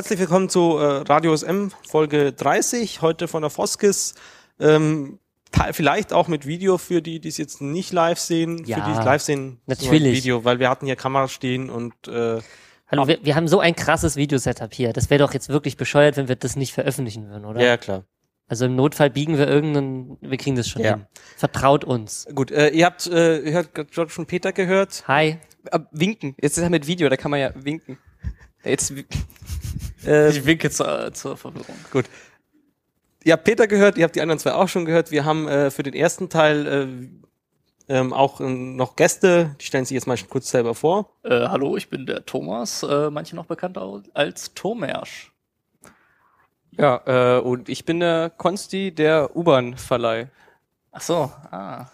[0.00, 4.14] Herzlich willkommen zu äh, Radio SM Folge 30, heute von der Foskis.
[4.58, 5.18] Ähm,
[5.72, 8.64] vielleicht auch mit Video für die, die es jetzt nicht live sehen.
[8.64, 10.16] Ja, für die es live sehen, natürlich.
[10.16, 12.40] Video, weil wir hatten hier Kameras stehen und äh,
[12.90, 14.94] Hallo, wir, wir haben so ein krasses Videosetup hier.
[14.94, 17.62] Das wäre doch jetzt wirklich bescheuert, wenn wir das nicht veröffentlichen würden, oder?
[17.62, 18.04] ja klar.
[18.48, 20.92] Also im Notfall biegen wir irgendeinen, wir kriegen das schon Ja.
[20.92, 21.06] hin.
[21.36, 22.26] Vertraut uns.
[22.34, 25.04] Gut, äh, ihr habt, äh, ihr habt George und Peter gehört.
[25.08, 25.36] Hi.
[25.70, 26.36] Ab, winken.
[26.40, 27.98] Jetzt ist er mit Video, da kann man ja winken.
[28.64, 28.92] Jetzt,
[30.06, 31.76] Äh, Ich winke zur, zur Verwirrung.
[31.92, 32.06] Gut.
[33.24, 35.10] Ihr habt Peter gehört, ihr habt die anderen zwei auch schon gehört.
[35.10, 36.66] Wir haben äh, für den ersten Teil
[37.88, 41.10] äh, ähm, auch äh, noch Gäste, die stellen sich jetzt mal kurz selber vor.
[41.24, 43.76] Äh, hallo, ich bin der Thomas, äh, manche noch bekannt
[44.14, 45.32] als Tomersch.
[46.78, 50.28] ja, äh, und ich bin der Konsti, der U-Bahn-Verleih.
[50.92, 51.86] Ach so, ah.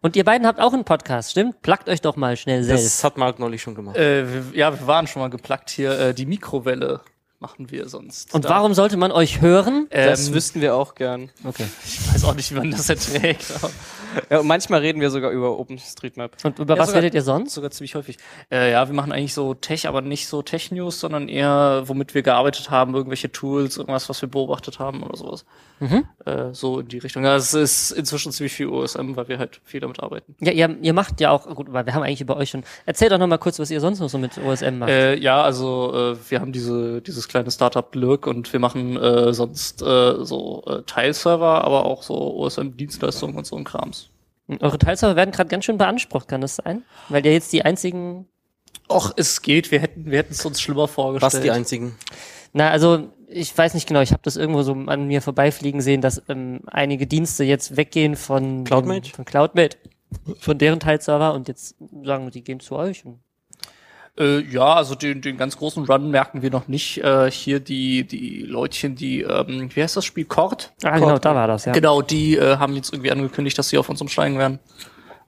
[0.00, 1.62] Und ihr beiden habt auch einen Podcast, stimmt?
[1.62, 3.04] Plagt euch doch mal schnell Das selbst.
[3.04, 3.96] hat Marc neulich schon gemacht.
[3.96, 5.98] Äh, wir, ja, wir waren schon mal geplagt hier.
[5.98, 7.00] Äh, die Mikrowelle
[7.44, 8.32] machen wir sonst.
[8.32, 9.86] Und Da- warum sollte man euch hören?
[9.90, 11.28] Das Ähm, wüssten wir auch gern.
[11.44, 11.66] Okay.
[11.86, 13.44] Ich weiß auch nicht, wie man das erträgt.
[14.30, 16.36] Ja, und manchmal reden wir sogar über OpenStreetMap.
[16.44, 17.54] Und über Ja, was sogar- redet ihr sonst?
[17.54, 18.18] Sogar ziemlich häufig.
[18.50, 22.22] Äh, ja, wir machen eigentlich so Tech, aber nicht so Tech-News, sondern eher, womit wir
[22.22, 25.44] gearbeitet haben, irgendwelche Tools, irgendwas, was wir beobachtet haben oder sowas.
[25.80, 26.04] Mhm.
[26.24, 27.24] Äh, so in die Richtung.
[27.24, 30.34] Ja, es ist inzwischen ziemlich viel OSM, weil wir halt viel damit arbeiten.
[30.40, 32.64] Ja, ihr, ihr macht ja auch, gut, weil wir haben eigentlich über euch schon.
[32.86, 34.90] Erzählt doch noch mal kurz, was ihr sonst noch so mit OSM macht.
[34.90, 39.32] Äh, ja, also äh, wir haben diese dieses kleine Startup Lurk und wir machen äh,
[39.34, 44.03] sonst äh, so äh, Teilserver, aber auch so OSM-Dienstleistungen und so ein Krams.
[44.46, 46.82] Und Eure Teilserver werden gerade ganz schön beansprucht, kann das sein?
[47.08, 48.26] Weil ihr jetzt die einzigen.
[48.90, 49.70] Och, es geht.
[49.70, 51.32] Wir hätten wir hätten es uns schlimmer vorgestellt.
[51.32, 51.96] Was die einzigen?
[52.52, 56.00] Na, also ich weiß nicht genau, ich habe das irgendwo so an mir vorbeifliegen sehen,
[56.00, 59.10] dass ähm, einige Dienste jetzt weggehen von Cloudmate?
[59.10, 59.78] Von Cloudmate.
[60.38, 63.04] Von deren Teilserver und jetzt sagen, die gehen zu euch.
[63.04, 63.20] Und
[64.18, 66.98] Äh, ja, also den, den ganz großen Run merken wir noch nicht.
[66.98, 70.24] Äh, hier die, die Leutchen, die, ähm, wie heißt das Spiel?
[70.24, 70.72] Kord?
[70.84, 71.72] ah, genau, da war das, ja.
[71.72, 74.60] Genau, die äh, haben jetzt irgendwie angekündigt, dass sie auf uns umsteigen werden.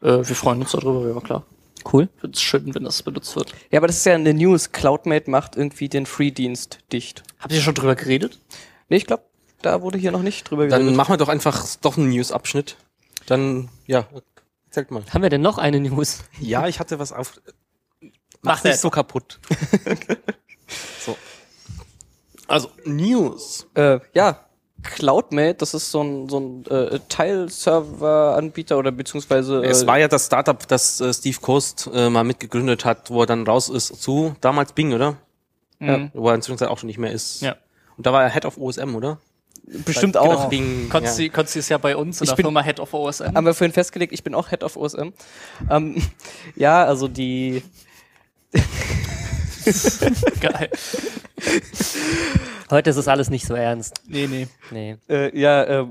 [0.02, 1.44] Äh, wir freuen uns darüber, ja klar.
[1.92, 2.08] Cool.
[2.16, 3.52] Find's schön, wenn das benutzt wird.
[3.70, 4.72] Ja, aber das ist ja eine News.
[4.72, 7.22] CloudMate macht irgendwie den Free-Dienst dicht.
[7.38, 8.40] Habt ihr schon drüber geredet?
[8.88, 9.24] Nee, ich glaube,
[9.62, 10.96] da wurde hier noch nicht drüber Dann geredet.
[10.96, 12.76] machen wir doch einfach doch einen News-Abschnitt.
[13.26, 14.06] Dann, ja,
[14.66, 15.02] erzählt mal.
[15.12, 16.24] Haben wir denn noch eine News?
[16.40, 17.40] Ja, ich hatte was auf.
[18.46, 18.80] Mach nicht das.
[18.80, 19.38] so kaputt.
[21.04, 21.16] so.
[22.48, 23.66] Also, News.
[23.74, 24.40] Äh, ja,
[24.82, 30.08] CloudMate, das ist so ein, so ein äh, Teilserver-Anbieter oder beziehungsweise äh, Es war ja
[30.08, 34.00] das Startup, das äh, Steve Coast äh, mal mitgegründet hat, wo er dann raus ist
[34.00, 35.16] zu damals Bing, oder?
[35.80, 36.08] Ja.
[36.14, 37.42] Wo er inzwischen auch schon nicht mehr ist.
[37.42, 37.56] Ja.
[37.96, 39.18] Und da war er Head of OSM, oder?
[39.84, 40.28] bestimmt Bei- auch.
[40.36, 40.88] genau, Bing.
[40.88, 41.32] Konsti, ja.
[41.32, 43.34] Konsti ist ja bei uns in Ich der bin- Firma Head of OSM.
[43.34, 45.12] Haben wir vorhin festgelegt, ich bin auch Head of OSM.
[45.68, 46.00] Ähm,
[46.54, 47.64] ja, also die,
[50.40, 50.70] Geil.
[52.70, 54.00] Heute ist es alles nicht so ernst.
[54.06, 54.48] Nee, nee.
[54.70, 54.96] Nee.
[55.08, 55.86] äh, ja, äh,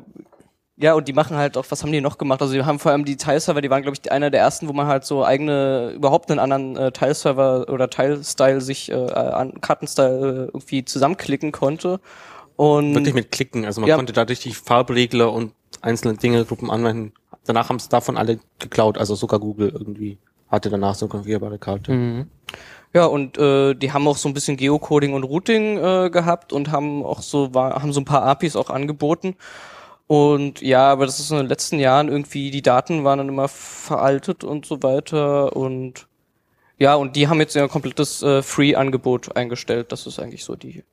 [0.77, 2.41] ja, und die machen halt auch, was haben die noch gemacht?
[2.41, 4.73] Also die haben vor allem die Teilserver, die waren, glaube ich, einer der ersten, wo
[4.73, 10.07] man halt so eigene, überhaupt einen anderen äh, Teilserver oder Teilstyle sich, äh, an Kartenstyle
[10.17, 12.01] äh, irgendwie zusammenklicken konnte.
[12.57, 13.65] Und Wirklich mit Klicken.
[13.65, 13.95] Also man Ja.
[13.95, 17.13] konnte da richtig Farbregler und einzelne Dinge, Gruppen anwenden.
[17.45, 18.97] Danach haben es davon alle geklaut.
[18.97, 20.17] Also sogar Google irgendwie
[20.49, 21.91] hatte danach so eine konfigurierbare Karte.
[21.91, 22.27] Mhm.
[22.93, 26.71] Ja, und äh, die haben auch so ein bisschen Geocoding und Routing äh, gehabt und
[26.71, 29.35] haben auch so war, haben so ein paar APIs auch angeboten.
[30.07, 33.47] Und ja, aber das ist in den letzten Jahren irgendwie, die Daten waren dann immer
[33.47, 35.55] veraltet und so weiter.
[35.55, 36.07] Und
[36.77, 39.91] ja, und die haben jetzt ja ein komplettes äh, Free-Angebot eingestellt.
[39.91, 40.83] Das ist eigentlich so die,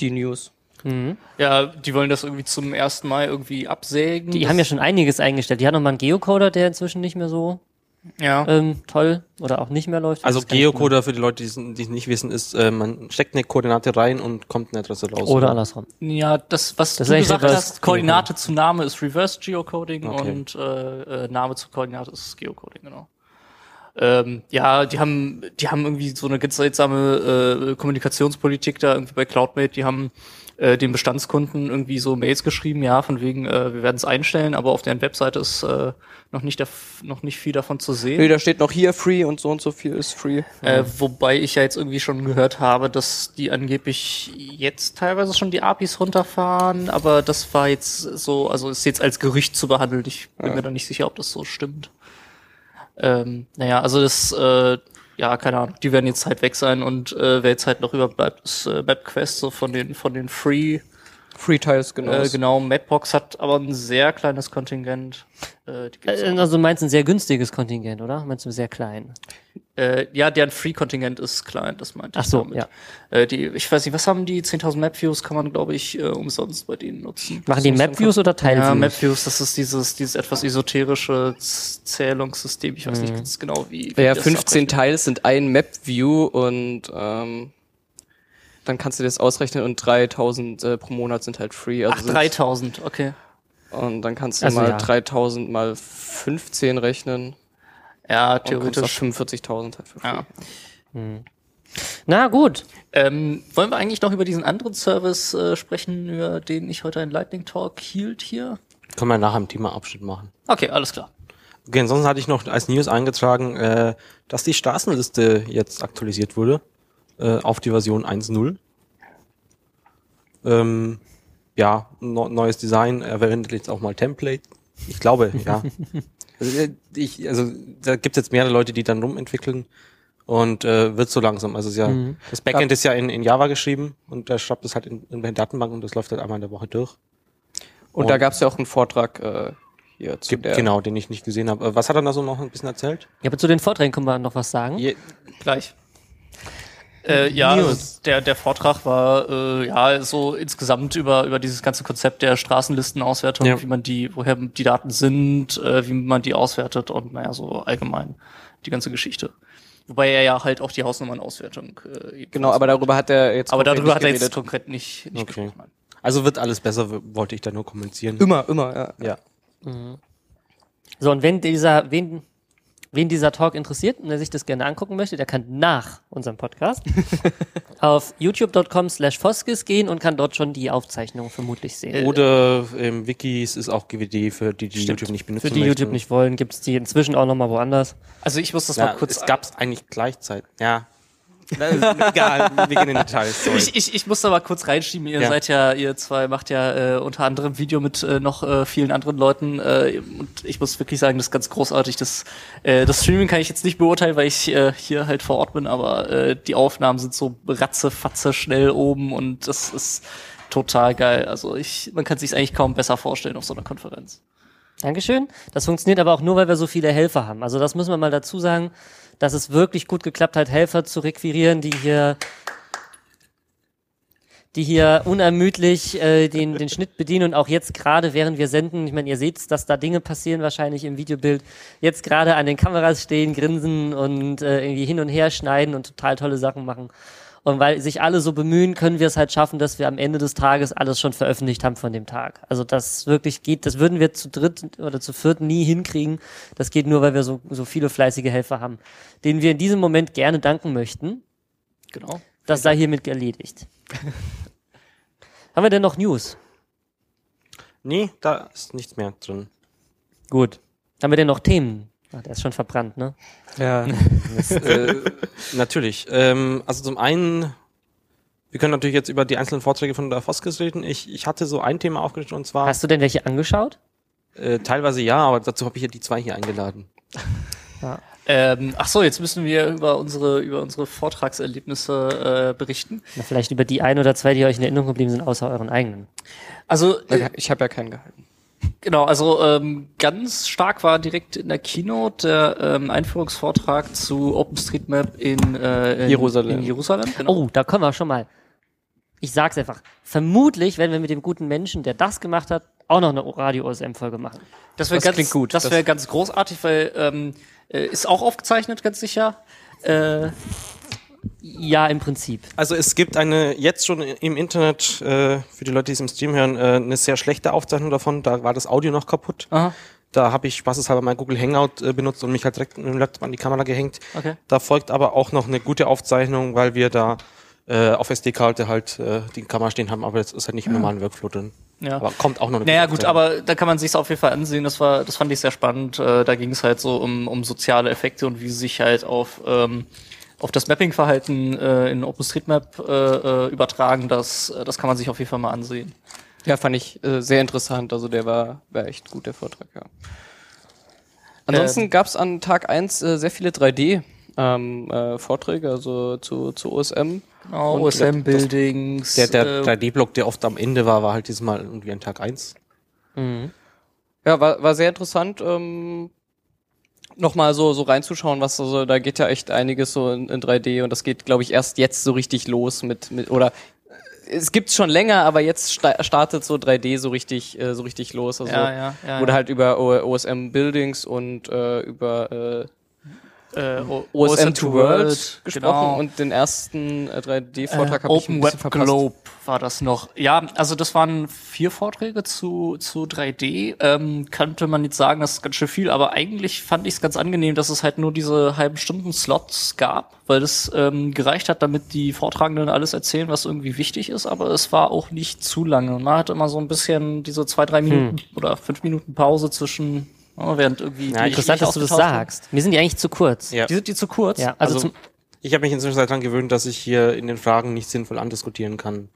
[0.00, 0.52] die News.
[0.84, 1.16] Mhm.
[1.38, 4.32] Ja, die wollen das irgendwie zum ersten Mal irgendwie absägen.
[4.32, 5.60] Die haben ja schon einiges eingestellt.
[5.60, 7.60] Die haben noch mal einen Geocoder, der inzwischen nicht mehr so
[8.20, 8.44] Ja.
[8.48, 10.24] ähm, toll oder auch nicht mehr läuft.
[10.24, 11.48] Also Geocoder für die Leute, die
[11.82, 15.28] es nicht wissen, ist, äh, man steckt eine Koordinate rein und kommt eine Adresse raus.
[15.28, 15.86] Oder andersrum.
[16.00, 20.30] Ja, das, was Das du gesagt hast, Koordinate zu Name ist Reverse Geocoding Okay.
[20.30, 23.08] und äh, äh, Name zu Koordinate ist Geocoding, genau.
[23.94, 29.12] Ähm, ja, die haben, die haben irgendwie so eine ganz seltsame äh, Kommunikationspolitik da irgendwie
[29.14, 29.68] bei CloudMate.
[29.74, 30.10] Die haben
[30.62, 34.54] äh, den Bestandskunden irgendwie so Mails geschrieben, ja, von wegen, äh, wir werden es einstellen,
[34.54, 35.92] aber auf deren Webseite ist äh,
[36.30, 36.62] noch nicht
[37.02, 38.20] noch nicht viel davon zu sehen.
[38.20, 40.44] Nee, da steht noch hier free und so und so viel ist free.
[40.62, 45.50] Äh, wobei ich ja jetzt irgendwie schon gehört habe, dass die angeblich jetzt teilweise schon
[45.50, 50.04] die APIs runterfahren, aber das war jetzt so, also ist jetzt als Gerücht zu behandeln.
[50.06, 51.90] Ich bin mir da nicht sicher, ob das so stimmt.
[52.96, 54.78] Ähm, naja, also das, äh,
[55.16, 57.94] ja, keine Ahnung, die werden jetzt halt weg sein und äh, wer jetzt halt noch
[57.94, 60.80] überbleibt, ist äh, MapQuest, so von den, von den Free
[61.36, 62.12] Free Tiles, genau.
[62.12, 65.26] Äh, genau, Madbox hat aber ein sehr kleines Kontingent.
[65.66, 68.24] Äh, Äh, Also du meinst ein sehr günstiges Kontingent, oder?
[68.24, 69.12] Meinst du sehr klein?
[69.74, 72.56] Äh, ja, deren Free-Kontingent ist klein, das meinte Ach ich so, damit.
[72.58, 72.68] ja.
[73.10, 74.42] Äh, die, ich weiß nicht, was haben die?
[74.42, 77.42] 10.000 Map-Views kann man, glaube ich, äh, umsonst bei denen nutzen.
[77.46, 78.74] Machen die Map-Views oder Ja, Teilviews?
[78.78, 82.76] Map-Views, das ist dieses, dieses etwas esoterische Zählungssystem.
[82.76, 83.92] Ich weiß nicht ganz genau, wie.
[83.96, 84.70] wie ja, das 15 abrechnet.
[84.70, 87.52] Tiles sind ein Map-View und ähm,
[88.64, 91.84] dann kannst du das ausrechnen und 3000 äh, pro Monat sind halt free.
[91.84, 93.12] Also Ach, sind- 3000, okay.
[93.70, 94.76] Und dann kannst du Also mal ja.
[94.76, 97.34] 3000 mal 15 rechnen
[98.08, 98.98] Ja, theoretisch.
[98.98, 100.08] 45.000 halt für free.
[100.08, 100.26] Ja.
[102.06, 102.64] Na gut.
[102.92, 107.00] Ähm, wollen wir eigentlich noch über diesen anderen Service äh, sprechen, über den ich heute
[107.00, 108.58] einen Lightning Talk hielt hier?
[108.96, 110.30] Können wir nachher im Thema-Abschnitt machen.
[110.48, 111.10] Okay, alles klar.
[111.66, 113.94] Okay, ansonsten hatte ich noch als News eingetragen, äh,
[114.28, 116.60] dass die Straßenliste jetzt aktualisiert wurde
[117.18, 118.56] äh, auf die Version 1.0.
[120.44, 120.98] Ähm,
[121.56, 124.42] ja, no, neues Design, er verwendet jetzt auch mal Template.
[124.88, 125.62] Ich glaube, ja.
[126.40, 127.50] Also, äh, ich, also
[127.82, 129.66] da gibt es jetzt mehrere Leute, die dann rumentwickeln
[130.26, 131.54] und äh, wird so langsam.
[131.54, 132.16] Also es ist ja, Mhm.
[132.30, 135.22] das Backend ist ja in, in Java geschrieben und der schreibt das halt in, in
[135.22, 136.96] der Datenbank und das läuft halt einmal in der Woche durch.
[137.92, 139.52] Und, Und- da gab's ja auch einen Vortrag äh,
[139.98, 140.56] hier zu Gibt, der.
[140.56, 141.66] genau, den ich nicht gesehen habe.
[141.66, 143.06] Äh, Was hat er da so noch ein bisschen erzählt?
[143.22, 144.78] Ja, aber zu den Vorträgen können wir noch was sagen.
[144.78, 144.96] Je,
[145.40, 145.74] Gleich.
[147.06, 147.66] Äh, ja, News.
[147.68, 152.36] also der, der Vortrag war äh, ja so insgesamt über, über dieses ganze Konzept der
[152.36, 153.60] Straßenlistenauswertung, Ja.
[153.60, 157.60] wie man die, woher die Daten sind, äh, wie man die auswertet und naja, so
[157.62, 158.14] allgemein
[158.64, 159.30] die ganze Geschichte.
[159.88, 161.80] Wobei er ja halt auch die Hausnummernauswertung
[162.12, 165.10] äh, Genau, aber darüber hat er jetzt aber konkret darüber hat er jetzt konkret nicht,
[165.12, 165.46] nicht Okay.
[165.46, 165.70] gesprochen.
[166.02, 168.18] Also wird alles besser, wollte ich da nur kommunizieren.
[168.18, 169.06] Immer, immer, ja.
[169.06, 169.18] Ja.
[170.98, 172.22] So, und wenn dieser, wen,
[172.92, 176.36] wen dieser Talk interessiert und der sich das gerne angucken möchte, der kann nach unserem
[176.36, 176.82] Podcast
[177.80, 182.06] auf youtube.com slash foskis gehen und kann dort schon die Aufzeichnung vermutlich sehen.
[182.06, 185.68] Oder im Wikis ist auch GWD für die, die YouTube nicht benutzen Für die möchten.
[185.68, 187.96] YouTube nicht wollen, gibt's die inzwischen auch nochmal woanders.
[188.20, 190.48] Also ich muss das Ja, mal kurz es gab's eigentlich gleichzeitig.
[190.60, 190.86] Ja.
[191.52, 193.46] Egal, wir gehen in Details.
[193.56, 195.06] Ich, ich, ich muss da mal kurz reinschieben.
[195.06, 195.28] Ihr Ja.
[195.28, 198.90] seid ja, ihr zwei macht ja äh, unter anderem Video mit äh, noch äh, vielen
[198.92, 199.58] anderen Leuten.
[199.60, 201.96] Äh, und ich muss wirklich sagen, das ist ganz großartig.
[201.96, 202.24] Das,
[202.62, 205.52] äh, das Streaming kann ich jetzt nicht beurteilen, weil ich äh, hier halt vor Ort
[205.52, 210.04] bin, aber äh, die Aufnahmen sind so ratzefatze schnell oben und das ist
[210.50, 211.26] total geil.
[211.26, 214.22] Also ich, man kann sich eigentlich kaum besser vorstellen auf so einer Konferenz.
[214.80, 215.28] Dankeschön.
[215.52, 217.42] Das funktioniert aber auch nur, weil wir so viele Helfer haben.
[217.42, 218.72] Also das müssen wir mal dazu sagen,
[219.22, 222.16] dass es wirklich gut geklappt hat, Helfer zu requirieren, die hier
[224.56, 228.86] die hier unermüdlich äh, den, den Schnitt bedienen und auch jetzt gerade, während wir senden,
[228.86, 231.42] ich meine, ihr seht, dass da Dinge passieren wahrscheinlich im Videobild,
[231.80, 235.86] jetzt gerade an den Kameras stehen, grinsen und äh, irgendwie hin und her schneiden und
[235.86, 236.90] total tolle Sachen machen.
[237.44, 240.18] Und weil sich alle so bemühen, können wir es halt schaffen, dass wir am Ende
[240.18, 242.40] des Tages alles schon veröffentlicht haben von dem Tag.
[242.48, 246.20] Also das wirklich geht, das würden wir zu dritt oder zu viert nie hinkriegen.
[246.54, 248.78] Das geht nur, weil wir so, so viele fleißige Helfer haben,
[249.24, 251.24] denen wir in diesem Moment gerne danken möchten.
[251.92, 252.20] Genau.
[252.46, 253.66] Das sei hiermit erledigt.
[255.54, 256.36] haben wir denn noch News?
[257.82, 259.48] Nee, da ist nichts mehr drin.
[260.30, 260.60] Gut.
[261.02, 261.91] Haben wir denn noch Themen?
[262.14, 263.14] Ach, der ist schon verbrannt, ne?
[263.58, 263.86] Ja.
[264.50, 264.94] äh,
[265.54, 266.06] natürlich.
[266.10, 267.54] Ähm, also zum einen,
[268.50, 270.82] wir können natürlich jetzt über die einzelnen Vorträge von der Foskis reden.
[270.84, 273.78] Ich, ich hatte so ein Thema aufgeschrieben und zwar Hast du denn welche angeschaut?
[274.34, 276.86] äh, teilweise ja, aber dazu habe ich ja die zwei hier eingeladen.
[278.26, 283.02] Ähm, ach so, jetzt müssen wir über unsere über unsere Vortragserlebnisse äh, berichten.
[283.16, 285.68] Na, vielleicht über die ein oder zwei, die euch in Erinnerung geblieben sind, außer euren
[285.68, 286.06] eigenen.
[286.68, 288.24] Also äh, Ich habe ja keinen gehalten.
[288.80, 295.18] Genau, also ähm, ganz stark war direkt in der Keynote der ähm, Einführungsvortrag zu OpenStreetMap
[295.18, 296.58] in, äh, in Jerusalem.
[296.58, 297.32] In Jerusalem genau.
[297.32, 298.26] Oh, da kommen wir schon mal.
[299.20, 299.82] Ich sag's einfach.
[300.02, 304.18] Vermutlich werden wir mit dem guten Menschen, der das gemacht hat, auch noch eine Radio-OSM-Folge
[304.18, 304.40] machen.
[304.76, 305.54] das wäre das ganz klingt gut.
[305.54, 307.34] Das Das- wäre ganz großartig, weil ähm,
[307.68, 309.36] äh, ist auch aufgezeichnet, ganz sicher.
[309.82, 310.30] Äh,
[311.40, 312.42] Ja, im Prinzip.
[312.56, 316.08] Also es gibt eine jetzt schon im Internet, äh, für die Leute, die es im
[316.08, 318.22] Stream hören, äh, eine sehr schlechte Aufzeichnung davon.
[318.22, 319.46] Da war das Audio noch kaputt.
[319.50, 319.72] aha,
[320.12, 322.98] Da habe ich spaßeshalber mein Google Hangout äh, benutzt und mich halt direkt mit dem
[322.98, 324.00] Laptop an die Kamera gehängt.
[324.14, 324.34] okay.
[324.48, 327.18] Da folgt aber auch noch eine gute Aufzeichnung, weil wir da
[327.68, 330.72] äh, auf SD-Karte halt äh, die Kamera stehen haben, aber das ist halt nicht im
[330.72, 331.52] normalen Workflow drin.
[331.78, 331.96] Ja.
[331.96, 334.32] Aber kommt auch noch eine Naja gut, aber da kann man sich auf jeden Fall
[334.32, 334.64] ansehen.
[334.64, 335.98] Das war, das fand ich sehr spannend.
[335.98, 339.04] Äh, da ging es halt so um, um soziale Effekte und wie sie sich halt
[339.04, 339.86] auf ähm,
[340.42, 344.08] auf das Mapping-Verhalten äh, in OpenStreetMap äh, äh, übertragen.
[344.08, 345.94] Das äh, das kann man sich auf jeden Fall mal ansehen.
[346.44, 347.92] Ja, fand ich äh, sehr interessant.
[347.92, 349.82] Also der war, war echt gut, der Vortrag, ja.
[351.46, 351.90] Ansonsten Ähm.
[351.90, 354.02] gab's an Tag eins äh, sehr viele 3D
[354.36, 357.22] ähm, äh, Vorträge, also zu, zu OSM.
[357.44, 359.14] Genau, Und OSM-Buildings.
[359.14, 362.00] Der, der äh, 3D-Block, der oft am Ende war, war halt dieses Mal irgendwie an
[362.00, 362.54] Tag eins.
[364.24, 366.10] Ja, war, war sehr interessant, ähm,
[367.16, 370.40] nochmal so, so reinzuschauen, was so, so, da geht ja echt einiges so in, in
[370.40, 373.52] 3D und das geht, glaube ich, erst jetzt so richtig los mit, mit oder
[374.28, 377.82] äh, es gibt's schon länger, aber jetzt sta startet so 3D so richtig, äh, so
[377.82, 378.40] richtig los.
[378.40, 379.20] Also ja, ja, ja.
[379.20, 382.81] wurde halt über OSM Buildings und äh, über äh,
[383.54, 383.82] äh,
[384.12, 385.98] OSM to World gesprochen genau.
[385.98, 388.84] und den ersten äh, 3D-Vortrag Äh, habe ich ein Web verpasst.
[388.84, 389.14] Globe
[389.46, 390.08] war das noch.
[390.16, 393.76] Ja, also das waren vier Vorträge zu, zu 3D.
[393.80, 397.00] Ähm, könnte man jetzt sagen, das ist ganz schön viel, aber eigentlich fand ich es
[397.00, 401.48] ganz angenehm, dass es halt nur diese halben Stunden Slots gab, weil das ähm, gereicht
[401.48, 405.42] hat, damit die Vortragenden alles erzählen, was irgendwie wichtig ist, aber es war auch nicht
[405.44, 405.94] zu lange.
[405.94, 409.50] Und man hatte immer so ein bisschen diese zwei, drei Minuten oder fünf Minuten Pause
[409.50, 410.08] zwischen,
[410.38, 412.52] ja, während irgendwie Ja, Interessant, dass du das sagst.
[412.52, 413.50] Mir sind die eigentlich zu kurz.
[413.52, 413.66] Ja.
[413.66, 414.38] Die sind die zu kurz?
[414.38, 414.92] Ja, also, Also, zum,
[415.40, 418.76] Ich habe mich inzwischen daran gewöhnt, dass ich hier in den Fragen nicht sinnvoll andiskutieren
[418.76, 419.08] kann.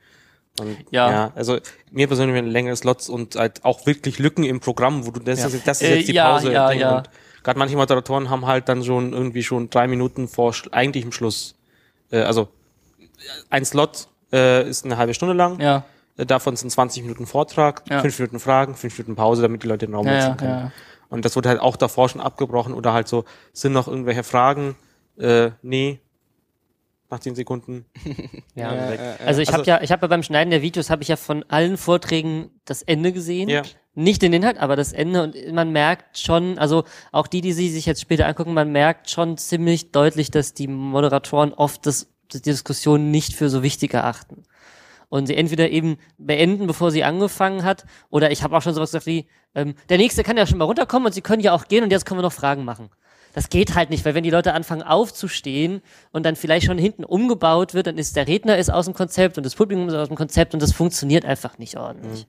[0.58, 1.32] Und, Ja.
[1.34, 1.58] Also
[1.90, 5.40] mir persönlich werden längere Slots und halt auch wirklich Lücken im Programm, wo du das,
[5.40, 5.46] Ja.
[5.48, 6.52] ist, das ist Äh, jetzt die ja, Pause.
[6.52, 6.80] ja, Ding.
[6.80, 6.98] ja.
[6.98, 7.10] Und
[7.44, 11.54] gerade manche Moderatoren haben halt dann schon irgendwie schon drei Minuten vor sch- eigentlichem Schluss.
[12.10, 12.48] Äh, also
[13.50, 15.60] ein Slot äh, ist eine halbe Stunde lang.
[15.60, 15.84] Ja,
[16.18, 18.00] Äh, Davon sind 20 Minuten Vortrag, Ja.
[18.00, 20.72] fünf Minuten Fragen, fünf Minuten Pause, damit die Leute den Raum ja, wechseln ja, können.
[21.08, 24.76] Und das wurde halt auch davor schon abgebrochen oder halt so, sind noch irgendwelche Fragen?
[25.18, 26.00] Äh, nee.
[27.08, 27.84] Nach 10 Sekunden.
[28.56, 28.74] ja.
[28.74, 28.98] Ja, weg.
[28.98, 29.16] ja, ja.
[29.24, 31.16] Also ich habe Also- ja, ich habe ja beim Schneiden der Videos habe ich ja
[31.16, 33.48] von allen Vorträgen das Ende gesehen.
[33.48, 33.62] Ja.
[33.94, 37.70] Nicht den Inhalt, aber das Ende und man merkt schon, also auch die, die sie
[37.70, 42.42] sich jetzt später angucken, man merkt schon ziemlich deutlich, dass die Moderatoren oft das, die
[42.42, 44.42] Diskussion nicht für so wichtig erachten.
[45.08, 48.90] Und sie entweder eben beenden, bevor sie angefangen hat, oder ich habe auch schon sowas
[48.90, 51.68] gesagt wie, ähm, der nächste kann ja schon mal runterkommen und sie können ja auch
[51.68, 52.90] gehen und jetzt können wir noch Fragen machen.
[53.36, 57.04] Das geht halt nicht, weil wenn die Leute anfangen aufzustehen und dann vielleicht schon hinten
[57.04, 60.08] umgebaut wird, dann ist der Redner ist aus dem Konzept und das Publikum ist aus
[60.08, 62.26] dem Konzept und das funktioniert einfach nicht ordentlich.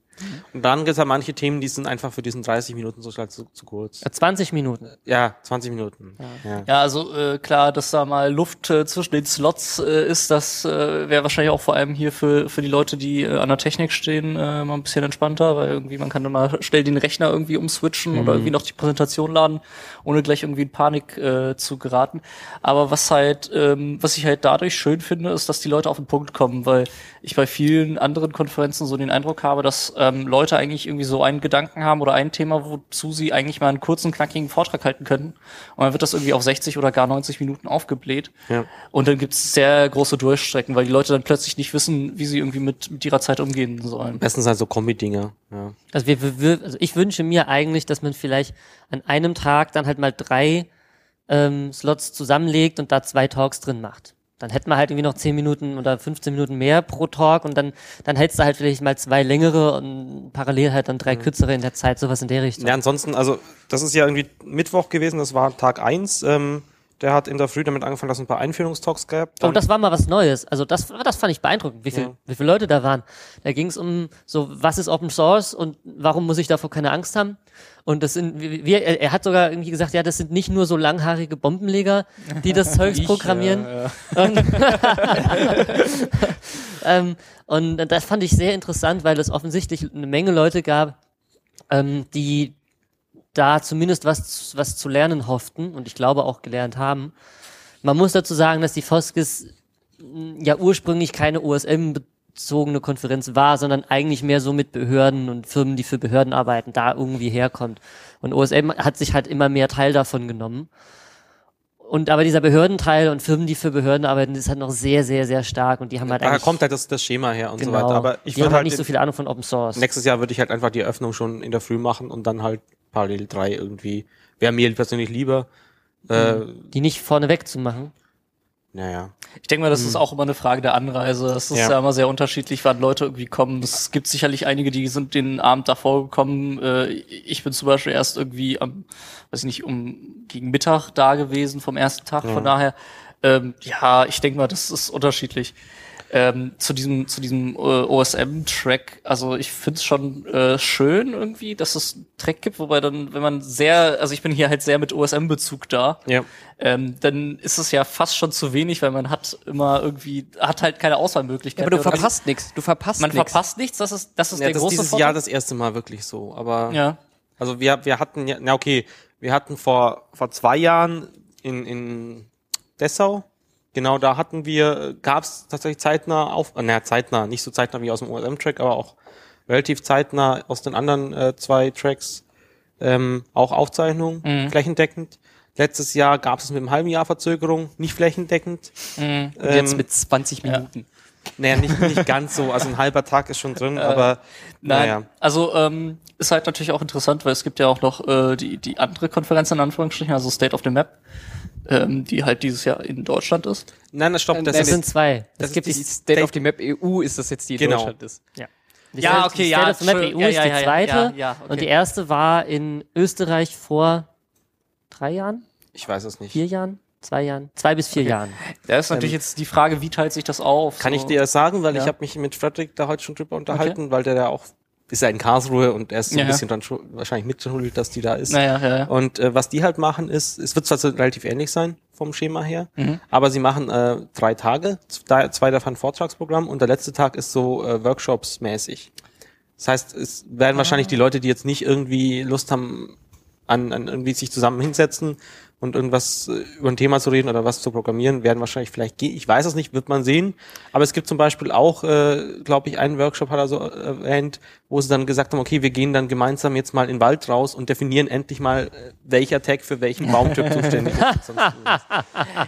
[0.54, 3.12] Und dann gibt es halt manche Themen, die sind einfach für diesen 30 Minuten so
[3.12, 4.02] zu, zu kurz.
[4.02, 4.90] Ja, 20 Minuten.
[5.06, 6.18] Ja, 20 Minuten.
[6.44, 6.64] Ja.
[6.66, 10.66] Ja, also äh, klar, dass da mal Luft äh, zwischen den Slots äh, ist, das
[10.66, 13.58] äh, wäre wahrscheinlich auch vor allem hier für, für die Leute, die äh, an der
[13.58, 16.98] Technik stehen, äh, mal ein bisschen entspannter, weil irgendwie man kann dann mal schnell den
[16.98, 19.62] Rechner irgendwie umswitchen oder irgendwie noch die Präsentation laden,
[20.04, 22.22] ohne gleich irgendwie in Panik äh, zu geraten.
[22.62, 25.98] Aber was halt, ähm, was ich halt dadurch schön finde, ist, dass die Leute auf
[25.98, 26.86] den Punkt kommen, weil
[27.22, 31.24] ich bei vielen anderen Konferenzen so den Eindruck habe, dass ähm, Leute eigentlich irgendwie so
[31.24, 35.04] einen Gedanken haben oder ein Thema, wozu sie eigentlich mal einen kurzen, knackigen Vortrag halten
[35.04, 35.34] könnten.
[35.76, 38.32] Und dann wird das irgendwie auf 60 oder gar 90 Minuten aufgebläht.
[38.50, 38.66] Ja.
[38.92, 42.38] Und dann gibt's sehr große Durchstrecken, weil die Leute dann plötzlich nicht wissen, wie sie
[42.40, 44.20] irgendwie mit, mit ihrer Zeit umgehen sollen.
[44.20, 45.32] Bestens halt so Kombi-Dinger.
[45.52, 45.74] Ja.
[45.94, 48.54] Also, wir, wir, wir- also ich wünsche mir eigentlich, dass man vielleicht
[48.90, 50.68] an einem Tag dann halt mal drei
[51.30, 54.14] ähm, Slots zusammenlegt und da zwei Talks drin macht.
[54.40, 57.58] Dann hätten wir halt irgendwie noch 10 Minuten oder 15 Minuten mehr pro Talk und
[57.58, 61.54] dann, dann hältst du halt vielleicht mal zwei längere und parallel halt dann drei kürzere
[61.54, 62.68] in der Zeit, sowas in der Richtung.
[62.68, 66.22] ja, ansonsten, also das ist ja irgendwie Mittwoch gewesen, das war Tag eins.
[66.24, 66.62] Ähm,
[67.02, 69.32] der hat in der Früh damit angefangen, dass es ein paar Einführungstalks gab.
[69.44, 70.46] Oh, das war mal was Neues.
[70.46, 72.14] Also das, das fand ich beeindruckend, wie viel, Ja.
[72.26, 73.04] wie viele Leute da waren.
[73.44, 76.92] Da ging es um so, was ist Open Source und warum muss ich davor keine
[76.92, 77.38] Angst haben?
[77.84, 80.76] Und das sind, wir, er, hat sogar irgendwie gesagt, ja, das sind nicht nur so
[80.76, 82.06] langhaarige Bombenleger,
[82.44, 83.66] die das Zeugs programmieren.
[84.16, 84.38] Und,
[86.84, 91.00] ähm, und das fand ich sehr interessant, weil es offensichtlich eine Menge Leute gab,
[91.70, 92.57] ähm, die
[93.38, 97.14] da zumindest was, was zu lernen hofften und ich glaube auch gelernt haben.
[97.84, 99.48] Man muss dazu sagen, dass die Foskis
[100.00, 105.76] mh, ja ursprünglich keine OSM-bezogene Konferenz war, sondern eigentlich mehr so mit Behörden und Firmen,
[105.76, 107.80] die für Behörden arbeiten, da irgendwie herkommt.
[108.22, 110.70] Und OSM hat sich halt immer mehr Teil davon genommen.
[111.88, 115.26] Und aber dieser Behördenteil und Firmen, die für Behörden arbeiten, ist halt noch sehr, sehr,
[115.26, 117.72] sehr stark und die haben halt eigentlich kommt halt das, das Schema her und genau,
[117.72, 117.96] so weiter.
[117.96, 119.78] Aber ich würde halt halt nicht so viel Ahnung von Open Source.
[119.78, 122.44] nächstes Jahr würde ich halt einfach die Eröffnung schon in der Früh machen und dann
[122.44, 122.60] halt
[122.92, 124.06] parallel drei irgendwie.
[124.40, 125.48] Wäre mir persönlich lieber.
[126.10, 126.36] Äh,
[126.74, 127.92] die nicht vorneweg zu machen.
[128.74, 129.10] naja.
[129.42, 131.28] Ich denke mal, das ist auch immer eine Frage der Anreise.
[131.28, 131.70] Es ist ja.
[131.70, 131.80] Ja.
[131.80, 133.62] immer sehr unterschiedlich, wann Leute irgendwie kommen.
[133.62, 136.62] Es gibt sicherlich einige, die sind den Abend davor gekommen.
[136.64, 136.88] Äh,
[137.26, 138.86] Ich bin zum Beispiel erst irgendwie am,
[139.32, 142.24] weiß ich nicht, um gegen Mittag da gewesen vom ersten Tag.
[142.24, 142.74] Von daher,
[143.22, 145.54] ähm, ja, ich denke mal, das ist unterschiedlich.
[146.12, 151.56] Ähm, zu diesem zu diesem äh, OSM-Track, also ich finde es schon äh, schön irgendwie,
[151.56, 154.62] dass es einen Track gibt, wobei dann, wenn man sehr, also ich bin hier halt
[154.62, 156.24] sehr mit OSM-Bezug da, Ja.
[156.60, 160.62] ähm, dann ist es ja fast schon zu wenig, weil man hat immer irgendwie, hat
[160.62, 161.66] halt keine Auswahlmöglichkeit.
[161.68, 162.54] aber du verpasst nichts.
[162.54, 163.32] Du verpasst man nichts.
[163.32, 165.02] verpasst nichts, das ist, das ist ja der das ist große dieses Vorteil.
[165.08, 166.34] Jahr das erste Mal wirklich so.
[166.36, 166.98] Aber ja.
[167.40, 168.86] Also wir, wir hatten ja, na okay,
[169.20, 171.08] wir hatten vor, vor zwei Jahren
[171.44, 172.26] in, in
[172.80, 173.24] Dessau
[173.78, 177.80] Genau, da hatten wir, gab es tatsächlich zeitnah auf, äh, naja, zeitnah, nicht so zeitnah
[177.84, 178.96] wie aus dem OSM-Track, aber auch
[179.48, 182.24] relativ zeitnah aus den anderen äh, zwei Tracks
[182.82, 184.50] ähm, auch Aufzeichnungen, Mhm.
[184.50, 185.20] flächendeckend.
[185.58, 188.72] Letztes Jahr gab es mit einem halben Jahr Verzögerung, nicht flächendeckend.
[188.98, 190.88] Und Ähm, jetzt mit 20 Minuten.
[191.38, 194.18] Naja, nicht, nicht ganz so, also ein halber Tag ist schon drin, aber
[194.62, 195.04] Nein, naja.
[195.20, 198.58] also ähm, ist halt natürlich auch interessant, weil es gibt ja auch noch äh, die,
[198.58, 200.98] die andere Konferenz in Anführungsstrichen, also State of the Map,
[201.70, 203.74] ähm, die halt dieses Jahr in Deutschland ist.
[203.92, 205.26] Nein, das stopp, das Nein, Das ist, sind zwei.
[205.38, 207.60] das Es gibt ist die State of the Map EU ist das jetzt, die in
[207.60, 207.78] Genau.
[207.78, 208.22] Deutschland ist.
[208.94, 210.50] Die Ja, State- okay, die ja, State of the Map EU ja, ist ja, die
[210.50, 210.92] ja, zweite.
[210.96, 211.52] ja, ja, okay.
[211.52, 214.08] Und die erste war in Österreich vor
[214.90, 215.44] drei Jahren,
[215.74, 216.32] ich weiß es nicht.
[216.32, 218.34] vier Jahren, zwei Jahren, zwei bis vier Jahren.
[218.66, 220.80] Da ist natürlich jetzt die Frage, wie teilt sich das auf?
[220.80, 220.98] Kann so.
[221.00, 221.82] ich dir sagen, weil Ja.
[221.84, 224.46] ich habe mich mit Frederick da heute schon drüber unterhalten, weil der da auch
[224.90, 227.74] ist ja in Karlsruhe und er ist so Ja, ein bisschen dann schon wahrscheinlich mitschuldig,
[227.74, 228.32] dass die da ist.
[228.32, 228.84] Naja, ja, ja.
[228.86, 232.14] Und äh, was die halt machen ist, es wird zwar so relativ ähnlich sein vom
[232.14, 233.00] Schema her, Mhm.
[233.10, 237.32] aber sie machen äh, drei Tage, zwei, zwei davon Vortragsprogramm und der letzte Tag ist
[237.32, 238.92] so äh, Workshops mäßig.
[239.58, 240.60] Das heißt, es werden Ah.
[240.60, 242.96] wahrscheinlich die Leute, die jetzt nicht irgendwie Lust haben,
[243.48, 245.18] an, an irgendwie sich zusammen hinsetzen
[245.60, 248.98] und irgendwas äh, über ein Thema zu reden oder was zu programmieren, werden wahrscheinlich vielleicht
[248.98, 249.16] gehen.
[249.16, 250.36] Ich weiß es nicht, wird man sehen.
[250.72, 253.76] Aber es gibt zum Beispiel auch, äh, glaube ich, einen Workshop hat er so äh,
[253.86, 257.02] erwähnt, wo sie dann gesagt haben, okay, wir gehen dann gemeinsam jetzt mal in den
[257.02, 261.34] Wald raus und definieren endlich mal, äh, welcher Tag für welchen Baumtyp zuständig ist.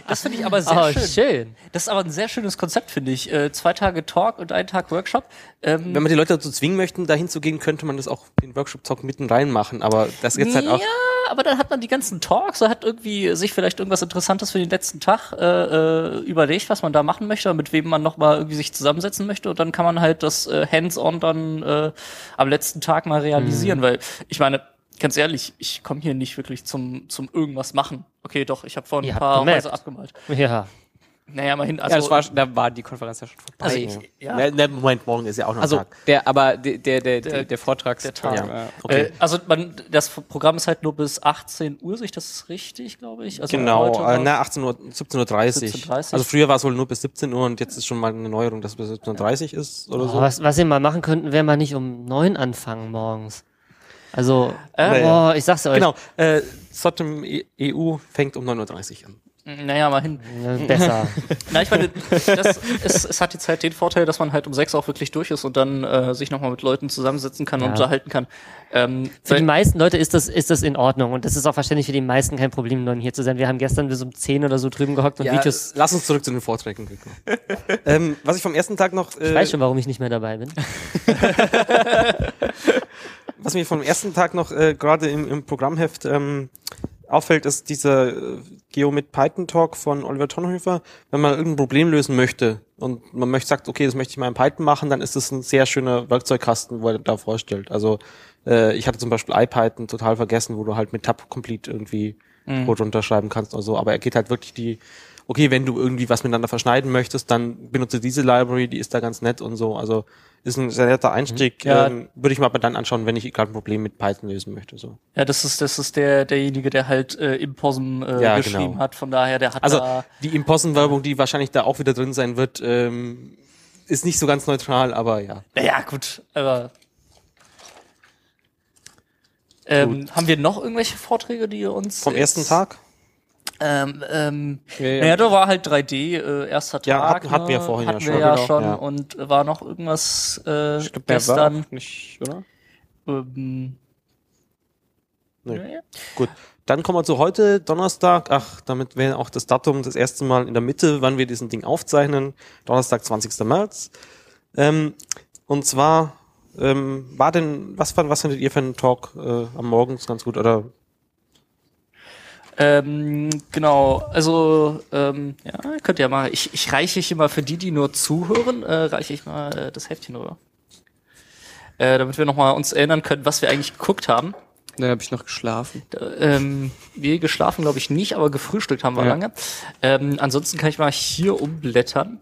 [0.06, 1.02] Das finde ich aber sehr Oh, schön.
[1.08, 1.56] schön.
[1.72, 3.32] Das ist aber ein sehr schönes Konzept, finde ich.
[3.32, 5.24] Äh, zwei Tage Talk und ein Tag Workshop.
[5.62, 8.26] Ähm, Wenn man die Leute dazu zwingen möchten, dahin zu gehen, könnte man das auch
[8.42, 9.82] den Workshop-Talk mitten rein machen.
[9.82, 10.80] Aber das jetzt halt auch.
[10.80, 10.86] Ja,
[11.30, 14.68] aber dann hat man die ganzen Talks, hat irgendwie sich vielleicht irgendwas Interessantes für den
[14.70, 18.56] letzten Tag äh, äh, überlegt, was man da machen möchte, mit wem man nochmal irgendwie
[18.56, 21.92] sich zusammensetzen möchte und dann kann man halt das äh, Hands-on dann äh,
[22.36, 23.82] am letzten Tag mal realisieren, Mhm.
[23.82, 24.60] weil ich meine,
[24.98, 28.04] ganz ehrlich, ich komme hier nicht wirklich zum, zum irgendwas machen.
[28.22, 29.44] Okay, doch, ich habe vorhin ein paar.
[29.46, 30.12] Häuser abgemalt.
[30.28, 30.66] Ja.
[31.34, 31.80] Naja, mal hin.
[31.80, 33.64] Also, ja, das war, da war die Konferenz ja schon vorbei.
[33.64, 34.36] also ich, ja.
[34.36, 35.96] Ne, ne, Moment, morgen ist ja auch noch also ein Tag.
[36.06, 38.14] der, aber der, der, der, der, der Vortragstag.
[38.14, 38.36] Tag.
[38.36, 38.68] ja.
[38.82, 39.02] Okay.
[39.02, 42.98] Äh, also man, das Programm ist halt nur bis 18 Uhr, sich das ist richtig,
[42.98, 43.40] glaube ich.
[43.40, 45.24] Also Genau, äh, na, 18 Uhr, 17.30 Uhr.
[45.26, 48.12] 17.30 Also früher war es wohl nur bis 17 Uhr und jetzt ist schon mal
[48.12, 50.20] eine Neuerung, dass es bis 17.30 Uhr ist oder Oh, so.
[50.20, 53.44] was, was ihr mal machen könnten, wäre mal nicht um neun anfangen morgens.
[54.12, 55.74] Also, Äh, oh, ich sag's euch.
[55.74, 56.40] Genau, äh,
[56.72, 57.24] Sotem
[57.60, 59.20] EU fängt um 9.30 Uhr an.
[59.64, 60.20] Naja, mal hin.
[60.44, 61.06] Ja, Besser.
[61.50, 64.52] Na, ich meine, das, es, es hat jetzt halt den Vorteil, dass man halt um
[64.54, 67.66] sechs auch wirklich durch ist und dann äh, sich nochmal mit Leuten zusammensetzen kann und
[67.68, 67.72] Ja.
[67.72, 68.26] unterhalten kann.
[68.72, 71.56] Ähm, Für die meisten Leute ist das, ist das in Ordnung und das ist auch
[71.56, 73.36] wahrscheinlich für die meisten kein Problem, nun hier zu sein.
[73.38, 75.72] Wir haben gestern bis um 10 oder so drüben gehockt und Videos.
[75.74, 76.88] lass uns zurück zu den Vorträgen
[77.86, 80.08] ähm, was ich vom ersten Tag noch, Ich äh, weiß schon, warum ich nicht mehr
[80.08, 80.50] dabei bin.
[83.38, 86.48] was mir vom ersten Tag noch äh, gerade im, im Programmheft ähm,
[87.10, 88.38] auffällt, ist dieser äh,
[88.72, 90.82] Geo mit Python Talk von Oliver Tonhöfer.
[91.10, 94.28] Wenn man irgendein Problem lösen möchte und man möchte sagt, okay, das möchte ich mal
[94.28, 97.70] in Python machen, dann ist das ein sehr schöner Werkzeugkasten, wo er da vorstellt.
[97.70, 97.98] Also
[98.46, 102.16] äh, ich hatte zum Beispiel IPython total vergessen, wo du halt mit Tab Complete irgendwie
[102.66, 103.76] Code runterschreiben kannst oder so.
[103.76, 104.78] Aber er geht halt wirklich die
[105.30, 108.98] Okay, wenn du irgendwie was miteinander verschneiden möchtest, dann benutze diese Library, die ist da
[108.98, 109.76] ganz nett und so.
[109.76, 110.04] Also
[110.42, 111.64] ist ein sehr netter Einstieg.
[111.64, 111.86] Ja.
[111.86, 114.52] Ähm, Würde ich mir aber dann anschauen, wenn ich gerade ein Problem mit Python lösen
[114.54, 114.76] möchte.
[114.76, 114.98] So.
[115.14, 118.72] ja, das ist, das ist der, derjenige, der halt äh, im POSM äh, Ja, geschrieben
[118.72, 118.78] genau.
[118.78, 118.96] hat.
[118.96, 120.04] Von daher, der hat Also da.
[120.20, 123.38] die Impossen-Werbung, die wahrscheinlich da auch wieder drin sein wird, ähm,
[123.86, 125.44] ist nicht so ganz neutral, aber ja.
[125.54, 126.72] Naja, gut, aber.
[129.64, 132.02] Ähm, haben wir noch irgendwelche Vorträge, die ihr uns.
[132.02, 132.78] Vom ersten Tag?
[133.62, 135.00] Ähm, ähm, Ja, ja.
[135.02, 136.86] Naja, da war halt 3D, äh, erster Tag.
[136.86, 137.64] Ja, hatten- hatten wir ne?
[137.64, 138.74] vorhin ja hatten schon, Wir ja genau, schon ja.
[138.74, 141.64] und war noch irgendwas äh, Ich war gestern.
[141.66, 142.42] auch nicht, oder?
[143.06, 143.76] Ähm,
[145.44, 145.56] Nee.
[145.58, 145.80] naja.
[146.16, 146.28] Gut.
[146.66, 148.30] Dann kommen wir zu heute, Donnerstag.
[148.30, 151.48] Ach, damit wäre auch das Datum das erste Mal in der Mitte, wann wir diesen
[151.48, 152.34] Ding aufzeichnen.
[152.66, 153.44] Donnerstag, 20.
[153.44, 153.90] März.
[154.56, 154.94] Ähm,
[155.46, 156.12] und zwar,
[156.58, 159.94] ähm, war denn, was, fand- was findet ihr für einen Talk äh, am Morgen?
[159.94, 160.64] Ist ganz gut, oder?
[162.62, 167.42] Ähm, genau, also ähm, ja, könnt ihr ja mal, ich, ich reiche hier mal für
[167.42, 170.36] die, die nur zuhören, äh, reiche ich mal äh, das Heftchen rüber.
[171.78, 174.34] Äh, damit wir nochmal uns erinnern können, was wir eigentlich geguckt haben.
[174.76, 175.82] Dann habe ich noch geschlafen.
[176.18, 179.08] Ähm, wir geschlafen, glaube ich, nicht, aber gefrühstückt haben wir Ja.
[179.08, 179.32] lange.
[179.80, 182.18] Ähm, ansonsten kann ich mal hier umblättern.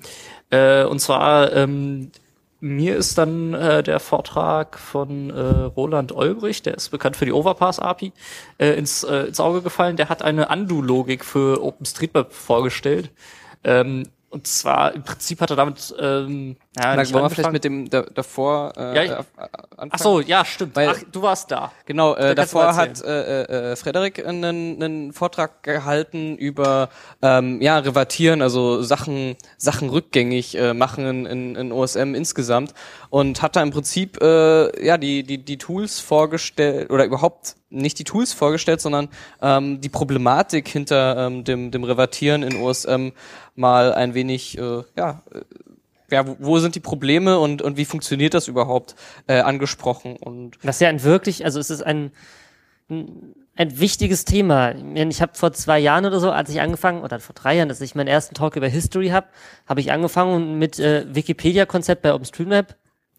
[0.51, 2.13] Äh, und zwar, ähm,
[2.61, 7.33] mir ist dann äh, der Vortrag von äh, Roland Olbrich, der ist bekannt für die
[7.33, 8.13] Overpass-API,
[8.59, 9.97] äh, ins, äh, ins Auge gefallen.
[9.97, 13.11] Der hat eine Undo-Logik für OpenStreetMap vorgestellt.
[13.65, 17.65] Ähm, und zwar im Prinzip hat er damit ähm, ja, nicht wollen wir vielleicht mit
[17.65, 19.15] dem da, davor äh, Ja, ich- äh,
[19.77, 19.91] anfangen?
[19.93, 20.77] Ach so, ja, stimmt.
[20.77, 21.73] Weil- Ach, du warst da.
[21.87, 26.91] Genau, äh, davor hat äh, äh, Frederik einen, einen Vortrag gehalten über
[27.23, 32.75] ähm, ja Revertieren, also Sachen Sachen rückgängig äh, machen in, in OSM insgesamt
[33.11, 37.99] und hat da im Prinzip äh, ja die die die Tools vorgestellt oder überhaupt nicht
[37.99, 39.09] die Tools vorgestellt, sondern
[39.43, 43.09] ähm, die Problematik hinter ähm, dem dem Revertieren in OSM
[43.55, 45.41] mal ein wenig äh, ja äh,
[46.11, 48.95] ja, wo, sind die Probleme und, und wie funktioniert das überhaupt
[49.27, 52.13] äh, angesprochen und Das ist ja ein wirklich, also es ist ein,
[52.89, 54.75] ein, ein wichtiges Thema.
[54.95, 57.81] Ich habe vor zwei Jahren oder so, als ich angefangen, oder vor drei Jahren, dass
[57.81, 59.27] ich meinen ersten Talk über History habe,
[59.67, 62.77] habe ich angefangen mit äh, Wikipedia-Konzept bei OpenStreetMap.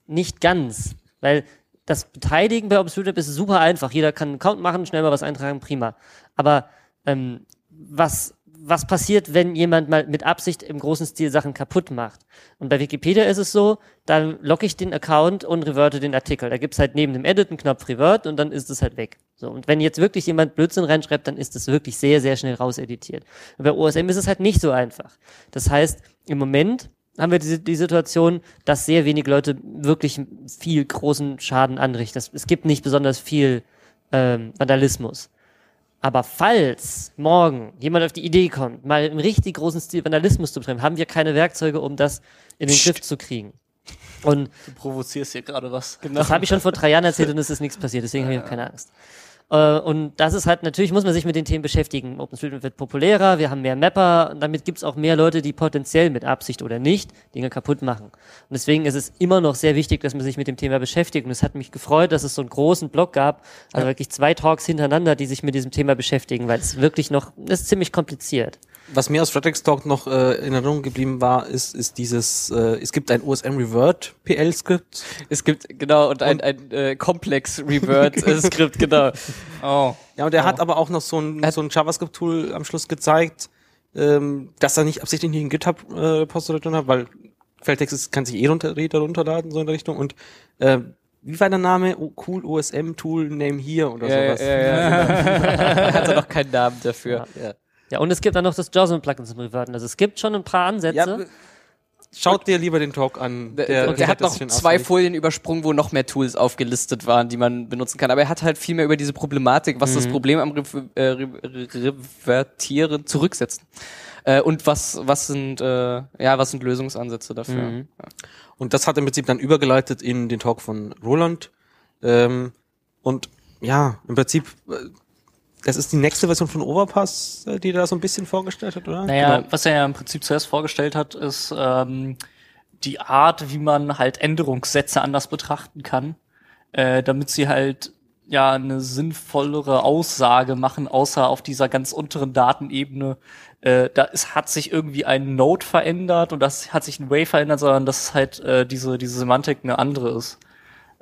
[0.07, 1.43] Nicht ganz, weil
[1.89, 3.91] das Beteiligen bei OpenStreetMap ist super einfach.
[3.91, 5.95] Jeder kann einen Account machen, schnell mal was eintragen, prima.
[6.36, 6.69] Aber
[7.06, 12.19] ähm, was was passiert, wenn jemand mal mit Absicht im großen Stil Sachen kaputt macht.
[12.60, 16.49] Und bei Wikipedia ist es so, dann logge ich den Account und reverte den Artikel.
[16.49, 19.17] Da gibt's halt neben dem Edit einen Knopf Revert und dann ist es halt weg.
[19.36, 22.56] So, und wenn jetzt wirklich jemand Blödsinn reinschreibt, dann ist es wirklich sehr, sehr schnell
[22.56, 23.23] rauseditiert.
[23.58, 25.17] Und bei OSM ist es halt nicht so einfach.
[25.52, 30.19] Das heißt, im Moment haben wir die, die Situation, dass sehr wenig Leute wirklich
[30.60, 32.15] viel großen Schaden anrichten.
[32.15, 33.63] Das, es gibt nicht besonders viel
[34.12, 35.29] ähm, Vandalismus.
[36.01, 40.62] Aber falls morgen jemand auf die Idee kommt, mal im richtig großen Stil Vandalismus zu
[40.62, 42.21] betreiben, haben wir keine Werkzeuge, um das
[42.58, 43.53] in den Griff zu kriegen.
[44.23, 45.99] Und Du provozierst hier gerade was.
[45.99, 46.19] Genau.
[46.19, 48.36] das habe ich schon vor drei Jahren erzählt und es ist nichts passiert, deswegen habe
[48.36, 48.91] ich auch keine Angst.
[49.51, 52.19] Äh, und das ist halt, natürlich muss man sich mit den Themen beschäftigen.
[52.19, 56.09] OpenStreetMap wird populärer, wir haben mehr Mapper, und damit gibt's auch mehr Leute, die potenziell
[56.09, 58.05] mit Absicht oder nicht Dinge kaputt machen.
[58.05, 61.25] Und deswegen ist es immer noch sehr wichtig, dass man sich mit dem Thema beschäftigt.
[61.25, 64.33] Und es hat mich gefreut, dass es so einen großen Blog gab, also wirklich zwei
[64.33, 68.59] Talks hintereinander, die sich mit diesem Thema beschäftigen, weil es wirklich noch, ist ziemlich kompliziert.
[68.93, 72.80] Was mir aus Fredericks Talk noch äh, in Erinnerung geblieben war, ist, ist dieses, äh,
[72.82, 75.04] es gibt ein OSM Revert PL-Skript.
[75.30, 79.12] Es gibt, genau, und ein, ein äh, Komplex Revert äh, Skript, genau.
[79.62, 79.95] Oh.
[80.17, 83.49] Ja, und er hat aber auch noch so ein, so ein JavaScript-Tool am Schluss gezeigt,
[83.95, 87.06] ähm, dass er nicht absichtlich nicht ein GitHub-Repository drin hat, weil
[87.62, 89.97] Quelltext ist, kann sich eh runter, runterladen, so in der Richtung.
[89.97, 90.15] Und
[90.60, 90.80] äh,
[91.21, 91.97] wie war der Name?
[91.97, 94.41] Oh, cool OSM Tool Name hier oder Ja, sowas.
[94.41, 95.93] ja, ja, genau.
[95.93, 97.28] hat er noch keinen Namen dafür.
[97.41, 97.54] Ja.
[97.91, 99.73] Ja, und es gibt dann noch das JAWSM-Plugin zum Reverten.
[99.73, 100.97] Also es gibt schon ein paar Ansätze.
[100.97, 101.25] Ja,
[102.15, 103.56] schaut dir lieber den Talk an.
[103.56, 104.80] Der, der, erklärt hat das noch zwei.
[104.80, 108.12] Folien übersprungen, wo noch mehr Tools aufgelistet waren, die man benutzen kann.
[108.12, 110.63] Aber er hat halt viel mehr über diese Problematik, was das Problem am Re
[110.95, 113.63] äh, Re Re Revertieren zurücksetzen.
[114.23, 117.63] Äh, und was, was sind, äh, ja, was sind Lösungsansätze dafür?
[117.63, 117.88] Mhm.
[118.58, 121.52] Und das hat im Prinzip dann übergeleitet in den Talk von Roland.
[122.04, 122.52] Ähm,
[123.02, 123.30] und
[123.62, 124.73] ja, im Prinzip, äh,
[125.63, 128.76] das ist die nächste Version von Overpass, äh, die er da so ein bisschen vorgestellt
[128.76, 129.06] hat, oder?
[129.06, 129.52] Naja, Genau.
[129.52, 132.17] was er ja im Prinzip zuerst vorgestellt hat, ist ähm,
[132.84, 136.15] die Art, wie man halt Änderungssätze anders betrachten kann,
[136.72, 137.91] äh, damit sie halt
[138.28, 143.17] ja eine sinnvollere Aussage machen, außer auf dieser ganz unteren Datenebene.
[143.62, 147.26] Äh, da ist, hat sich irgendwie ein Node verändert und das hat sich ein Way
[147.26, 150.38] verändert, sondern dass halt äh, diese, diese Semantik eine andere ist.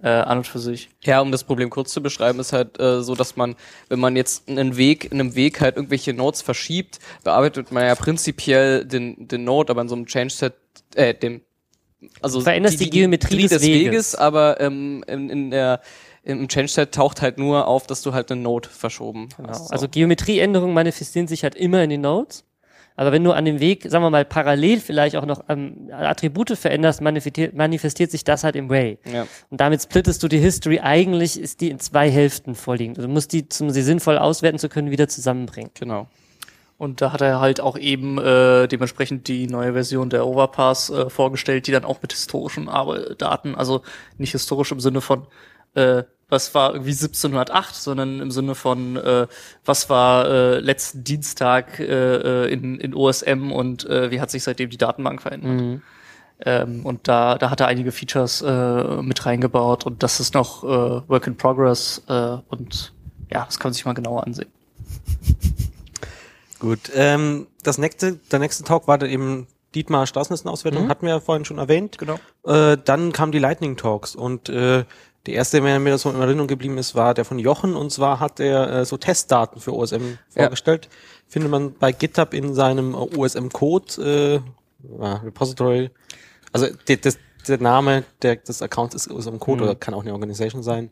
[0.03, 0.89] Äh, an und für sich.
[1.03, 3.55] Ja, um das Problem kurz zu beschreiben, ist halt äh, so, dass man,
[3.89, 7.95] wenn man jetzt einen Weg, in einem Weg halt irgendwelche Nodes verschiebt, bearbeitet man ja
[7.95, 10.53] prinzipiell den, den Node, aber in so einem Change-Set,
[10.93, 11.41] äh, dem,
[12.21, 14.13] also Du veränderst die Geometrie des Weges.
[14.13, 15.81] aber ähm, in, in der
[16.23, 19.49] im Change-Set taucht halt nur auf, dass du halt einen Node verschoben Genau.
[19.49, 19.69] hast.
[19.69, 19.71] So.
[19.71, 22.43] Also Geometrieänderungen manifestieren sich halt immer in den Nodes.
[22.97, 26.57] Aber wenn du an dem Weg, sagen wir mal, parallel vielleicht auch noch ähm, Attribute
[26.57, 28.97] veränderst, manifestiert, manifestiert sich das halt im Way.
[29.05, 29.27] ja.
[29.49, 30.79] Und damit splittest du die History.
[30.79, 32.97] Eigentlich ist die in zwei Hälften vorliegend.
[32.97, 35.71] Du musst die, um sie sinnvoll auswerten zu können, wieder zusammenbringen.
[35.79, 36.07] genau.
[36.79, 41.09] Und da hat er halt auch eben äh, dementsprechend die neue Version der Overpass äh,
[41.09, 42.67] vorgestellt, die dann auch mit historischen
[43.17, 43.81] Daten, also
[44.17, 45.25] nicht historisch im Sinne von,
[45.73, 49.27] äh, was war irgendwie 1708, sondern im Sinne von, äh,
[49.65, 51.85] was war äh, letzten Dienstag äh,
[52.45, 55.81] äh, in, in OSM und äh, wie hat sich seitdem die Datenbank verändert.
[56.39, 60.63] Ähm, und da, da hat er einige Features äh, mit reingebaut und das ist noch
[60.63, 60.67] äh,
[61.07, 62.93] Work in Progress äh, und
[63.31, 64.49] ja, das kann man sich mal genauer ansehen.
[66.59, 66.91] Gut.
[66.93, 71.45] Ähm, das nächste, der nächste Talk war dann eben Dietmar Straßennetzen-Auswertung, hatten wir ja vorhin
[71.45, 71.97] schon erwähnt.
[71.97, 72.19] Genau.
[72.45, 74.85] Äh, dann kamen die Lightning Talks und äh,
[75.27, 78.19] der erste, der mir so in Erinnerung geblieben ist, war der von Jochen und zwar
[78.19, 80.43] hat er äh, so Testdaten für OSM Ja.
[80.43, 80.89] vorgestellt.
[81.27, 84.41] Findet man bei GitHub in seinem äh, OSM-Code,
[84.89, 85.89] äh, ja, Repository.
[86.53, 90.63] Also der, das, der Name der, des Accounts ist OSM-Code oder kann auch eine Organisation
[90.63, 90.89] sein.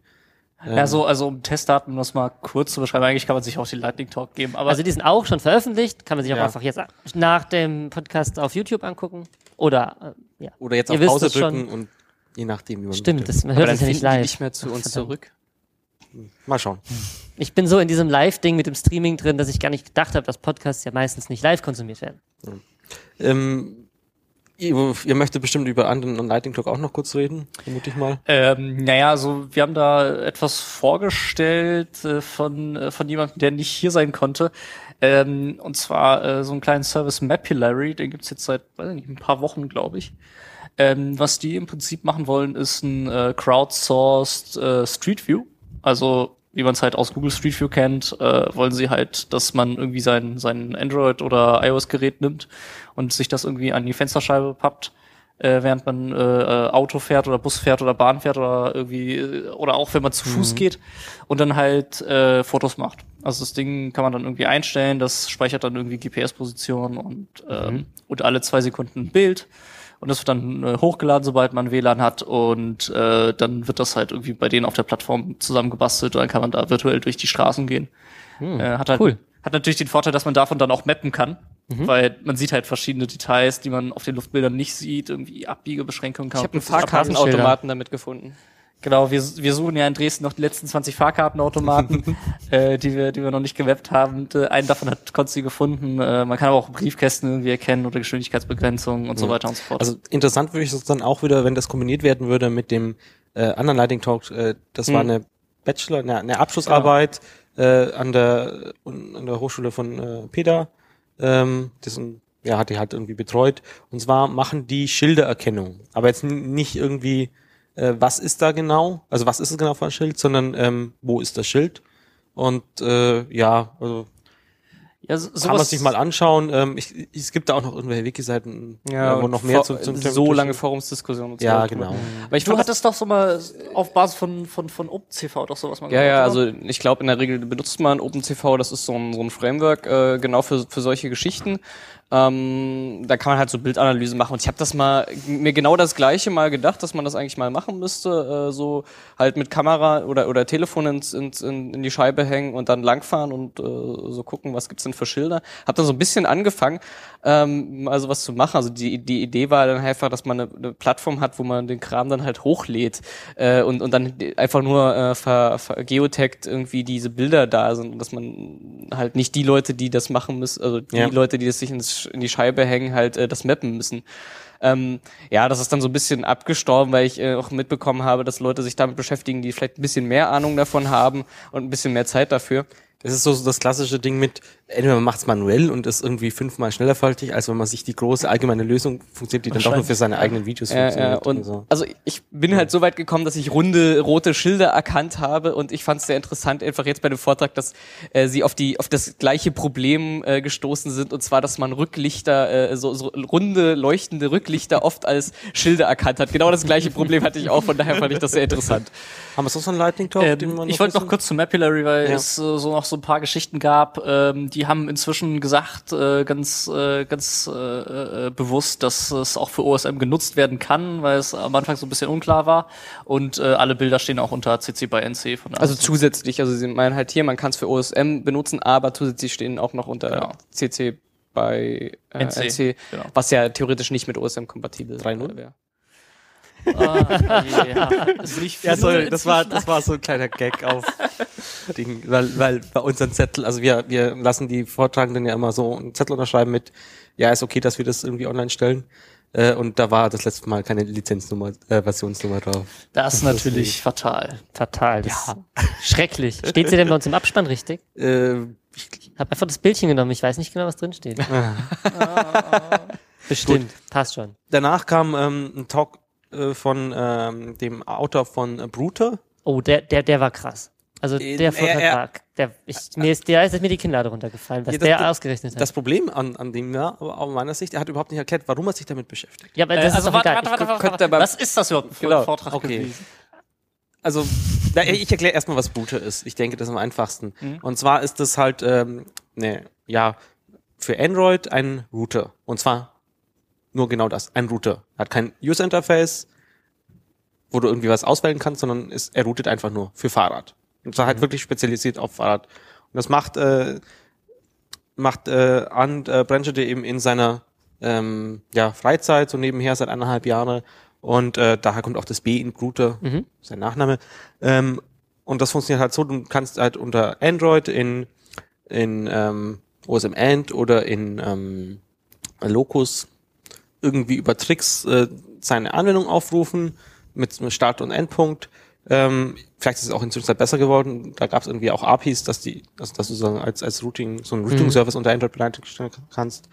[0.66, 3.44] Ähm, Ja, so, also um Testdaten, um das mal kurz zu beschreiben, eigentlich kann man
[3.44, 6.24] sich auch den Lightning Talk geben, aber Also die sind auch schon veröffentlicht, kann man
[6.24, 6.46] sich auch Ja.
[6.46, 6.80] einfach jetzt
[7.14, 9.24] nach dem Podcast auf YouTube angucken.
[9.58, 10.52] Oder, äh, ja.
[10.60, 11.54] Oder jetzt Ihr auf wisst Pause es schon.
[11.54, 11.88] drücken und
[12.36, 14.22] je nachdem, wie man Stimmt, das, man hört es ja nicht live.
[14.22, 14.94] nicht mehr zu uns Verdammt.
[14.94, 15.32] zurück.
[16.46, 16.80] Mal schauen.
[17.38, 20.16] Ich bin so in diesem Live-Ding mit dem Streaming drin, dass ich gar nicht gedacht
[20.16, 22.22] habe, dass Podcasts ja meistens nicht live konsumiert werden.
[23.20, 23.88] Ähm,
[24.58, 27.98] ihr, ihr möchtet bestimmt über anderen und Lightning Talk auch noch kurz reden, vermute ich
[27.98, 28.20] mal.
[28.28, 33.70] Ähm, naja, also wir haben da etwas vorgestellt äh, von, äh, von jemandem, der nicht
[33.70, 34.52] hier sein konnte.
[35.02, 38.96] Ähm, und zwar äh, so einen kleinen Service Mapillary, den gibt's jetzt seit weiß ich
[38.96, 40.14] nicht, ein paar Wochen, glaube ich.
[40.78, 45.44] Ähm, was die im Prinzip machen wollen, ist ein äh, crowdsourced äh, Street View.
[45.82, 49.54] Also wie man es halt aus Google Street View kennt, äh, wollen sie halt, dass
[49.54, 52.48] man irgendwie sein, sein Android- oder iOS-Gerät nimmt
[52.96, 54.92] und sich das irgendwie an die Fensterscheibe pappt
[55.38, 59.18] äh, während man äh, äh, Auto fährt oder Bus fährt oder Bahn fährt oder irgendwie
[59.18, 60.80] äh, oder auch wenn man zu Fuß geht
[61.28, 63.00] und dann halt äh, Fotos macht.
[63.22, 67.86] Also das Ding kann man dann irgendwie einstellen, das speichert dann irgendwie GPS-Position und ähm,
[68.08, 69.48] und alle zwei Sekunden ein Bild
[70.00, 73.96] und das wird dann äh, hochgeladen, sobald man WLAN hat und äh, dann wird das
[73.96, 77.18] halt irgendwie bei denen auf der Plattform zusammengebastelt und dann kann man da virtuell durch
[77.18, 77.88] die Straßen gehen.
[78.42, 79.18] äh, hat halt, cool.
[79.44, 82.68] Hat natürlich den Vorteil, dass man davon dann auch mappen kann, weil man sieht halt
[82.68, 86.62] verschiedene Details, die man auf den Luftbildern nicht sieht, irgendwie Abbiegebeschränkungen kann Ich habe einen.
[86.62, 88.36] Fahrkartenautomaten damit gefunden.
[88.86, 92.16] Genau, wir, wir suchen ja in Dresden noch die letzten 20 Fahrkartenautomaten,
[92.52, 94.30] äh, die wir, die wir noch nicht gewappt haben.
[94.36, 96.00] Äh, einen davon hat Konzi gefunden.
[96.00, 99.64] Äh, man kann aber auch Briefkästen irgendwie erkennen oder Geschwindigkeitsbegrenzungen und so weiter und so
[99.64, 99.82] fort.
[99.82, 102.96] Also interessant würde ich es dann auch wieder, wenn das kombiniert werden würde mit dem
[103.34, 104.30] äh, anderen Lightning Talk.
[104.30, 105.10] Äh, das war Hm.
[105.10, 105.26] eine
[105.64, 107.22] Bachelor, eine, eine Abschlussarbeit
[107.58, 110.68] äh, an der an der Hochschule von äh, Peda.
[111.20, 113.64] Ähm, das ein, ja, hat die halt irgendwie betreut.
[113.90, 115.80] Und zwar machen die Schildererkennung.
[115.94, 117.32] Aber jetzt nicht irgendwie,
[117.76, 119.06] äh, was ist da genau?
[119.10, 121.82] Also was ist es genau für ein Schild, sondern ähm, wo ist das Schild?
[122.34, 124.08] Und äh, ja, also
[125.08, 126.50] ja, so, kann man sich mal anschauen.
[126.52, 129.80] Ähm, ich, ich, es gibt da auch noch irgendwelche Wiki-Seiten, äh, wo noch mehr zum
[129.80, 130.54] Thema so lange.
[130.54, 131.46] Forumsdiskussionen und so.
[131.46, 131.96] Ja, genau.
[132.26, 133.40] Aber ich Du hattest doch so mal
[133.74, 136.48] auf Basis von, von, von OpenCV doch sowas mal Ja, ja, gemacht, oder?
[136.48, 139.30] also ich glaube, in der Regel benutzt man OpenCV, das ist so ein, so ein
[139.30, 141.60] Framework äh, genau für, für solche Geschichten.
[142.12, 144.34] Ähm, da kann man halt so Bildanalysen machen.
[144.34, 147.38] Und ich habe das mal, mir genau das gleiche mal gedacht, dass man das eigentlich
[147.38, 148.50] mal machen müsste.
[148.50, 148.84] Äh, so
[149.18, 152.84] halt mit Kamera oder, oder Telefon ins, ins, in, in die Scheibe hängen und dann
[152.84, 155.42] langfahren und äh, so gucken, was gibt's denn für Schilder.
[155.66, 156.80] Hab dann so ein bisschen angefangen,
[157.26, 158.56] ähm, mal sowas zu machen.
[158.56, 161.68] Also die, die Idee war dann einfach, dass man eine, eine Plattform hat, wo man
[161.68, 163.02] den Kram dann halt hochlädt
[163.36, 167.94] äh, und, und dann einfach nur äh, ver, ver geotaggt irgendwie diese Bilder da sind
[167.94, 171.08] und dass man halt nicht die Leute, die das machen müssen, also die Ja.
[171.08, 174.04] Leute, die das sich ins, in die Scheibe hängen, halt äh, das mappen müssen.
[174.62, 175.00] Ähm,
[175.32, 178.40] ja, das ist dann so ein bisschen abgestorben, weil ich äh, auch mitbekommen habe, dass
[178.40, 181.92] Leute sich damit beschäftigen, die vielleicht ein bisschen mehr Ahnung davon haben und ein bisschen
[181.94, 182.66] mehr Zeit dafür.
[183.04, 186.04] Das ist so so das klassische Ding mit, entweder man macht es manuell und ist
[186.04, 189.62] irgendwie fünfmal schneller faltig, als wenn man sich die große allgemeine Lösung funktioniert, die dann
[189.62, 191.26] doch nur für seine eigenen Videos Ja, ja, funktioniert.
[191.28, 191.66] und so.
[191.70, 195.72] also ich bin halt so weit gekommen, dass ich runde rote Schilder erkannt habe und
[195.72, 197.74] ich fand es sehr interessant, einfach jetzt bei dem Vortrag, dass
[198.12, 201.72] äh, sie auf die auf das gleiche Problem äh, gestoßen sind und zwar, dass man
[201.72, 206.32] Rücklichter, äh, so, so runde leuchtende Rücklichter oft als Schilder erkannt hat.
[206.34, 208.92] Genau das gleiche Problem hatte ich auch, von daher fand ich das sehr interessant.
[209.38, 210.40] Haben wir sonst noch einen Lightning Talk?
[210.40, 212.16] den Ähm, ich wollte noch kurz zu Mapillary, weil Ja.
[212.16, 214.02] es äh, so noch so ein paar Geschichten gab.
[214.06, 219.50] Ähm, die haben inzwischen gesagt, äh, ganz äh, ganz äh, äh, bewusst, dass es auch
[219.50, 222.68] für OSM genutzt werden kann, weil es am Anfang so ein bisschen unklar war.
[223.04, 225.38] Und äh, alle Bilder stehen auch unter CC by NC.
[225.38, 228.62] Von daher Also zusätzlich, also sie meinen halt hier, man kann es für OSM benutzen,
[228.64, 230.32] aber zusätzlich stehen auch noch unter Genau.
[230.52, 230.98] CC
[231.34, 233.04] bei äh, NC, NC, genau.
[233.14, 235.36] was ja theoretisch nicht mit OSM kompatibel 3.0?
[235.36, 235.54] wäre.
[236.74, 237.90] Ah, ja,
[238.64, 240.86] Ja, sorry, das war, das war so ein kleiner Gag auf
[241.78, 245.78] Ding, weil, weil bei unseren Zettel, also wir, wir lassen die Vortragenden ja immer so
[245.78, 246.72] einen Zettel unterschreiben mit,
[247.18, 248.86] ja, ist okay, dass wir das irgendwie online stellen.
[249.34, 252.66] Äh, und da war das letzte Mal keine Lizenznummer, äh, Versionsnummer drauf.
[252.94, 254.40] Das ist natürlich fatal.
[254.54, 255.02] Fatal.
[255.02, 256.38] Das ist schrecklich.
[256.38, 257.82] Steht sie denn bei uns im Abspann richtig?
[257.98, 258.44] Äh,
[258.76, 260.12] ich, habe einfach das Bildchen genommen.
[260.12, 261.18] Ich weiß nicht genau, was drin steht.
[263.30, 263.72] Bestimmt.
[263.90, 264.36] Passt schon.
[264.50, 266.00] danach kam ähm, ein Talk
[266.36, 269.20] äh, von ähm, dem Autor von äh, Bruder.
[269.44, 270.72] Oh, der, der, der war krass.
[271.02, 273.78] Also Äh, der er- Vortrag er- war, der, ich, mir ist, der ist mir die
[273.78, 275.62] Kinnlade runtergefallen, was Ja, das- der ausgerechnet hat.
[275.62, 278.66] Das Problem an, an dem ja, aus meiner Sicht, er hat überhaupt nicht erklärt, warum
[278.68, 279.56] er sich damit beschäftigt.
[279.56, 280.46] ja, aber das Äh, ist also doch warte, egal.
[280.46, 281.24] warte, warte, warte, warte.
[281.24, 282.80] Was ist das überhaupt für Genau, ein Vortrag okay.
[282.80, 283.06] gewesen?
[284.02, 284.26] Also,
[284.76, 286.26] na, ich erkläre erstmal, was Booter ist.
[286.28, 287.34] Ich denke, das ist am einfachsten.
[287.64, 290.16] Und zwar ist das halt, ähm, ne, ja,
[290.78, 292.34] für Android ein Router.
[292.46, 292.95] Und zwar
[293.76, 294.84] nur genau das, ein Router.
[294.98, 296.28] Hat kein User Interface,
[297.52, 300.56] wo du irgendwie was auswählen kannst, sondern es, er routet einfach nur für Fahrrad.
[300.84, 302.46] Und zwar halt wirklich spezialisiert auf Fahrrad.
[302.48, 303.80] Und das macht, äh,
[304.96, 307.44] macht äh, Arndt äh, Brentschede eben in seiner
[307.82, 310.62] ähm, ja, Freizeit, so nebenher seit eineinhalb Jahren.
[311.02, 313.26] Und äh, daher kommt auch das B in Router, Mhm.
[313.42, 314.00] sein Nachname.
[314.42, 314.82] Ähm,
[315.24, 318.06] und das funktioniert halt so, du kannst halt unter Android in,
[318.70, 321.80] in ähm, OSM Ant oder in ähm,
[322.42, 323.08] Locus
[323.86, 325.08] irgendwie über Tricks äh,
[325.40, 326.78] seine Anwendung aufrufen
[327.14, 328.50] mit einem Start- und Endpunkt.
[328.90, 331.14] Ähm, vielleicht ist es auch inzwischen besser geworden.
[331.16, 334.24] Da gab es irgendwie auch APIs, dass die, dass, dass du so als, als Routing,
[334.24, 336.50] so einen Routing-Service unter Android bereitstellen kannst.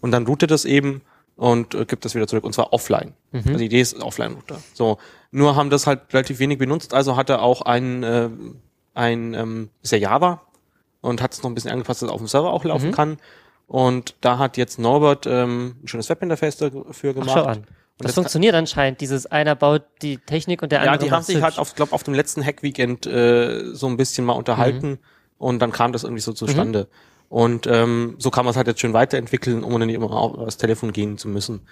[0.00, 1.02] Und dann routet das eben
[1.36, 2.44] und äh, gibt das wieder zurück.
[2.44, 3.12] Und zwar offline.
[3.46, 4.60] Also die Idee ist Offline-Router.
[4.74, 4.98] So.
[5.30, 8.30] Nur haben das halt relativ wenig benutzt, also hat er auch ein, äh,
[8.94, 10.42] ein ähm, ist ja Java
[11.02, 13.18] und hat es noch ein bisschen angepasst, dass es auf dem Server auch laufen kann.
[13.66, 17.30] Und da hat jetzt Norbert ähm, ein schönes Webinterface dafür Ach, gemacht.
[17.34, 17.58] schau an.
[17.58, 17.66] Und
[17.98, 19.00] Das jetzt funktioniert anscheinend.
[19.00, 21.92] Dieses einer baut die Technik und der ja, andere die haben sich halt auf, glaub,
[21.92, 24.98] auf dem letzten Hack-Weekend äh, so ein bisschen mal unterhalten Mhm.
[25.38, 26.88] und dann kam das irgendwie so zustande.
[27.28, 30.36] Und ähm, so kann man es halt jetzt schön weiterentwickeln, um dann nicht immer auf
[30.44, 31.62] das Telefon gehen zu müssen.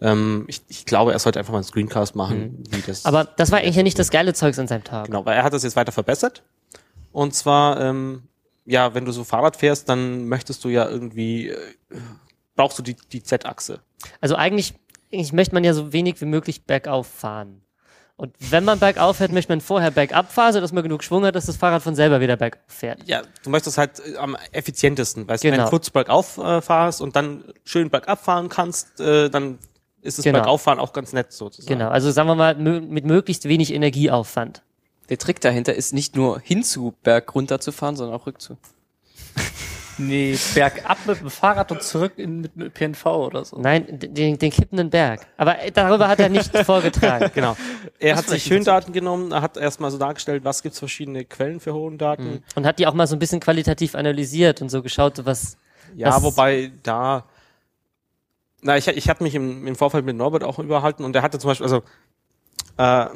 [0.00, 3.04] Ähm, ich, ich glaube, er sollte einfach mal einen Screencast machen, wie das.
[3.04, 3.08] Mhm.
[3.08, 5.06] Aber das war eigentlich ja nicht das geile Zeugs an seinem Tag.
[5.06, 6.42] Genau, weil er hat das jetzt weiter verbessert.
[7.12, 8.22] Und zwar, ähm,
[8.64, 11.56] ja, wenn du so Fahrrad fährst, dann möchtest du ja irgendwie, äh,
[12.56, 13.80] brauchst du die, die Z-Achse.
[14.20, 14.74] Also eigentlich,
[15.12, 17.62] eigentlich möchte man ja so wenig wie möglich bergauf fahren.
[18.16, 21.34] Und wenn man bergauf fährt, möchte man vorher bergab fahren, sodass man genug Schwung hat,
[21.34, 23.00] dass das Fahrrad von selber wieder bergauf fährt.
[23.08, 25.64] Ja, du möchtest halt äh, am effizientesten, weißt du, wenn Genau.
[25.64, 29.58] du kurz bergauf äh, fahrst und dann schön bergab fahren kannst, äh, dann
[30.02, 30.38] ist das Genau.
[30.38, 31.78] Bergauffahren auch ganz nett sozusagen.
[31.78, 34.62] Genau, also sagen wir mal, mit möglichst wenig Energieaufwand.
[35.12, 38.56] Der Trick dahinter ist nicht nur hinzu berg runter zu fahren, sondern auch rückzu.
[39.98, 43.58] Nee, bergab mit dem Fahrrad und zurück in, mit, mit ÖPNV oder so.
[43.60, 45.26] Nein, den, den kippenden Berg.
[45.36, 47.30] Aber äh, darüber hat er nicht vorgetragen.
[47.34, 47.58] Genau.
[47.98, 51.26] Er hat sich vielleicht schön Daten genommen, er hat erstmal so dargestellt, was gibt's verschiedene
[51.26, 52.42] Quellen für hohen Daten.
[52.54, 55.58] Und hat die auch mal so ein bisschen qualitativ analysiert und so geschaut, was.
[55.94, 57.26] Ja, Das- wobei da,
[58.62, 61.38] na, ich, ich habe mich im, im Vorfeld mit Norbert auch überhalten und er hatte
[61.38, 61.82] zum Beispiel, also
[62.78, 63.06] äh,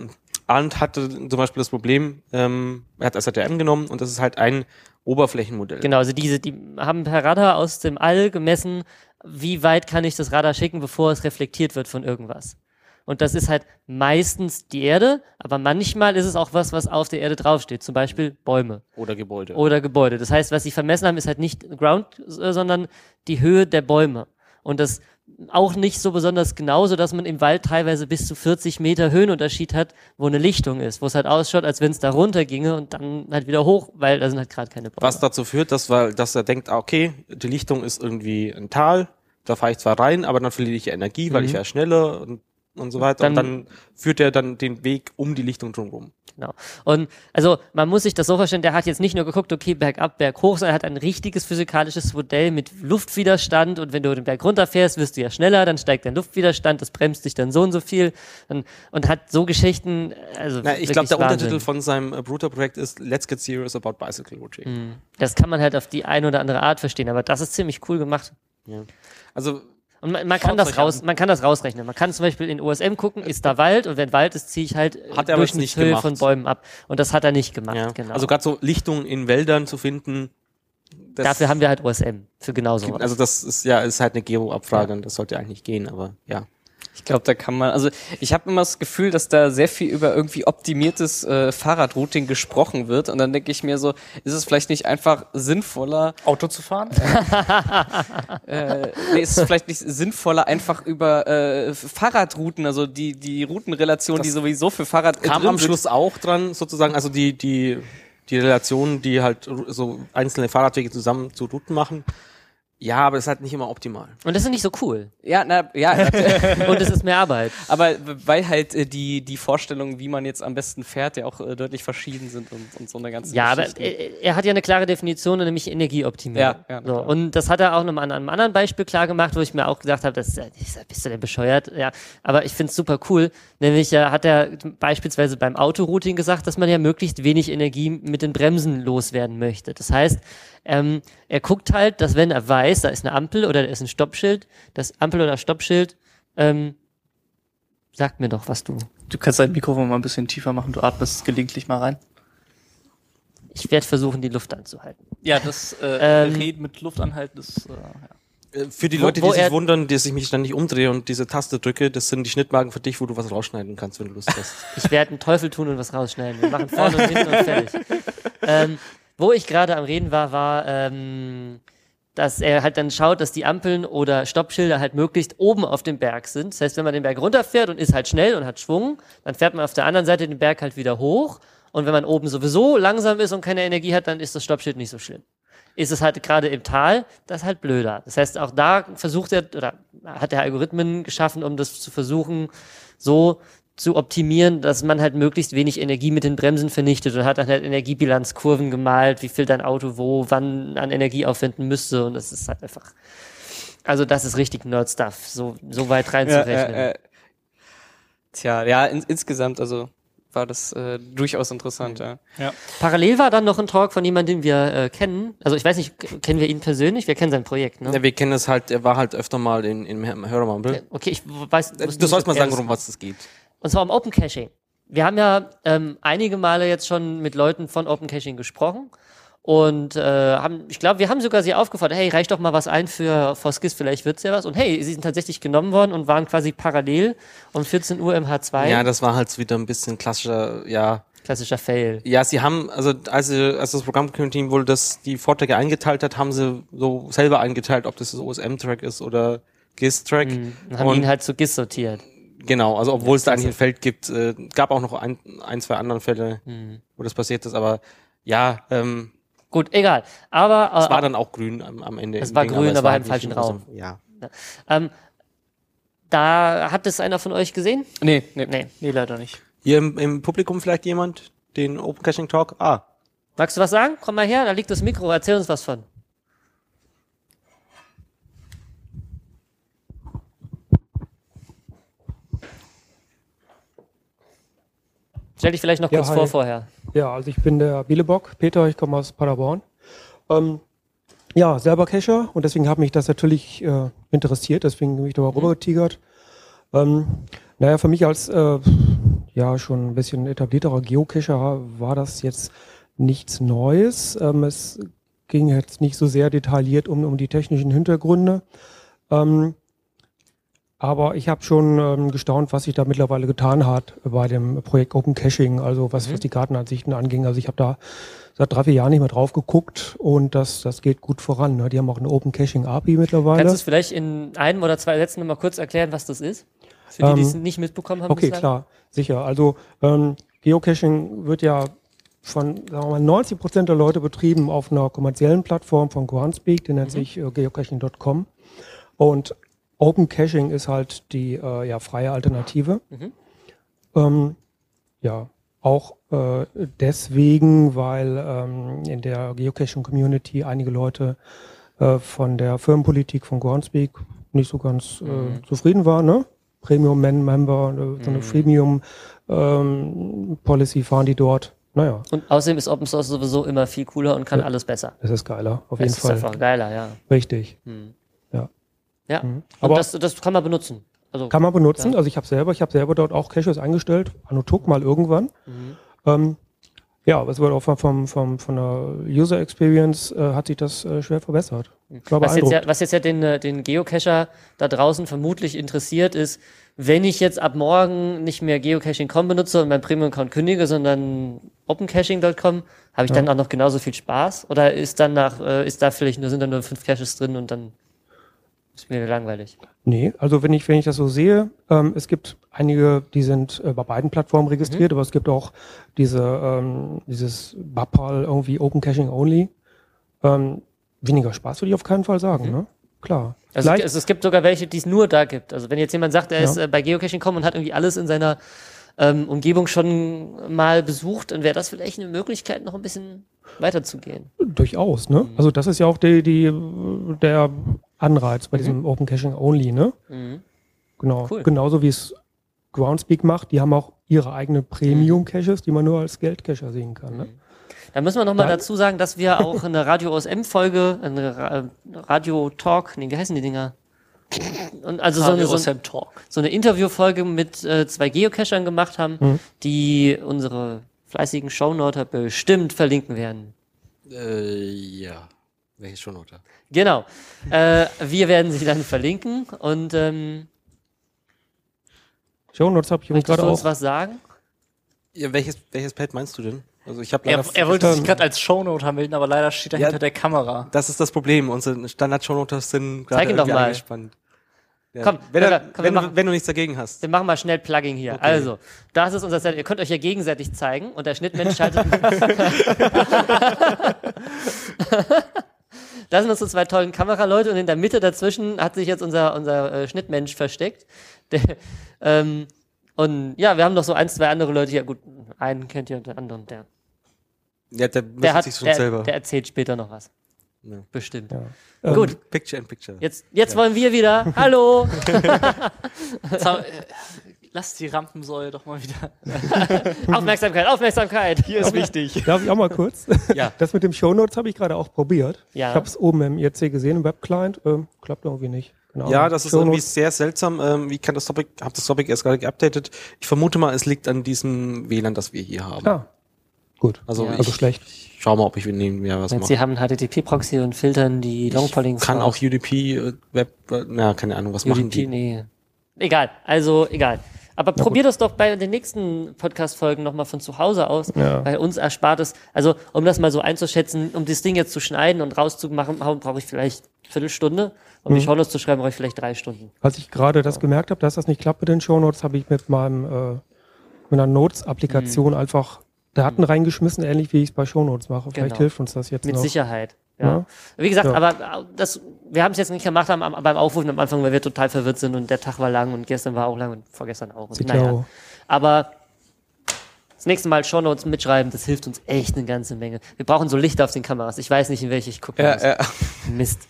[0.46, 4.38] Arndt hatte zum Beispiel das Problem, ähm, er hat SRTM genommen und das ist halt
[4.38, 4.64] ein
[5.04, 5.80] Oberflächenmodell.
[5.80, 8.82] Genau, also diese, die haben per Radar aus dem All gemessen,
[9.24, 12.56] wie weit kann ich das Radar schicken, bevor es reflektiert wird von irgendwas.
[13.04, 17.08] Und das ist halt meistens die Erde, aber manchmal ist es auch was, was auf
[17.08, 17.84] der Erde draufsteht.
[17.84, 19.54] Zum Beispiel Bäume Oder Gebäude.
[19.54, 20.18] oder Gebäude.
[20.18, 22.88] Das heißt, was sie vermessen haben, ist halt nicht Ground, äh, sondern
[23.28, 24.26] die Höhe der Bäume.
[24.64, 25.00] Und das
[25.48, 29.10] auch nicht so besonders genau, so dass man im Wald teilweise bis zu 40 Meter
[29.10, 32.44] Höhenunterschied hat, wo eine Lichtung ist, wo es halt ausschaut, als wenn es da runter
[32.44, 35.02] ginge und dann halt wieder hoch, weil da sind halt gerade keine Bäume.
[35.02, 38.70] Was dazu führt, dass, weil, dass er denkt, ah, okay, die Lichtung ist irgendwie ein
[38.70, 39.08] Tal,
[39.44, 42.20] da fahre ich zwar rein, aber dann verliere ich ja Energie, weil ich fahre schneller
[42.20, 42.40] und,
[42.76, 43.24] und so weiter.
[43.24, 46.12] Dann- und dann führt er dann den Weg um die Lichtung drumherum.
[46.36, 46.52] Genau.
[46.84, 49.72] Und also man muss sich das so vorstellen, der hat jetzt nicht nur geguckt, okay,
[49.74, 54.24] bergab, berghoch, sondern er hat ein richtiges physikalisches Modell mit Luftwiderstand und wenn du den
[54.24, 57.62] Berg runterfährst, wirst du ja schneller, dann steigt dein Luftwiderstand, das bremst dich dann so
[57.62, 58.12] und so viel
[58.48, 61.38] und, und hat so Geschichten, also Na, ich glaube, der Wahnsinn.
[61.38, 64.96] Untertitel von seinem äh, Bruder-Projekt ist Let's Get Serious About Bicycle Routing.
[65.18, 67.80] Das kann man halt auf die eine oder andere Art verstehen, aber das ist ziemlich
[67.88, 68.34] cool gemacht.
[69.32, 69.62] Also,
[70.00, 71.06] Und man, man kann das raus, an.
[71.06, 71.86] man kann das rausrechnen.
[71.86, 74.64] Man kann zum Beispiel in OSM gucken, ist da Wald und wenn Wald ist, ziehe
[74.64, 76.64] ich halt Hat er Durchschnittshöhe von Bäumen ab.
[76.88, 77.90] Und das hat er nicht gemacht, ja.
[77.92, 78.14] genau.
[78.14, 80.30] Also gerade so Lichtungen in Wäldern zu finden.
[81.14, 83.00] Das, Dafür haben wir halt OSM für genau sowas.
[83.00, 86.46] Also das ist ja ist halt eine Geo-Abfrage und das sollte eigentlich gehen, aber ja.
[86.94, 87.88] Ich glaube, da kann man, also
[88.20, 92.88] ich habe immer das Gefühl, dass da sehr viel über irgendwie optimiertes äh, Fahrradrouting gesprochen
[92.88, 93.94] wird und dann denke ich mir so,
[94.24, 96.90] ist es vielleicht nicht einfach sinnvoller, Auto zu fahren?
[98.46, 104.22] äh, nee, ist es vielleicht nicht sinnvoller, einfach über äh, Fahrradrouten, also die die Routenrelation,
[104.22, 107.78] die sowieso für Fahrrad Kam drin am Schluss auch dran, sozusagen, also die, die,
[108.28, 112.04] die Relation, die halt so einzelne Fahrradwege zusammen zu Routen machen.
[112.78, 114.08] Ja, aber ist halt nicht immer optimal.
[114.24, 115.10] Und das ist nicht so cool.
[115.22, 115.92] Ja, na, ja,
[116.68, 117.50] Und es ist mehr Arbeit.
[117.68, 117.94] aber
[118.26, 121.56] weil halt äh, die die Vorstellungen, wie man jetzt am besten fährt, ja auch äh,
[121.56, 123.82] deutlich verschieden sind und, und so eine ganze Ja, aber Geschichte.
[123.82, 126.56] er, hat ja eine klare Definition, nämlich Energieoptimierung.
[126.68, 129.06] Ja, ja, so, und das hat er auch noch mal an einem anderen Beispiel klar
[129.06, 130.38] gemacht, wo ich mir auch gedacht habe, das ist,
[130.86, 131.72] bist du denn bescheuert?
[131.74, 133.30] Ja, aber ich find's super cool.
[133.58, 138.20] Nämlich äh, hat er beispielsweise beim Autorouting gesagt, dass man ja möglichst wenig Energie mit
[138.20, 139.72] den Bremsen loswerden möchte.
[139.72, 140.18] Das heißt,
[140.68, 143.80] ähm, er guckt halt, dass wenn er weiß, da ist eine Ampel oder da ist
[143.80, 145.96] ein Stoppschild, das Ampel oder Stoppschild,
[146.36, 146.74] ähm,
[147.92, 148.78] sagt mir doch, was du.
[149.08, 151.96] Du kannst dein Mikrofon mal ein bisschen tiefer machen, du atmest gelegentlich mal rein.
[153.54, 155.06] Ich werde versuchen, die Luft anzuhalten.
[155.22, 158.62] Ja, das äh, Ähm, Reden mit Luft anhalten ist, äh, ja.
[158.62, 160.90] Äh, Für die Wo- Leute, wo die sich er- wundern, dass ich mich ständig umdrehe
[160.90, 163.98] und diese Taste drücke, das sind die Schnittmarken für dich, wo du was rausschneiden kannst,
[163.98, 164.54] wenn du Lust hast.
[164.76, 166.42] Ich werde einen Teufel tun und was rausschneiden.
[166.42, 167.80] Wir machen vorne und hinten und fertig.
[168.48, 168.78] Ähm,
[169.18, 171.58] wo ich gerade am Reden war, war, ähm,
[172.16, 175.98] dass er halt dann schaut, dass die Ampeln oder Stoppschilder halt möglichst oben auf dem
[175.98, 176.54] Berg sind.
[176.54, 179.34] Das heißt, wenn man den Berg runterfährt und ist halt schnell und hat Schwung, dann
[179.34, 181.40] fährt man auf der anderen Seite den Berg halt wieder hoch.
[181.72, 184.78] Und wenn man oben sowieso langsam ist und keine Energie hat, dann ist das Stoppschild
[184.78, 185.22] nicht so schlimm.
[185.76, 188.00] Ist es halt gerade im Tal, das halt blöder.
[188.06, 189.74] Das heißt, auch da versucht er, oder
[190.06, 192.48] hat er Algorithmen geschaffen, um das zu versuchen,
[192.96, 193.42] so
[193.76, 197.46] zu optimieren, dass man halt möglichst wenig Energie mit den Bremsen vernichtet und hat dann
[197.46, 202.32] halt Energiebilanzkurven gemalt, wie viel dein Auto wo, wann an Energie aufwenden müsste und das
[202.32, 202.94] ist halt einfach,
[203.84, 206.74] also das ist richtig Nerd-Stuff, so, so weit reinzurechnen.
[206.74, 206.94] äh,
[208.32, 209.90] tja, ja, in, insgesamt, also
[210.32, 212.18] war das äh, durchaus interessant, ja.
[212.80, 215.76] Parallel war dann noch ein Talk von jemandem, den wir äh, kennen, also ich weiß
[215.76, 217.06] nicht, kennen wir ihn persönlich?
[217.08, 217.90] Wir kennen sein Projekt, ne?
[217.92, 220.82] Ja, wir kennen es halt, er war halt öfter mal in, in Hörermumble.
[220.90, 223.16] Okay, ich weiß, Äh, Du nicht, sollst mal sagen, das worum was es geht.
[223.60, 224.50] Und zwar um Open Caching.
[224.88, 228.90] Wir haben ja ähm, einige Male jetzt schon mit Leuten von Open Caching gesprochen
[229.42, 232.66] und äh, haben, ich glaube, wir haben sogar sie aufgefordert, hey, reicht doch mal was
[232.68, 234.44] ein für Foskis, vielleicht wird's ja was.
[234.46, 237.16] Und hey, sie sind tatsächlich genommen worden und waren quasi parallel
[237.52, 238.68] um 14 Uhr im H2.
[238.68, 241.04] Ja, das war halt wieder ein bisschen klassischer, ja.
[241.24, 242.00] Klassischer Fail.
[242.04, 246.16] Ja, sie haben, also als, sie, als das Programmteam wohl das, die Vorträge eingeteilt hat,
[246.16, 249.40] haben sie so selber eingeteilt, ob das das OSM-Track ist oder
[249.74, 250.28] GIS-Track.
[250.70, 252.00] Und haben Und- ihn halt zu GIS sortiert.
[252.46, 255.60] Genau, also obwohl es da eigentlich ein Feld gibt, äh, gab auch noch ein, ein
[255.60, 256.80] zwei andere Fälle, Mhm.
[256.96, 257.80] wo das passiert ist, aber
[258.24, 259.12] ja, ähm,
[259.50, 260.02] Gut, egal.
[260.30, 262.18] Aber es äh, war dann auch grün am, am Ende.
[262.18, 263.62] Es war Ding, grün, es aber war im falschen Raum.
[263.68, 264.00] unserem- Ja.
[264.68, 264.90] ähm,
[266.10, 267.84] da hat es einer von euch gesehen?
[268.00, 268.46] Nee, nee.
[268.46, 268.66] Nee.
[268.80, 269.40] Nee, leider nicht.
[269.62, 272.54] Hier im, im Publikum vielleicht jemand, den Open Caching Talk?
[272.58, 272.82] Ah,
[273.38, 273.96] Magst du was sagen?
[274.00, 275.82] Komm mal her, da liegt das Mikro, erzähl uns was von.
[285.38, 286.16] Stell dich vielleicht noch Ja, kurz hi.
[286.16, 286.66] vor vorher.
[286.94, 289.62] Ja, also ich bin der Bielebock, Peter, ich komme aus Paderborn.
[290.30, 290.60] Ähm,
[291.34, 295.22] ja, selber Cacher und deswegen hat mich das natürlich äh, interessiert, deswegen bin ich da
[295.22, 295.98] mal rübergetigert.
[296.72, 297.06] Ähm,
[297.58, 298.58] naja, für mich als äh,
[299.34, 302.50] ja schon ein bisschen etablierterer Geocacher war das jetzt
[302.96, 304.18] nichts Neues.
[304.20, 304.80] Ähm, es
[305.28, 308.42] ging jetzt nicht so sehr detailliert um, um die technischen Hintergründe.
[309.10, 309.54] Ähm,
[310.78, 314.94] aber ich habe schon ähm, gestaunt, was sich da mittlerweile getan hat bei dem Projekt
[314.94, 317.24] Open Caching, also was, was die Kartenansichten anging.
[317.24, 317.78] Also ich habe da
[318.34, 321.56] seit drei, vier Jahren nicht mehr drauf geguckt und das, das geht gut voran.
[321.56, 321.70] Ne?
[321.70, 323.38] Die haben auch eine Open Caching API mittlerweile.
[323.38, 326.20] Kannst du es vielleicht in einem oder zwei Sätzen noch mal kurz erklären, was das
[326.20, 326.46] ist?
[326.88, 328.10] Für die, die es Ähm, nicht mitbekommen haben.
[328.12, 328.40] Okay, bislang?
[328.40, 329.24] klar, sicher.
[329.24, 331.64] Also ähm, Geocaching wird ja
[332.20, 336.64] von sagen wir mal, 90 Prozent der Leute betrieben auf einer kommerziellen Plattform von Groundspeak,
[336.64, 338.26] die nennt sich äh, geocaching.com.
[338.96, 339.34] Und
[339.78, 342.80] Open Caching ist halt die äh, ja, freie Alternative.
[343.94, 344.36] Ähm,
[345.02, 345.28] ja,
[345.60, 346.46] auch äh,
[346.80, 351.16] deswegen, weil ähm, in der Geocaching-Community einige Leute
[351.78, 353.90] äh, von der Firmenpolitik von Groundspeak
[354.32, 356.06] nicht so ganz äh, zufrieden waren.
[356.06, 356.24] Ne?
[356.62, 358.22] Premium-Member, äh, so eine
[359.28, 361.54] Freemium-Policy fahren die dort.
[361.74, 364.94] Naja, Und außerdem ist Open Source sowieso immer viel cooler und kann alles besser.
[365.02, 366.12] das ist geiler, auf Es jeden ist Fall.
[366.12, 366.88] einfach geiler, ja.
[367.10, 367.58] Richtig.
[367.66, 367.72] Ja.
[369.08, 369.20] Ja.
[369.20, 370.84] Und Aber- das, das kann man benutzen.
[371.12, 371.94] Also, Kann man benutzen.
[371.94, 375.30] Also ich habe selber, ich habe selber dort auch Caches eingestellt, Anotok mal irgendwann.
[375.46, 375.76] Mhm.
[376.04, 376.36] Ähm,
[377.06, 380.84] ja, aber es wird auch vom, vom, von der User Experience äh, hat sich das
[380.84, 381.70] äh, schwer verbessert.
[381.88, 384.28] Ich war was, jetzt ja, was jetzt ja den, äh, den Geocacher
[384.58, 386.40] da draußen vermutlich interessiert ist,
[386.76, 392.64] wenn ich jetzt ab morgen nicht mehr Geocaching.com benutze und mein Premium-Account kündige, sondern opencaching.com,
[392.92, 394.50] habe ich dann auch noch genauso viel Spaß?
[394.50, 397.36] Oder ist dann nach, äh, ist da vielleicht nur, sind da nur fünf Caches drin
[397.36, 397.72] und dann
[398.76, 399.58] ist mir langweilig?
[399.84, 403.62] Nee, also wenn ich, wenn ich das so sehe, ähm, es gibt einige, die sind
[403.64, 405.52] äh, bei beiden Plattformen registriert, aber es gibt auch
[405.96, 409.48] diese, ähm, dieses BAPAL irgendwie Open Caching Only.
[410.22, 410.62] Ähm,
[411.00, 412.66] weniger Spaß würde ich auf keinen Fall sagen, ne?
[413.00, 413.36] Klar.
[413.54, 415.52] Also es, es gibt sogar welche, die es nur da gibt.
[415.52, 416.44] Also wenn jetzt jemand sagt, er Ja.
[416.44, 418.38] ist äh, bei Geocaching.com und hat irgendwie alles in seiner
[418.98, 423.26] ähm, Umgebung schon mal besucht, dann wäre das vielleicht eine Möglichkeit, noch ein bisschen
[423.58, 424.30] weiterzugehen.
[424.38, 425.26] Durchaus, ne?
[425.36, 426.52] Also das ist ja auch die, die,
[427.20, 427.50] der
[427.98, 429.92] Anreiz bei diesem Open Caching Only, ne?
[430.08, 430.40] Mhm.
[430.98, 431.26] Genau.
[431.30, 431.42] Cool.
[431.42, 432.14] Genauso wie es
[432.72, 437.16] Groundspeak macht, die haben auch ihre eigenen Premium-Caches, die man nur als Geldcacher sehen kann.
[437.16, 437.28] Ne?
[437.92, 441.64] Da müssen wir nochmal dazu sagen, dass wir auch eine Radio OSM-Folge, eine Ra äh,
[441.94, 443.74] Radio-Talk, nee, wie heißen die Dinger?
[444.82, 449.38] Und also so eine, so, so eine Interviewfolge mit äh, zwei Geocachern gemacht haben, Mhm.
[449.62, 453.54] die unsere fleißigen Shownoter bestimmt verlinken werden.
[454.10, 455.28] Äh, ja.
[455.78, 456.40] Welche Shownote?
[456.70, 457.04] Genau.
[457.50, 460.48] Äh, wir werden sie dann verlinken und ähm,
[462.52, 463.64] Shownotes habe ich übrigens möchtest gerade du uns auch.
[463.64, 464.20] was sagen?
[465.14, 466.62] Ja, welches, welches Pad meinst du denn?
[466.86, 469.78] Also ich habe Er, er wollte sich gerade als Shownote anmelden, aber leider steht er
[469.80, 469.86] Ja.
[469.88, 470.68] hinter der Kamera.
[470.70, 471.50] Das ist das Problem.
[471.50, 473.64] Unsere Standard-Shownotes sind gerade Zeig ihn doch irgendwie mal.
[473.64, 474.16] eingespannt.
[474.92, 475.02] Ja.
[475.02, 477.02] Komm, wenn, er, komm, wenn, machen- du, wenn du nichts dagegen hast.
[477.02, 478.14] Wir machen mal schnell Plugging hier.
[478.14, 478.22] Okay.
[478.22, 478.58] Also,
[478.94, 479.54] das ist unser Set.
[479.56, 481.84] Ihr könnt euch ja gegenseitig zeigen und der Schnittmensch schaltet.
[486.10, 489.34] das sind unsere zwei tollen Kameraleute und in der Mitte dazwischen hat sich jetzt unser,
[489.34, 490.86] unser äh, Schnittmensch versteckt.
[491.32, 491.40] Der,
[492.00, 492.46] ähm,
[492.94, 494.84] und ja, wir haben noch so ein, zwei andere Leute hier.
[494.84, 494.98] Gut,
[495.38, 496.64] einen kennt ihr und den anderen, der,
[497.70, 499.02] Ja, der, der hat, sich schon der, selber.
[499.02, 500.10] der erzählt später noch was.
[500.62, 500.78] Ja.
[500.90, 501.32] Bestimmt.
[501.32, 501.42] Ja.
[501.82, 502.98] Ähm, Gut, Picture in Picture.
[503.00, 504.32] jetzt, jetzt wollen wir wieder.
[504.36, 504.88] Hallo!
[506.30, 506.62] Äh,
[507.56, 509.10] Lass die Rampensäule doch mal wieder.
[510.14, 511.46] Aufmerksamkeit, Aufmerksamkeit!
[511.46, 512.22] Hier ist wichtig.
[512.26, 513.06] Darf ich auch mal kurz?
[513.34, 513.50] Ja.
[513.56, 515.46] Das mit dem Shownotes habe ich gerade auch probiert.
[515.54, 515.70] Ja.
[515.70, 517.62] Ich habe es oben im IRC gesehen, im Webclient.
[517.64, 518.74] Ähm, klappt irgendwie nicht.
[518.92, 519.10] Genau.
[519.10, 519.94] Ja, das ist irgendwie Shownotes.
[519.94, 520.60] sehr seltsam.
[520.60, 522.90] Ähm, wie kann das Topic, hab das Topic erst gerade geupdatet.
[523.20, 525.86] Ich vermute mal, es liegt an diesem WLAN, das wir hier haben.
[525.88, 526.06] Ah,
[526.78, 527.02] gut.
[527.06, 527.32] Also, Ja.
[527.32, 527.82] ich Also schlecht.
[528.18, 529.44] schau mal, ob ich neben mir was mache.
[529.46, 532.02] Sie haben einen HTTP-Proxy und filtern die Longpollings.
[532.02, 533.52] Kann auch UDP, äh, Web,
[533.88, 535.06] na, keine Ahnung, was machen UDP, die?
[535.06, 535.44] nee.
[535.98, 537.20] Egal, also egal.
[537.58, 541.42] Aber probier das doch bei den nächsten Podcast-Folgen nochmal von zu Hause aus, Ja.
[541.42, 544.80] weil uns erspart es, also um das mal so einzuschätzen, um das Ding jetzt zu
[544.80, 547.72] schneiden und rauszumachen, brauche ich vielleicht eine Viertelstunde.
[548.02, 548.16] Um Mhm.
[548.18, 549.70] die Shownotes zu schreiben, brauche ich vielleicht drei Stunden.
[549.80, 552.50] Als ich gerade das gemerkt habe, dass das nicht klappt mit den Shownotes, habe ich
[552.50, 553.32] mit meinem äh,
[554.10, 555.38] mit einer Notes-Applikation Mhm.
[555.38, 555.80] einfach
[556.16, 558.30] Daten reingeschmissen, ähnlich wie ich es bei Shownotes mache.
[558.30, 558.58] Vielleicht Genau.
[558.58, 559.42] hilft uns das jetzt Mit noch.
[559.42, 559.96] Sicherheit.
[560.18, 560.26] Ja.
[560.26, 560.46] Ja.
[560.78, 561.14] Wie gesagt, Ja.
[561.14, 562.00] aber äh, das,
[562.30, 564.98] wir haben es jetzt nicht gemacht am, beim Aufrufen am Anfang, weil wir total verwirrt
[564.98, 567.50] sind und der Tag war lang und gestern war auch lang und vorgestern auch.
[567.50, 568.04] Und, naja.
[568.48, 568.92] Aber
[570.16, 573.00] das nächste Mal Shownotes mitschreiben, das hilft uns echt eine ganze Menge.
[573.16, 574.38] Wir brauchen so Licht auf den Kameras.
[574.38, 575.62] Ich weiß nicht, in welche ich gucken Ja, muss.
[575.62, 575.76] ja.
[576.30, 576.60] Mist.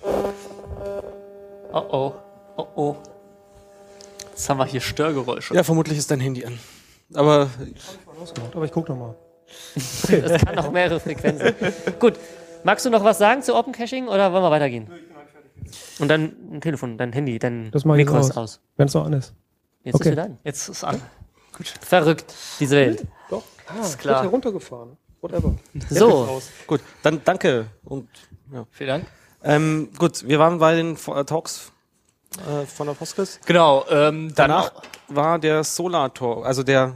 [1.72, 2.12] Oh oh.
[2.56, 2.96] Oh oh.
[4.30, 5.54] Jetzt haben wir hier Störgeräusche.
[5.54, 6.58] Ja, vermutlich ist dein Handy an.
[7.14, 7.48] Aber
[8.52, 9.14] Aber ich gucke nochmal.
[10.10, 11.54] Das kann auch mehrere Frequenzen.
[11.98, 12.14] Gut.
[12.64, 14.90] Magst du noch was sagen zu Open Caching oder wollen wir weitergehen?
[15.98, 18.36] Und dann ein Telefon, dein Handy, dein Das Mikro ist aus.
[18.36, 18.60] aus.
[18.76, 19.34] Wenn es noch an ist.
[19.84, 20.04] Jetzt Okay.
[20.08, 20.38] ist wieder an.
[20.44, 21.00] Jetzt ist an.
[21.80, 23.04] Verrückt, diese Welt.
[23.30, 23.42] Doch.
[23.68, 24.22] Ah, Ist klar.
[24.22, 24.96] Heruntergefahren.
[25.20, 25.54] Whatever.
[25.90, 27.66] So, gut, dann danke.
[27.84, 28.08] Und
[28.52, 28.66] ja.
[28.70, 29.06] Vielen Dank.
[29.42, 31.72] Ähm, gut, wir waren bei den äh, Talks
[32.48, 33.40] äh, von der Postgres.
[33.46, 33.84] Genau.
[33.90, 34.72] Ähm, Danach
[35.08, 36.94] war der Solar Talk, also der.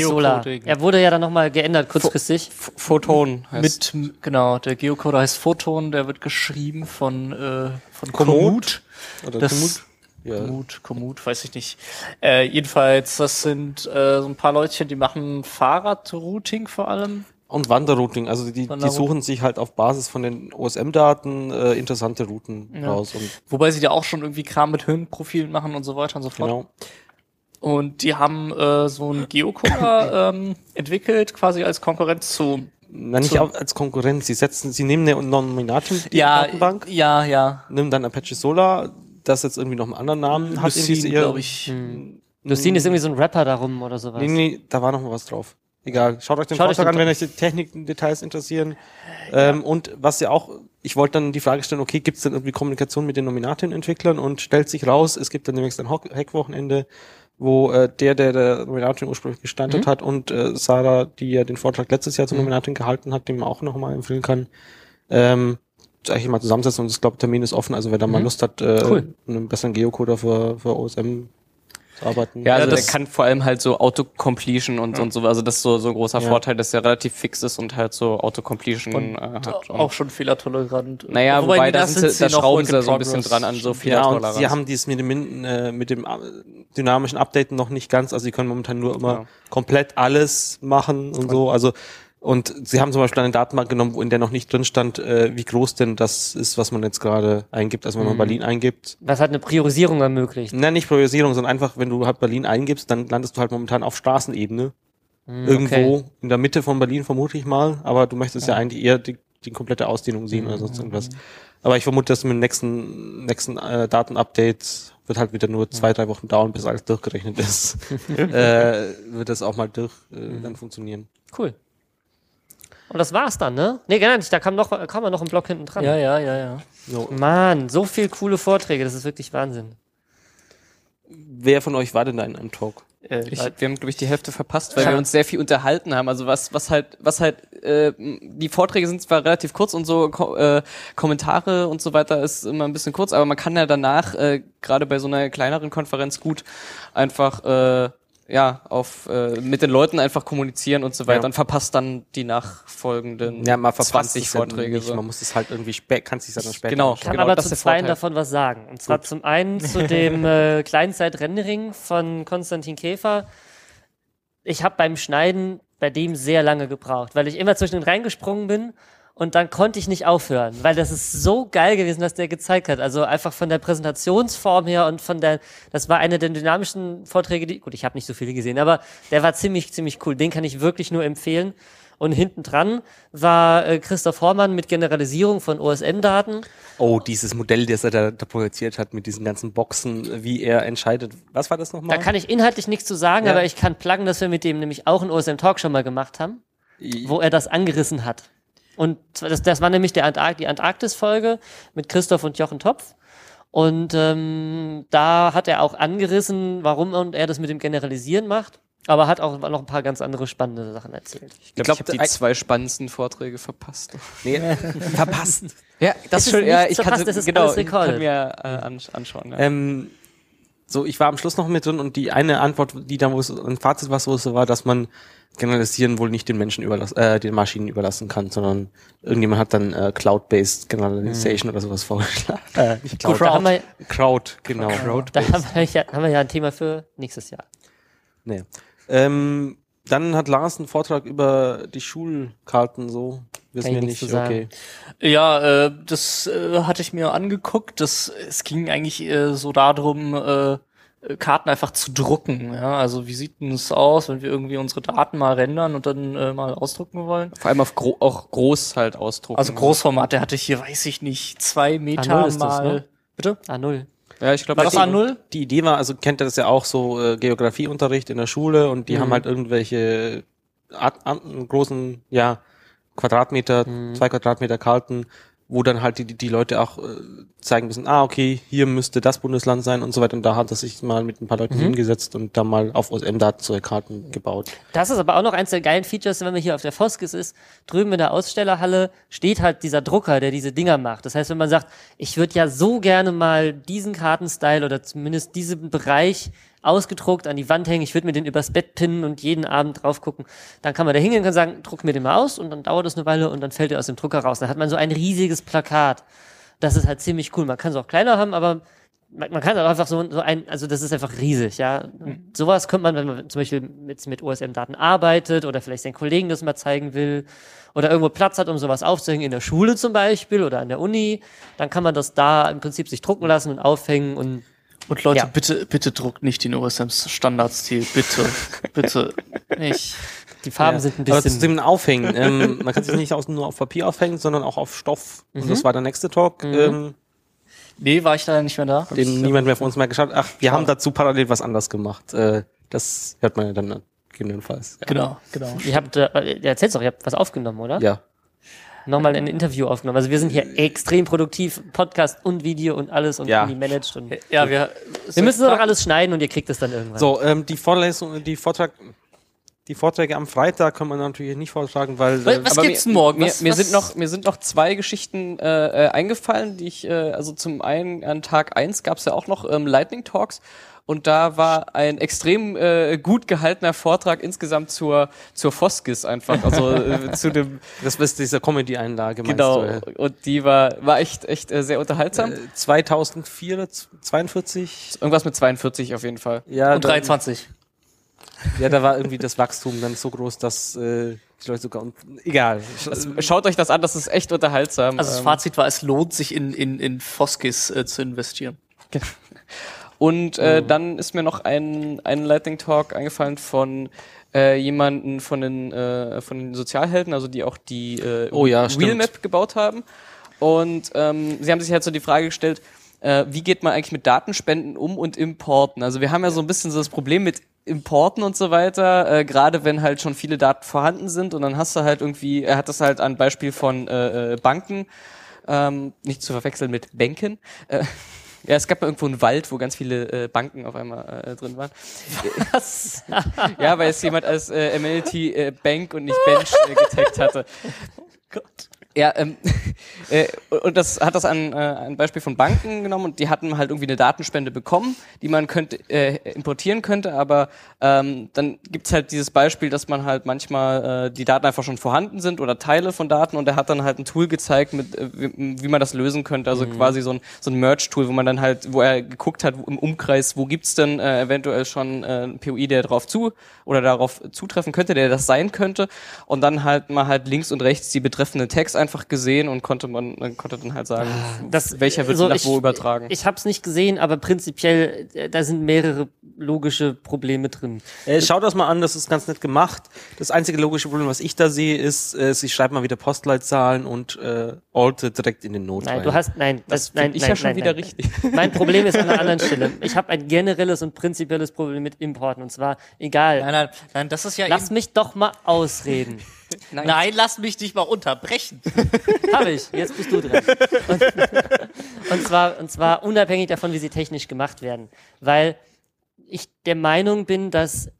[0.00, 0.46] Solar.
[0.46, 2.50] Er wurde ja dann nochmal geändert kurzfristig.
[2.76, 3.94] Photon heißt.
[3.94, 8.36] mit genau der Geocoder heißt Photon, der wird geschrieben von äh, von Komoot.
[8.36, 8.82] Komoot.
[9.26, 9.82] oder Das Komoot.
[10.24, 10.38] Ja.
[10.46, 11.78] Komoot, Komoot, weiß ich nicht.
[12.22, 17.24] Äh, jedenfalls, das sind äh, so ein paar Leutchen, die machen Fahrradrouting vor allem.
[17.46, 18.96] Und Wanderrouting, also die, die Wanderroute.
[18.96, 22.90] suchen sich halt auf Basis von den OSM-Daten äh, interessante Routen Ja.
[22.90, 23.14] raus.
[23.14, 26.22] Und Wobei sie ja auch schon irgendwie Kram mit Höhenprofilen machen und so weiter und
[26.22, 26.48] so fort.
[26.48, 26.66] genau.
[27.64, 33.30] Und die haben äh, so einen Geocoder ähm, entwickelt, quasi als Konkurrenz zu Na, nicht
[33.32, 33.40] So.
[33.40, 34.26] auch als Konkurrenz.
[34.26, 37.64] Sie setzen, sie nehmen eine Nominatum die ja, Datenbank, ja, ja.
[37.70, 38.92] nehmen dann Apache Solar,
[39.24, 40.76] das jetzt irgendwie noch einen anderen Namen hat.
[40.76, 41.68] Lucene, glaube ich.
[41.68, 42.20] Hm.
[42.42, 44.20] Lucine ist irgendwie so ein Rapper darum oder sowas.
[44.20, 45.56] Nee, nee, da war noch mal was drauf.
[45.86, 48.76] Egal, schaut euch den Schaut euch Vortrag den an, wenn euch die Technik-Details interessieren.
[49.32, 50.50] Ähm, und was ja auch,
[50.82, 54.18] ich wollte dann die Frage stellen, okay, gibt es denn irgendwie Kommunikation mit den Nominatin-Entwicklern
[54.18, 56.86] und stellt sich raus, es gibt dann demnächst ein Hack-Wochenende,
[57.38, 59.90] wo äh, der, der der Nominatin ursprünglich gestartet Mhm.
[59.90, 63.38] hat und äh, Sarah, die ja den Vortrag letztes Jahr zur Nominatin gehalten hat, den
[63.38, 64.46] man auch noch mal empfehlen kann,
[65.10, 65.58] ähm,
[66.06, 68.24] sag ich mal zusammensetzen und ich glaube, Termin ist offen, also wer da mal Mhm.
[68.24, 69.14] Lust hat, äh, Cool.
[69.26, 71.28] einen besseren Geocoder für, für OSM
[72.04, 72.44] arbeiten.
[72.44, 75.56] Ja, also das- der kann vor allem halt so Autocompletion und, und so, also das
[75.56, 76.28] ist so, so ein großer Ja.
[76.28, 79.70] Vorteil, dass der relativ fix ist und halt so Autocompletion Und äh, hat.
[79.70, 81.06] auch schon fehlertolerant.
[81.08, 83.54] naja, wobei, nee, da, sind sie, da noch schrauben sie so ein bisschen dran an
[83.56, 86.08] so viel Ja, und sie haben dies mit dem, äh, mit dem äh,
[86.76, 89.24] dynamischen Updaten noch nicht ganz, also sie können momentan nur immer Ja.
[89.50, 91.72] komplett alles machen und so, also
[92.24, 94.98] und sie haben zum Beispiel eine Datenbank genommen, wo in der noch nicht drin stand,
[94.98, 98.18] äh, wie groß denn das ist, was man jetzt gerade eingibt, also wenn man Mhm.
[98.18, 98.96] Berlin eingibt.
[99.00, 100.54] Was hat eine Priorisierung ermöglicht.
[100.54, 103.82] Nein, nicht Priorisierung, sondern einfach, wenn du halt Berlin eingibst, dann landest du halt momentan
[103.82, 104.72] auf Straßenebene.
[105.26, 106.04] Hm, Irgendwo okay.
[106.22, 109.18] in der Mitte von Berlin, vermute ich mal, aber du möchtest ja, eigentlich eher die,
[109.44, 110.60] die komplette Ausdehnung sehen oder Mhm.
[110.60, 111.08] sonst irgendwas.
[111.62, 115.92] Aber ich vermute, dass mit dem nächsten, nächsten äh, Datenupdate wird halt wieder nur zwei,
[115.92, 117.76] drei Wochen dauern, bis alles durchgerechnet ist.
[118.16, 120.42] äh, wird das auch mal durch äh, Mhm.
[120.42, 121.08] dann funktionieren.
[121.38, 121.54] Cool.
[122.94, 123.80] Und das war's dann, ne?
[123.88, 124.32] Nee, gar nicht.
[124.32, 125.82] Da kam noch, kam noch ein Block hinten dran.
[125.84, 126.58] Ja, ja, ja, ja.
[126.86, 127.08] So.
[127.10, 129.72] Mann, so viel coole Vorträge, das ist wirklich Wahnsinn.
[131.08, 132.82] Wer von euch war denn da in einem Talk?
[133.10, 135.38] Äh, Ich, halt- wir haben, glaube ich, die Hälfte verpasst, weil wir uns sehr viel
[135.40, 136.08] unterhalten haben.
[136.08, 140.08] Also was, was halt, was halt, äh, die Vorträge sind zwar relativ kurz und so,
[140.10, 140.62] Ko äh,
[140.94, 144.42] Kommentare und so weiter ist immer ein bisschen kurz, aber man kann ja danach, äh,
[144.62, 146.44] gerade bei so einer kleineren Konferenz gut
[146.94, 147.90] einfach, äh,
[148.26, 151.26] ja, auf, äh, mit den Leuten einfach kommunizieren und so weiter Ja.
[151.26, 154.76] und verpasst dann die nachfolgenden Ja, man verpasst 20 es ja Vorträge.
[154.76, 154.86] nicht.
[154.86, 154.94] so.
[154.94, 156.94] Man muss es halt irgendwie spä kann sich dann später Genau.
[156.94, 157.88] kann Genau, aber das zu ist der zweien Vorteil.
[157.94, 158.66] davon was sagen.
[158.70, 163.26] Und zwar zum einen zu dem äh, Kleinzeit-Rendering von Konstantin Käfer.
[164.42, 168.46] Ich habe beim Schneiden bei dem sehr lange gebraucht, weil ich immer zwischen den reingesprungen
[168.46, 168.72] bin
[169.14, 172.68] und dann konnte ich nicht aufhören, weil das ist so geil gewesen, was der gezeigt
[172.68, 172.80] hat.
[172.80, 175.38] Also einfach von der Präsentationsform her und von der,
[175.70, 178.80] das war einer der dynamischen Vorträge, die, gut, ich habe nicht so viele gesehen, aber
[179.12, 180.16] der war ziemlich, ziemlich cool.
[180.16, 181.54] Den kann ich wirklich nur empfehlen.
[181.96, 186.40] Und hinten dran war äh, Christoph Hormann mit Generalisierung von OSM-Daten.
[186.78, 190.64] Oh, dieses Modell, das er da, da projiziert hat mit diesen ganzen Boxen, wie er
[190.66, 191.12] entscheidet.
[191.32, 191.96] Was war das nochmal?
[191.96, 193.32] Da kann ich inhaltlich nichts zu sagen, Ja.
[193.32, 195.84] aber ich kann pluggen, dass wir mit dem nämlich auch einen OSM Talk schon mal
[195.84, 196.42] gemacht haben,
[197.06, 198.24] wo er das angerissen hat.
[198.76, 201.38] Und zwar- das, das war nämlich der Antark die Antarktis-Folge
[201.74, 202.94] mit Christoph und Jochen Topf.
[203.50, 208.58] Und ähm, da hat er auch angerissen, warum er das mit dem Generalisieren macht,
[208.88, 211.32] aber hat auch noch ein paar ganz andere spannende Sachen erzählt.
[211.40, 213.92] Ich glaube, glaub, ich habe die zwei spannendsten Vorträge verpasst.
[214.24, 214.40] nee,
[214.94, 215.44] verpasst.
[215.78, 217.98] Ja, Es ist nichts verpasst, es ist genau, alles ich kann recorded.
[218.00, 219.30] mir äh, ansch anschauen.
[219.30, 219.38] Ja.
[219.38, 219.90] Ähm,
[220.66, 223.20] so, ich war am Schluss noch mit drin und die eine Antwort, die dann, wo
[223.20, 224.88] es ein Fazit es so war, dass man
[225.36, 228.68] Generalisieren wohl nicht den Menschen überlassen, äh, den Maschinen überlassen kann, sondern
[229.02, 232.40] irgendjemand hat dann äh, Cloud-based Generalization oder sowas vorgeschlagen.
[232.54, 234.68] Äh, nicht Cloud, da haben wir, Crowd, genau.
[234.68, 237.44] da haben wir, ja, haben wir ja ein Thema für nächstes Jahr.
[238.22, 238.44] Nee.
[238.88, 243.20] Ähm, dann hat Lars einen Vortrag über die Schulkarten so.
[243.54, 244.48] Wissen Kann ich wir nicht, okay.
[245.00, 247.80] Ja, äh, das äh, hatte ich mir angeguckt.
[247.80, 250.58] Das, es ging eigentlich äh, so darum, äh,
[251.18, 252.52] Karten einfach zu drucken.
[252.54, 252.76] Ja?
[252.78, 256.16] Also wie sieht denn es aus, wenn wir irgendwie unsere Daten mal rendern und dann
[256.16, 257.30] äh, mal ausdrucken wollen?
[257.38, 259.38] Vor allem auf gro auch groß halt ausdrucken.
[259.38, 262.72] Also Großformat, der hatte hier, weiß ich nicht, zwei Meter A0 ist das, mal.
[262.72, 262.84] ne?
[263.16, 263.38] Bitte?
[263.46, 263.86] A0.
[264.20, 265.16] Ja, ich glaube, War das A0?
[265.32, 268.70] Die Idee war, also kennt ihr das ja auch so äh, Geografieunterricht in der Schule
[268.70, 268.84] und Mhm.
[268.86, 270.24] die haben halt irgendwelche
[270.72, 272.38] Art, Art, großen, ja,
[272.96, 273.94] Quadratmeter, Mhm.
[273.94, 275.06] zwei Quadratmeter Karten,
[275.46, 276.82] wo dann halt die, die, Leute auch äh,
[277.38, 280.16] zeigen müssen, ah, okay, hier müsste das Bundesland sein und so weiter.
[280.16, 281.42] Und da hat er sich mal mit ein paar Mhm.
[281.42, 284.50] Leuten hingesetzt und da mal auf OSM-Daten solche Karten gebaut.
[284.72, 287.12] Das ist aber auch noch eins der geilen Features, wenn man hier auf der Foskis
[287.12, 287.36] ist.
[287.66, 291.04] Drüben in der Ausstellerhalle steht halt dieser Drucker, der diese Dinger macht.
[291.04, 291.66] Das heißt, wenn man sagt,
[291.98, 296.30] ich würde ja so gerne mal diesen Kartenstyle oder zumindest diesen Bereich
[296.64, 299.82] ausgedruckt an die Wand hängen, ich würde mir den übers Bett pinnen und jeden Abend
[299.82, 300.24] drauf gucken,
[300.62, 302.62] dann kann man da hingehen und kann sagen, druck mir den mal aus und dann
[302.62, 304.38] dauert das eine Weile und dann fällt er aus dem Drucker raus.
[304.38, 306.04] Dann hat man so ein riesiges Plakat.
[306.60, 307.44] Das ist halt ziemlich cool.
[307.44, 308.62] Man kann es auch kleiner haben, aber
[309.16, 311.88] man, man kann auch einfach so, so ein, also das ist einfach riesig, ja.
[311.98, 315.94] Und Sowas könnte man, wenn man zum Beispiel mit, mit OSM-Daten arbeitet oder vielleicht seinen
[315.94, 317.24] Kollegen das mal zeigen will
[317.74, 320.80] oder irgendwo Platz hat, um sowas aufzuhängen, in der Schule zum Beispiel oder an der
[320.80, 321.20] Uni,
[321.56, 324.42] dann kann man das da im Prinzip sich drucken lassen und aufhängen und
[324.88, 325.24] Und Leute, Ja.
[325.26, 327.86] bitte, bitte druckt nicht den OSMs Standardstil.
[327.94, 328.24] Bitte.
[328.74, 329.14] bitte.
[329.58, 329.94] Nicht.
[330.44, 330.80] die Farben Ja.
[330.80, 331.40] sind ein Aber zu bisschen.
[331.40, 335.24] dem Aufhängen, ähm, man kann sich nicht nur auf Papier aufhängen, sondern auch auf Stoff.
[335.32, 335.42] Mhm.
[335.42, 336.94] Und das war der nächste Talk, ähm,
[337.78, 338.86] Nee, war ich da nicht mehr da?
[338.94, 340.10] den niemand mehr von uns mehr geschaut.
[340.12, 342.14] Ach, wir haben dazu parallel was anderes gemacht.
[342.14, 344.78] Äh, das hört man ja dann gegebenenfalls.
[344.80, 344.86] Ja.
[344.86, 345.56] Genau, genau.
[345.64, 347.80] Ihr habt, äh, ihr erzählt's doch, ihr habt was aufgenommen, oder?
[347.80, 348.00] ja.
[348.86, 349.96] Nochmal ein Interview aufgenommen.
[349.96, 353.46] Also wir sind hier extrem produktiv, Podcast und Video und alles und Ja.
[353.46, 354.70] die managed und Ja, wir,
[355.12, 356.98] wir müssen noch alles schneiden und ihr kriegt es dann irgendwann.
[356.98, 358.72] So, ähm, die Vorlesung, die Vortrag,
[359.68, 362.84] die Vorträge am Freitag kann man natürlich nicht vortragen, weil Was- äh, was Aber gibt's
[362.86, 363.18] mir, denn morgen?
[363.20, 366.66] Mir, Was- mir was- sind noch mir sind noch zwei Geschichten äh, äh, eingefallen, die
[366.66, 370.42] ich äh, also zum einen an Tag eins gab's ja auch noch ähm, Lightning Talks
[370.86, 376.72] und da war ein extrem äh, gut gehaltener Vortrag insgesamt zur zur Foskis einfach, also
[376.74, 379.68] äh, zu dem das ist dieser Comedy-Einlage, meinst genau du?
[379.68, 379.80] äh?
[379.96, 382.34] und die war war echt echt äh, sehr unterhaltsam.
[382.34, 384.98] Äh, 2042?
[385.00, 386.42] Irgendwas mit 42 auf jeden Fall.
[386.46, 387.48] Ja, und da, 23.
[388.58, 391.94] ja, da war irgendwie das Wachstum dann so groß, dass äh, die Leute sogar, und,
[392.24, 392.62] egal.
[393.18, 394.98] Schaut euch das an, das ist echt unterhaltsam.
[394.98, 398.56] Also das Ähm, Fazit war, es lohnt sich in, in, in Foskis äh, zu investieren.
[399.98, 403.88] Und äh, dann ist mir noch ein, ein Lightning Talk eingefallen von
[404.34, 408.68] äh, jemanden von den, äh, von den Sozialhelden, also die auch die äh, Oh ja.
[408.68, 409.84] Wheelmap gebaut haben.
[410.40, 412.60] Und ähm, sie haben sich halt so die Frage gestellt,
[413.04, 415.82] äh, wie geht man eigentlich mit Datenspenden um und Importen?
[415.82, 419.10] Also wir haben ja so ein bisschen so das Problem mit Importen und so weiter,
[419.10, 422.42] äh, gerade wenn halt schon viele Daten vorhanden sind und dann hast du halt irgendwie,
[422.42, 424.86] er hat das halt an Beispiel von äh, äh, Banken,
[425.46, 427.38] ähm, nicht zu verwechseln mit Banken,
[427.68, 427.84] äh,
[428.46, 431.34] Ja, es gab mal irgendwo einen Wald, wo ganz viele äh, Banken auf einmal äh,
[431.34, 431.70] drin waren.
[432.52, 433.02] Was?
[433.58, 437.46] Ja, weil es jemand als äh, MLT äh, Bank und nicht Bench äh, getaggt hatte.
[438.30, 438.68] Gott.
[438.96, 439.36] Ja, ähm,
[440.10, 440.26] äh,
[440.62, 443.70] und das hat das an äh, ein Beispiel von Banken genommen und die hatten halt
[443.70, 447.48] irgendwie eine Datenspende bekommen, die man könnte äh, importieren könnte, aber
[447.80, 451.76] ähm, dann gibt's halt dieses Beispiel, dass man halt manchmal äh, die Daten einfach schon
[451.76, 454.96] vorhanden sind oder Teile von Daten und er hat dann halt ein Tool gezeigt, mit
[454.96, 458.12] äh, wie, wie man das lösen könnte, also quasi so ein so ein Merge-Tool, wo
[458.12, 461.64] man dann halt, wo er geguckt hat wo, im Umkreis, wo gibt's denn äh, eventuell
[461.64, 463.32] schon äh, ein POI, der darauf zu
[463.64, 465.88] oder darauf zutreffen könnte, der das sein könnte
[466.26, 469.88] und dann halt mal halt links und rechts die betreffenden Tags einfach gesehen und konnte
[469.88, 471.10] man man konnte dann halt sagen,
[471.50, 473.06] Das, welcher wird so, nach ich- wo übertragen.
[473.10, 477.80] Ich habe es nicht gesehen, aber prinzipiell, äh, da sind mehrere logische Probleme drin.
[478.06, 479.84] Äh, schaut das mal an, das ist ganz nett gemacht.
[480.18, 483.86] Das einzige logische Problem, was ich da sehe, ist, äh, sie schreibt mal wieder Postleitzahlen
[483.86, 486.02] und äh, Alte direkt in den Not Nein, rein.
[486.04, 487.84] du hast, nein, das, Das nein, ich nein, ja schon nein, wieder nein.
[487.84, 488.06] richtig.
[488.32, 489.70] Mein Problem ist an einer anderen Stelle.
[489.80, 494.08] Ich habe ein generelles und prinzipielles Problem mit Importen und zwar, egal, Nein, nein, nein,
[494.08, 496.18] das ist ja lass mich doch mal ausreden.
[496.70, 498.60] Nein, lass mich dich mal unterbrechen.
[499.32, 500.42] Habe ich, jetzt bist du dran.
[500.88, 501.02] Und,
[502.10, 504.88] und, zwar, und zwar unabhängig davon, wie sie technisch gemacht werden.
[505.20, 505.56] Weil
[506.26, 507.90] ich der Meinung bin, dass,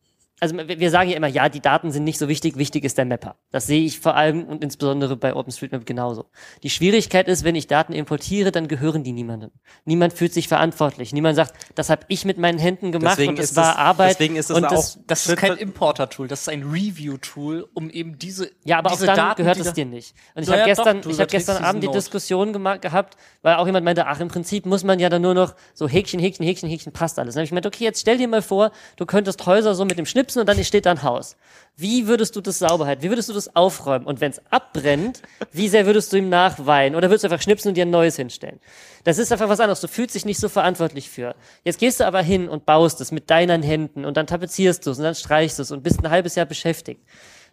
[0.40, 3.04] also wir sagen ja immer, ja, die Daten sind nicht so wichtig, wichtig ist der
[3.04, 3.36] Mapper.
[3.50, 6.26] Das sehe ich vor allem und insbesondere bei OpenStreetMap genauso.
[6.62, 9.50] Die Schwierigkeit ist, wenn ich Daten importiere, dann gehören die niemandem.
[9.84, 11.12] Niemand fühlt sich verantwortlich.
[11.12, 14.10] Niemand sagt, das habe ich mit meinen Händen gemacht Deswegen und ist war es- Arbeit.
[14.10, 17.68] deswegen ist es und da das, auch- Das ist kein Importer-Tool, das ist ein Review-Tool,
[17.74, 20.14] um eben diese Ja, aber auch diese dann Daten, gehört es da- dir nicht.
[20.34, 21.88] Und ich habe ja, gestern, doch, ich überträgst gestern Abend die.
[21.90, 25.54] Diskussion gehabt, weil auch jemand meinte, ach, im Prinzip muss man ja dann nur noch
[25.74, 27.34] so Häkchen, Häkchen, Häkchen, Häkchen, passt alles.
[27.34, 29.96] Dann habe ich gemeint, okay, jetzt stell dir mal vor, du könntest Häuser so mit
[29.98, 31.36] dem Schnipsen und dann steht da ein Haus.
[31.76, 33.02] Wie würdest du das sauber halten?
[33.02, 34.06] Wie würdest du das aufräumen?
[34.06, 35.22] Und wenn es abbrennt,
[35.52, 36.94] wie sehr würdest du ihm nachweinen?
[36.94, 38.60] Oder würdest du einfach schnipsen und dir ein neues hinstellen?
[39.02, 39.80] Das ist einfach was anderes.
[39.80, 41.34] Du fühlst dich nicht so verantwortlich für.
[41.64, 44.92] Jetzt gehst du aber hin und baust es mit deinen Händen und dann tapezierst du
[44.92, 47.02] es und dann streichst du es und bist ein halbes Jahr beschäftigt.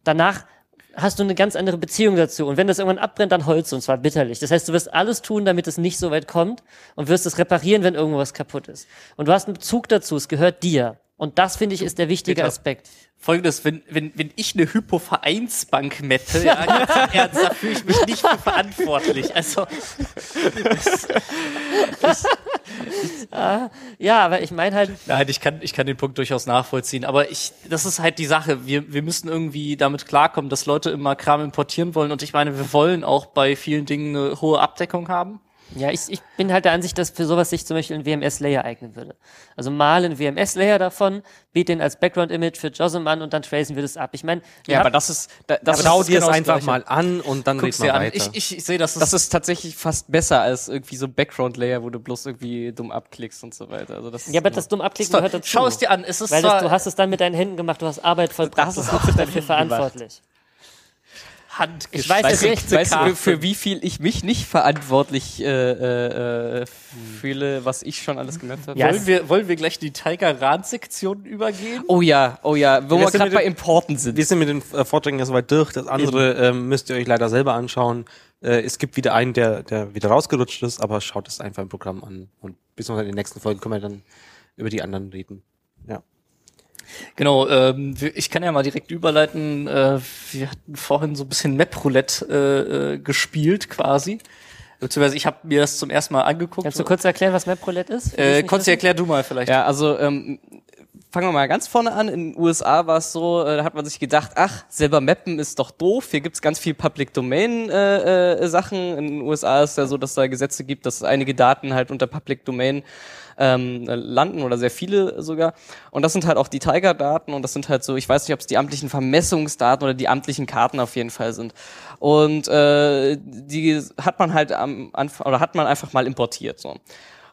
[0.03, 0.45] Danach
[0.95, 2.45] hast du eine ganz andere Beziehung dazu.
[2.47, 4.39] Und wenn das irgendwann abbrennt, dann holst du und zwar bitterlich.
[4.39, 6.63] Das heißt, du wirst alles tun, damit es nicht so weit kommt
[6.95, 8.87] und wirst es reparieren, wenn irgendwas kaputt ist.
[9.15, 10.97] Und du hast einen Bezug dazu, es gehört dir.
[11.21, 12.47] Und das, finde ich, ist der wichtige Peter.
[12.47, 12.89] Aspekt.
[13.15, 17.85] Folgendes, wenn, wenn, wenn ich eine Hypo-Vereinsbank mette, ja, ganz im Ernst, da fühle ich
[17.85, 19.35] mich nicht für verantwortlich.
[19.35, 19.67] Also,
[23.99, 27.05] Ja, aber ich meine halt, Nein, ich kann, ich kann den Punkt durchaus nachvollziehen.
[27.05, 28.65] Aber ich, das ist halt die Sache.
[28.65, 32.11] Wir, wir müssen irgendwie damit klarkommen, dass Leute immer Kram importieren wollen.
[32.11, 35.39] Und ich meine, wir wollen auch bei vielen Dingen eine hohe Abdeckung haben.
[35.75, 38.65] Ja, ich, ich bin halt der Ansicht, dass für sowas sich zum Beispiel ein WMS-Layer
[38.65, 39.15] eignen würde.
[39.55, 41.21] Also mal ein WMS-Layer davon,
[41.53, 44.09] biet den als Background-Image für JOSM an und dann tracen wir das ab.
[44.13, 46.65] Ich meine, Ja, aber das ist da, das schau dir es genau das einfach Gleiche.
[46.65, 48.05] mal an und dann Guck's red dir mal an.
[48.07, 48.29] weiter.
[48.33, 51.83] Ich, ich sehe, das ist, Das ist tatsächlich fast besser als irgendwie so ein Background-Layer,
[51.83, 53.95] wo du bloß irgendwie dumm abklickst und so weiter.
[53.95, 55.47] Also das ja, aber das dumm abklicken gehört dazu.
[55.47, 56.03] Schau es dir an.
[56.03, 57.99] Es ist Weil zwar, das, du hast es dann mit deinen Händen gemacht, du hast
[57.99, 59.93] Arbeit vollbracht, Das du ist bist dafür Händen gemacht.
[61.51, 62.09] Verantwortlich.
[62.09, 62.17] handgeschrieben.
[62.17, 62.71] Ich weiß es nicht.
[62.71, 63.15] Weißt du, Karte.
[63.15, 66.65] für wie viel ich mich nicht verantwortlich äh, äh, äh,
[67.19, 68.79] fühle, was ich schon alles gemacht habe?
[68.79, 71.83] Ja, wollen, wir, wollen wir gleich in die Tiger-Rand-Sektion übergehen?
[71.87, 74.17] Oh ja, oh ja, wo Wir wir sind gerade mit bei Importen sind.
[74.17, 75.71] Wir sind mit den äh, Vorträgen ja soweit durch.
[75.73, 78.05] Das andere ähm, müsst ihr euch leider selber anschauen.
[78.41, 81.69] Äh, es gibt wieder einen, der, der wieder rausgerutscht ist, aber schaut es einfach im
[81.69, 82.29] Programm an.
[82.39, 84.01] Und bis in der nächsten Folge können wir dann
[84.55, 85.43] über die anderen reden.
[85.87, 86.03] Ja.
[87.15, 89.67] Genau, ähm, ich kann ja mal direkt überleiten.
[89.67, 89.99] Äh,
[90.31, 94.19] wir hatten vorhin so ein bisschen Map-Roulette äh, äh, gespielt quasi.
[94.79, 96.63] Beziehungsweise ich habe mir das zum ersten Mal angeguckt.
[96.63, 98.17] Kannst du kurz erklären, was MapRoulette ist?
[98.17, 99.47] äh, Konsti, erklär du mal vielleicht.
[99.47, 100.39] Ja, also ähm,
[101.11, 102.07] fangen wir mal ganz vorne an.
[102.07, 105.37] In den USA war es so, äh, da hat man sich gedacht, ach, selber mappen
[105.37, 106.07] ist doch doof.
[106.09, 108.97] Hier gibt's ganz viel Public Domain äh, äh, Sachen.
[108.97, 112.07] In den USA ist ja so, dass da Gesetze gibt, dass einige Daten halt unter
[112.07, 112.83] Public Domain
[113.41, 115.53] ähm, äh, landen oder sehr viele sogar.
[115.89, 118.33] Und das sind halt auch die Tiger-Daten und das sind halt so, ich weiß nicht,
[118.33, 121.53] ob es die amtlichen Vermessungsdaten oder die amtlichen Karten auf jeden Fall sind.
[121.99, 126.59] Und äh, die hat man halt am Anfang oder hat man einfach mal importiert.
[126.59, 126.77] So.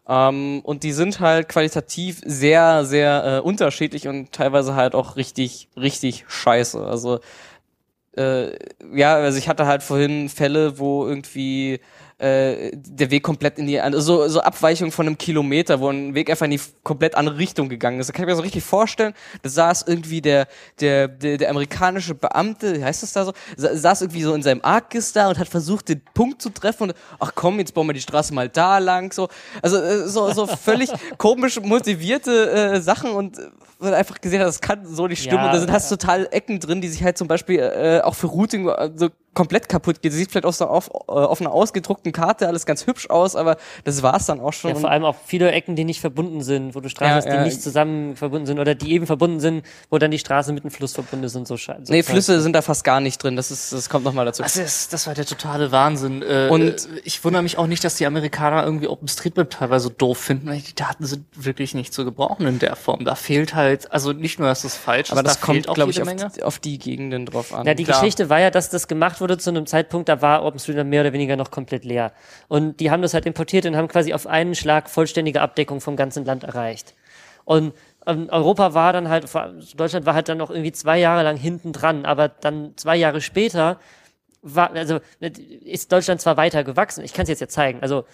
[0.09, 5.69] Ähm, und die sind halt qualitativ sehr, sehr äh, unterschiedlich und teilweise halt auch richtig,
[5.77, 6.83] richtig scheiße.
[6.83, 7.21] Also
[8.17, 8.59] äh,
[8.95, 11.81] ja, also ich hatte halt vorhin Fälle, wo irgendwie
[12.19, 16.15] äh, der Weg komplett in die also so, so Abweichung von einem Kilometer, wo ein
[16.15, 18.09] Weg einfach in die komplett andere Richtung gegangen ist.
[18.09, 20.49] Da kann ich mir so richtig vorstellen, da saß irgendwie der
[20.81, 24.43] der der, der amerikanische Beamte, wie heißt das da so, sa saß irgendwie so in
[24.43, 27.87] seinem Arkis da und hat versucht den Punkt zu treffen und ach komm, jetzt bauen
[27.87, 29.29] wir die Straße mal da lang so.
[29.63, 33.43] Also äh, so so völlig komisch motivierte äh, Sachen und äh,
[33.79, 36.29] man einfach gesehen hat, das kann so nicht stimmen Ja, und da sind hast total
[36.33, 39.09] Ecken drin, die sich halt zum Beispiel äh, auch für Routing äh, so
[39.39, 40.13] komplett kaputt geht.
[40.13, 43.57] Sieht vielleicht auf, so auf, äh, auf einer ausgedruckten Karte alles ganz hübsch aus, aber
[43.85, 44.73] das war's dann auch schon.
[44.73, 47.25] Ja, vor allem auch viele Ecken, die nicht verbunden sind, wo du Straßen Ja, hast,
[47.27, 47.45] die ja.
[47.45, 50.73] nicht zusammen verbunden sind oder die eben verbunden sind, wo dann die Straße mit dem
[50.73, 51.93] Fluss verbunden ist und so scheiße.
[51.93, 53.37] nee, Flüsse sind da fast gar nicht drin.
[53.37, 54.43] Das ist, das kommt nochmal dazu.
[54.43, 56.23] Das, ist, das war der totale Wahnsinn.
[56.23, 60.19] Äh, Und- äh, ich wundere mich auch nicht, dass die Amerikaner irgendwie OpenStreetMap teilweise doof
[60.19, 63.05] finden, weil die Daten sind wirklich nicht zu gebrauchen in der Form.
[63.05, 65.91] Da fehlt halt, also nicht nur, dass das falsch aber ist, das da kommt, glaube
[65.93, 67.67] ich, auf, die- auf die Gegenden drauf an.
[67.67, 68.01] Ja, die Klar.
[68.01, 71.13] Geschichte war ja, dass das gemacht wurde zu einem Zeitpunkt, da war OpenStreetMap mehr oder
[71.13, 72.13] weniger noch komplett leer.
[72.49, 75.97] Und die haben das halt importiert und haben quasi auf einen Schlag vollständige Abdeckung vom
[75.97, 76.95] ganzen Land erreicht.
[77.45, 77.75] Und
[78.07, 79.27] ähm, Europa war dann halt,
[79.77, 83.21] Deutschland war halt dann noch irgendwie zwei Jahre lang hinten dran, aber dann zwei Jahre
[83.21, 83.79] später
[84.43, 88.05] war, also ist Deutschland zwar weiter gewachsen, ich kann es jetzt ja zeigen, also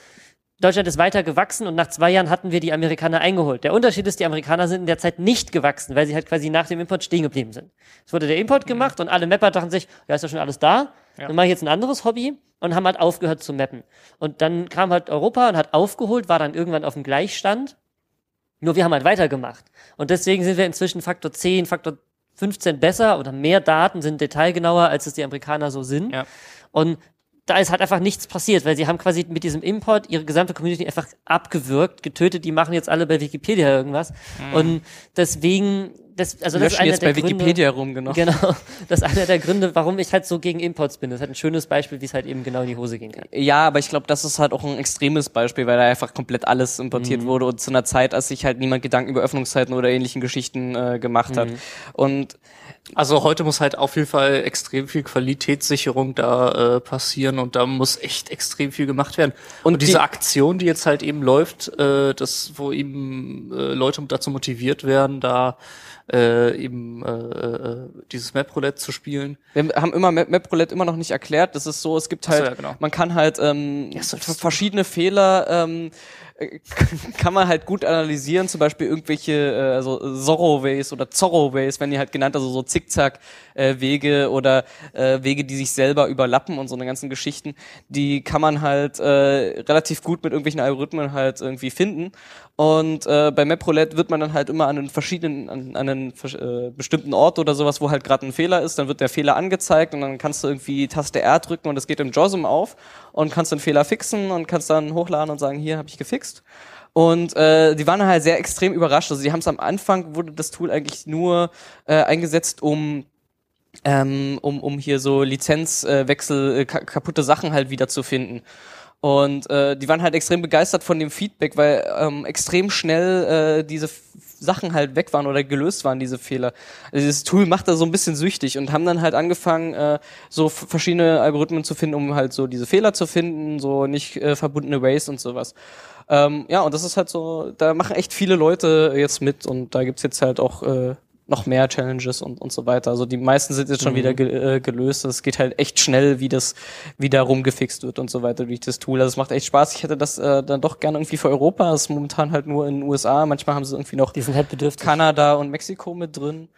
[0.61, 3.65] Deutschland ist weiter gewachsen und nach zwei Jahren hatten wir die Amerikaner eingeholt.
[3.65, 6.49] Der Unterschied ist, die Amerikaner sind in der Zeit nicht gewachsen, weil sie halt quasi
[6.49, 7.73] nach dem Import stehen geblieben sind.
[8.07, 10.61] Es wurde der Import gemacht und alle Mapper dachten sich, ja, ist ja schon alles
[10.61, 13.83] da, dann mache ich jetzt ein anderes Hobby und haben halt aufgehört zu mappen.
[14.19, 17.77] Und dann kam halt Europa und hat aufgeholt, war dann irgendwann auf dem Gleichstand.
[18.61, 19.65] Nur wir haben halt weitergemacht.
[19.97, 21.99] Und deswegen sind wir inzwischen Faktor 10, Faktor
[22.37, 26.13] 15 besser oder mehr Daten sind detailgenauer, als es die Amerikaner so sind.
[26.13, 26.27] Ja.
[26.73, 26.99] Und
[27.47, 30.55] da ist halt einfach nichts passiert, weil sie haben quasi mit diesem Import ihre gesamte
[30.55, 34.13] Community einfach abgewürgt, getötet, die machen jetzt alle bei Wikipedia irgendwas.
[34.55, 34.83] Und
[35.17, 38.13] deswegen, das, also das ist einer jetzt der bei Gründe, Wikipedia rum, genau.
[38.13, 38.33] Genau,
[38.89, 41.11] das ist einer der Gründe, warum ich halt so gegen Imports bin.
[41.11, 43.13] Das ist halt ein schönes Beispiel, wie es halt eben genau in die Hose gehen
[43.13, 43.25] kann.
[43.33, 46.47] Ja, aber ich glaube, das ist halt auch ein extremes Beispiel, weil da einfach komplett
[46.47, 47.27] alles importiert Mhm.
[47.27, 50.75] wurde und zu einer Zeit, als sich halt niemand Gedanken über Öffnungszeiten oder ähnlichen Geschichten
[50.75, 51.49] äh, gemacht hat.
[51.49, 51.59] Mhm.
[51.95, 52.39] Und
[52.95, 57.67] Also heute muss halt auf jeden Fall extrem viel Qualitätssicherung da äh, passieren und da
[57.67, 59.33] muss echt extrem viel gemacht werden.
[59.63, 63.73] Und, Und diese die- Aktion, die jetzt halt eben läuft, äh, das, wo eben äh,
[63.75, 65.57] Leute dazu motiviert werden, da
[66.13, 69.39] äh, eben äh, äh, dieses Map Roulette zu spielen.
[69.55, 71.55] wir haben immer Map, Map Roulette immer noch nicht erklärt.
[71.55, 72.77] Das ist so, es gibt Ach so, halt, ja, genau.
[72.79, 75.91] man kann halt ähm, Ja, verschiedene Fehler ähm,
[76.37, 76.59] äh,
[77.17, 81.99] kann man halt gut analysieren, zum Beispiel irgendwelche äh, also Zorro-Ways oder Zorro-Ways, wenn die
[81.99, 86.87] halt genannt, also so Zickzack-Wege oder äh, Wege, die sich selber überlappen und so eine
[86.87, 87.55] ganzen Geschichten,
[87.89, 92.13] die kann man halt äh, relativ gut mit irgendwelchen Algorithmen halt irgendwie finden.
[92.57, 96.13] Und äh, bei MapRoulette wird man dann halt immer an einen verschiedenen, an, an einen
[96.13, 99.35] äh, bestimmten Ort oder sowas, wo halt gerade ein Fehler ist, dann wird der Fehler
[99.35, 102.77] angezeigt und dann kannst du irgendwie Taste R drücken und es geht im JOSM auf
[103.13, 106.45] und kannst den Fehler fixen und kannst dann hochladen und sagen, hier habe ich gefixt.
[106.93, 109.11] Und äh, die waren halt sehr extrem überrascht.
[109.11, 111.51] Also die haben es am Anfang wurde das Tool eigentlich nur
[111.87, 113.05] äh, eingesetzt, um
[113.85, 118.43] ähm, um, um hier so Lizenzwechsel, äh, ka kaputte Sachen halt wieder zu finden.
[119.05, 123.63] Und äh, die waren halt extrem begeistert von dem Feedback, weil ähm, extrem schnell äh,
[123.63, 123.91] diese
[124.41, 126.55] Sachen halt weg waren oder gelöst waren, diese Fehler.
[126.87, 129.99] Also dieses Tool macht da so ein bisschen süchtig und haben dann halt angefangen, äh,
[130.31, 134.37] so verschiedene Algorithmen zu finden, um halt so diese Fehler zu finden, so nicht äh,
[134.37, 135.55] verbundene Ways und sowas.
[136.09, 139.75] Ähm, ja, und das ist halt so, da machen echt viele Leute jetzt mit und
[139.75, 140.95] da gibt's jetzt halt auch äh,
[141.27, 142.91] noch mehr Challenges und, und so weiter.
[142.91, 145.05] Also die meisten sind jetzt schon wieder ge äh, gelöst.
[145.05, 146.55] Es geht halt echt schnell, wie das
[146.99, 149.01] wieder rumgefixt wird und so weiter durch das Tool.
[149.01, 149.75] Also es macht echt Spaß.
[149.75, 151.71] Ich hätte das äh, dann doch gerne irgendwie für Europa.
[151.71, 153.25] Das ist momentan halt nur in den USA.
[153.25, 154.85] Manchmal haben sie irgendwie noch Die sind halt bedürftig.
[154.85, 156.49] Kanada und Mexiko mit drin.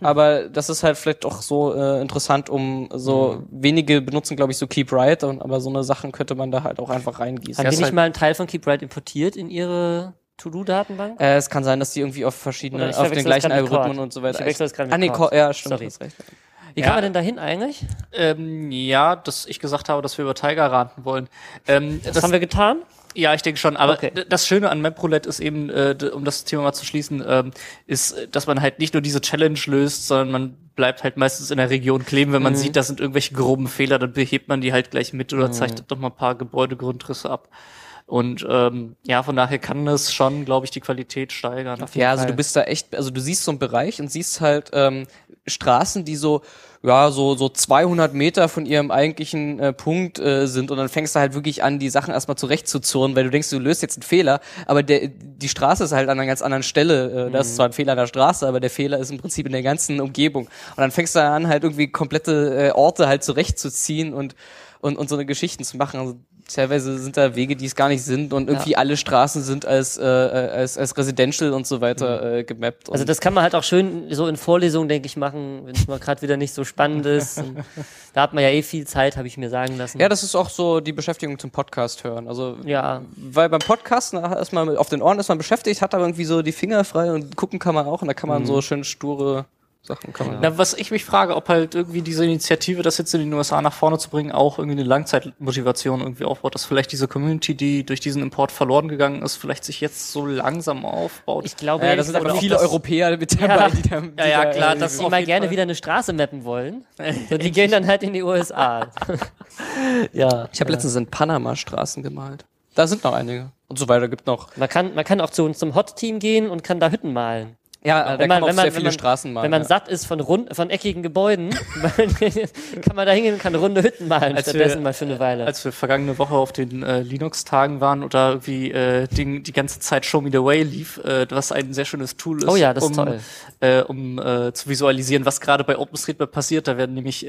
[0.00, 4.58] Aber das ist halt vielleicht auch so äh, interessant, um so wenige benutzen, glaube ich,
[4.58, 7.64] so Keep Right, und, aber so eine Sachen könnte man da halt auch einfach reingießen.
[7.64, 11.20] Haben die nicht halt, mal einen Teil von KeepRight importiert in ihre To-Do-Datenbank?
[11.20, 13.52] äh, es kann sein, dass die irgendwie auf verschiedene, Oder ich auf den das gleichen
[13.52, 14.32] Algorithmen und so weiter.
[14.32, 15.18] Ich verwechsel das grad mit ah, nee, Cord.
[15.18, 15.84] Cord, ja, stimmt, Sorry.
[15.84, 16.16] recht.
[16.74, 16.86] Wie Ja.
[16.86, 17.84] kann man denn da hin eigentlich?
[18.12, 21.28] Ähm, ja, dass ich gesagt habe, dass wir über Tiger raten wollen.
[21.68, 22.82] Ähm, Das, haben wir getan?
[23.14, 23.76] Ja, ich denke schon.
[23.76, 24.10] Aber Okay.
[24.28, 27.52] das Schöne an MapRoulette ist eben, äh, um das Thema mal zu schließen, ähm,
[27.86, 31.58] ist, dass man halt nicht nur diese Challenge löst, sondern man bleibt halt meistens in
[31.58, 32.32] der Region kleben.
[32.32, 35.32] Wenn man sieht, da sind irgendwelche groben Fehler, dann behebt man die halt gleich mit
[35.32, 37.48] oder zeichnet noch mal ein paar Gebäudegrundrisse ab.
[38.06, 41.82] Und ähm, ja, von daher kann das schon, glaube ich, die Qualität steigern.
[41.94, 44.70] Ja, also du bist da echt, also du siehst so einen Bereich und siehst halt
[44.74, 45.06] ähm,
[45.46, 46.42] Straßen, die so,
[46.82, 51.16] ja, so, so 200 Meter von ihrem eigentlichen äh, Punkt äh, sind und dann fängst
[51.16, 54.02] du halt wirklich an, die Sachen erstmal zurechtzuzurren, weil du denkst, du löst jetzt einen
[54.02, 57.28] Fehler, aber der, die Straße ist halt an einer ganz anderen Stelle.
[57.28, 59.46] Äh, das ist zwar ein Fehler an der Straße, aber der Fehler ist im Prinzip
[59.46, 60.44] in der ganzen Umgebung.
[60.44, 64.34] Und dann fängst du an, halt irgendwie komplette äh, Orte halt zurechtzuziehen und,
[64.80, 66.00] und, und so eine Geschichten zu machen.
[66.00, 66.16] Also
[66.52, 69.96] teilweise sind da Wege, die es gar nicht sind und irgendwie alle Straßen sind als,
[69.96, 72.90] äh, als, als Residential und so weiter äh, gemappt.
[72.92, 75.86] Also das kann man halt auch schön so in Vorlesungen, denke ich, machen, wenn es
[75.86, 77.38] mal gerade wieder nicht so spannend ist.
[77.42, 77.58] Und
[78.12, 79.98] da hat man ja eh viel Zeit, habe ich mir sagen lassen.
[79.98, 82.28] ja, das ist auch so die Beschäftigung zum Podcast hören.
[82.28, 83.02] Also Ja.
[83.16, 86.52] weil beim ist man auf den Ohren ist man beschäftigt, hat aber irgendwie so die
[86.52, 88.46] Finger frei und gucken kann man auch und da kann man Mhm.
[88.46, 89.46] so schön sture
[89.86, 90.38] Sachen kann man.
[90.40, 93.60] Na, was ich mich frage, ob halt irgendwie diese Initiative, das jetzt in den USA
[93.60, 97.84] nach vorne zu bringen, auch irgendwie eine Langzeitmotivation irgendwie aufbaut, dass vielleicht diese Community, die
[97.84, 101.44] durch diesen Import verloren gegangen ist, vielleicht sich jetzt so langsam aufbaut.
[101.44, 103.46] Ich glaube, Ja, das sind aber auch, viele dass- Europäer mit Ja.
[103.46, 105.50] dabei, die da, die Ja, ja, da, klar, äh, das- die mal gerne Fall.
[105.52, 106.84] wieder eine Straße mappen wollen.
[107.28, 108.86] So, die gehen dann halt in die USA.
[110.12, 110.48] ja.
[110.52, 112.44] Ich habe letztens in Panama Straßen gemalt.
[112.74, 113.50] Da sind noch einige.
[113.68, 114.56] Und so weiter gibt noch.
[114.56, 117.56] Man kann, man kann auch zu uns zum Hot-Team gehen und kann da Hütten malen.
[117.86, 119.44] Ja, kann man auch sehr viele man, Straßen malen.
[119.44, 119.68] Wenn man ja.
[119.68, 121.50] satt ist von, rund, von eckigen Gebäuden,
[122.82, 125.18] kann man da hingehen und kann runde Hütten malen, Als stattdessen wir- mal für eine
[125.18, 125.44] Weile.
[125.44, 129.80] Als wir vergangene Woche auf den äh, Linux-Tagen waren da irgendwie äh, die, die ganze
[129.80, 132.72] Zeit Show Me the Way lief, äh, was ein sehr schönes Tool ist, Oh ja,
[132.72, 133.20] das ist um, toll.
[133.60, 136.66] Äh, um äh, zu visualisieren, was gerade bei OpenStreetMap passiert.
[136.66, 137.26] Da werden nämlich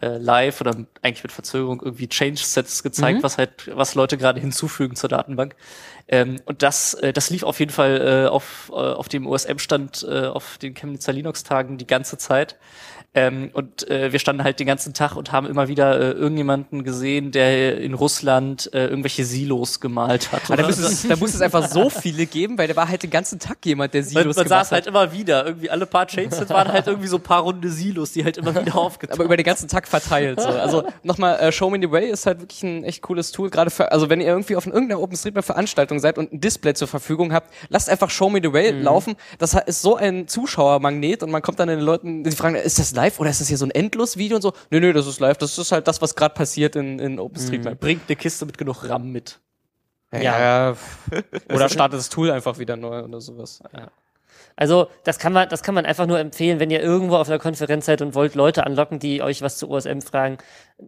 [0.00, 3.22] äh, live oder eigentlich mit Verzögerung irgendwie Change-Sets gezeigt, Mhm.
[3.22, 5.54] was halt, was Leute gerade hinzufügen zur Datenbank.
[6.08, 10.06] Ähm, und das, äh, das lief auf jeden Fall äh, auf, äh, auf dem OSM-Stand
[10.08, 12.56] äh, auf den Chemnitzer Linux-Tagen die ganze Zeit.
[13.14, 16.84] Ähm, und äh, wir standen halt den ganzen Tag und haben immer wieder äh, irgendjemanden
[16.84, 20.42] gesehen, der in Russland äh, irgendwelche Silos gemalt hat.
[20.48, 23.10] Da, muss es, da muss es einfach so viele geben, weil da war halt den
[23.10, 25.44] ganzen Tag jemand, der man, Silos man gemacht saß halt immer wieder.
[25.44, 28.54] Irgendwie alle paar Chains waren halt irgendwie so ein paar runde Silos, die halt immer
[28.54, 30.40] wieder aufgetaucht aber über den ganzen Tag verteilt.
[30.40, 30.48] So.
[30.48, 33.70] Also nochmal, äh, Show Me the Way ist halt wirklich ein echt cooles Tool, gerade
[33.70, 37.52] für, also wenn ihr irgendwie auf irgendeiner OpenStreetMap-Veranstaltung seid und ein Display zur Verfügung habt,
[37.68, 39.16] lasst einfach Show Me the Way laufen.
[39.38, 42.92] Das ist so ein Zuschauermagnet und man kommt dann den Leuten, die fragen, ist das
[43.00, 44.52] live oder ist das hier so ein Endlos-Video und so?
[44.70, 45.38] Nö, nö, das ist live.
[45.38, 47.80] Das ist halt das, was gerade passiert in, in OpenStreetMap.
[47.80, 49.40] Bringt eine Kiste mit genug RAM mit.
[50.12, 50.76] Ja.
[51.52, 53.62] Oder startet das Tool einfach wieder neu oder sowas.
[54.60, 57.38] Also, das kann man, das kann man einfach nur empfehlen, wenn ihr irgendwo auf einer
[57.38, 60.36] Konferenz seid und wollt Leute anlocken, die euch was zu OSM fragen.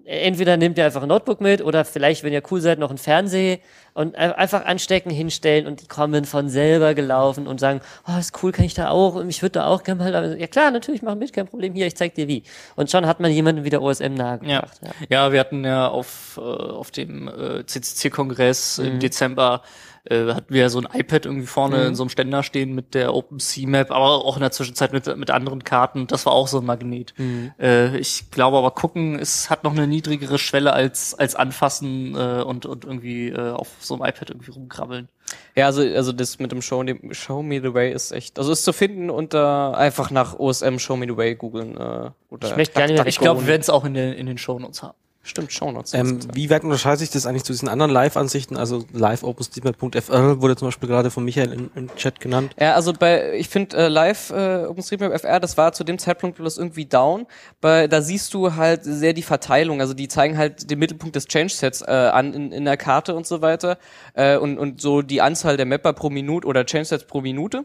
[0.05, 2.99] Entweder nehmt ihr einfach ein Notebook mit oder vielleicht, wenn ihr cool seid, noch ein
[2.99, 3.59] Fernseher
[3.95, 8.43] und ein- einfach anstecken, hinstellen und die kommen von selber gelaufen und sagen, oh, ist
[8.43, 11.03] cool, kann ich da auch und ich würde da auch gerne mal, ja klar, natürlich,
[11.03, 12.43] mach mit, kein Problem, hier, ich zeig dir wie.
[12.77, 14.81] Und schon hat man jemanden wieder OSM nahegebracht.
[14.83, 14.91] Ja.
[15.09, 19.62] Ja, wir hatten ja auf, äh, auf dem äh, CCC-Kongress im Dezember
[20.05, 23.14] äh, hatten wir so ein iPad irgendwie vorne in so einem Ständer stehen mit der
[23.14, 26.07] OpenSea-Map, aber auch in der Zwischenzeit mit, mit anderen Karten.
[26.09, 27.14] Das war auch so ein Magnet.
[27.61, 32.42] Äh, ich glaube aber gucken, es hat noch eine niedrigere Schwelle als, als anfassen äh,
[32.42, 35.09] und, und irgendwie äh, auf so einem iPad irgendwie rumkrabbeln.
[35.55, 38.53] Ja, also, also das mit dem Show, dem Show Me the Way ist echt, also
[38.53, 41.76] ist zu finden unter einfach nach OSM Show Me the Way googeln.
[41.76, 44.12] Äh, oder Ich möchte gar nicht mehr- Ich glaube, wir werden es auch in den,
[44.14, 44.96] in den Shownotes haben.
[45.25, 45.95] Stimmt, Shownotes.
[45.95, 48.57] Ähm, wie weit unterscheidet sich das eigentlich zu diesen anderen Live-Ansichten?
[48.57, 52.57] Also live OpenStreetMap.fr wurde zum Beispiel gerade von Michael im, im Chat genannt.
[52.59, 56.39] Ja, also bei, ich finde äh, live äh, OpenStreetMap FR, das war zu dem Zeitpunkt
[56.39, 57.27] bloß irgendwie down.
[57.61, 59.81] Bei, da siehst du halt sehr die Verteilung.
[59.81, 63.25] Also die zeigen halt den Mittelpunkt des Change-Sets äh, an in, in der Karte und
[63.25, 63.79] so weiter.
[64.14, 67.64] Äh, und, und so die Anzahl der Mapper pro Minute oder Change-Sets pro Minute.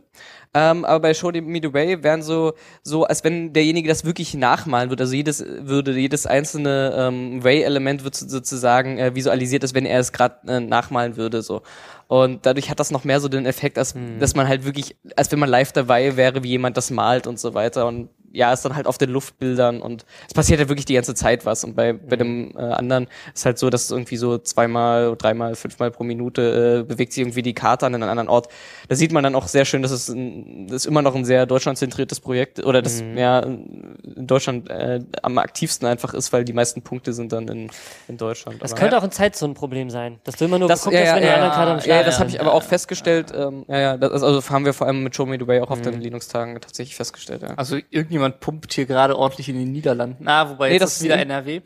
[0.53, 4.33] Ähm, aber bei Show Me the Way wären so, so, als wenn derjenige das wirklich
[4.33, 5.03] nachmalen würde.
[5.03, 9.99] Also jedes, würde jedes einzelne ähm, Way-Element wird so- sozusagen äh, visualisiert, als wenn er
[9.99, 11.41] es gerade äh, nachmalen würde.
[11.41, 11.61] so
[12.07, 15.31] Und dadurch hat das noch mehr so den Effekt, als dass man halt wirklich, als
[15.31, 17.85] wenn man live dabei wäre, wie jemand das malt und so weiter.
[17.85, 21.15] Und ja, ist dann halt auf den Luftbildern und es passiert halt wirklich die ganze
[21.15, 21.63] Zeit was.
[21.63, 25.55] Und bei, bei dem äh, anderen ist halt so, dass es irgendwie so zweimal, dreimal,
[25.55, 28.47] fünfmal pro Minute äh, bewegt sich irgendwie die Karte an einen anderen Ort.
[28.89, 31.25] Da sieht man dann auch sehr schön, dass es ein, das ist immer noch ein
[31.25, 36.53] sehr deutschlandzentriertes Projekt oder das ja in Deutschland äh, am aktivsten einfach ist, weil die
[36.53, 37.69] meisten Punkte sind dann in,
[38.07, 38.61] in Deutschland.
[38.61, 41.15] Das Aber- könnte auch ein Zeitzonenproblem sein, dass du immer nur das, geguckt ja, ja,
[41.15, 43.33] wenn die ja, anderen gerade am ja, Start das habe ich aber auch festgestellt.
[43.35, 45.71] Ähm, ja, ja, das, also haben wir vor allem mit Show Me the Way auch
[45.71, 45.83] auf Mhm.
[45.83, 47.41] den Linux-Tagen tatsächlich festgestellt.
[47.41, 47.53] Ja.
[47.55, 50.27] Also irgendjemand pumpt hier gerade ordentlich in den Niederlanden.
[50.27, 51.61] Ah, wobei Nee, jetzt das ist wieder NRW.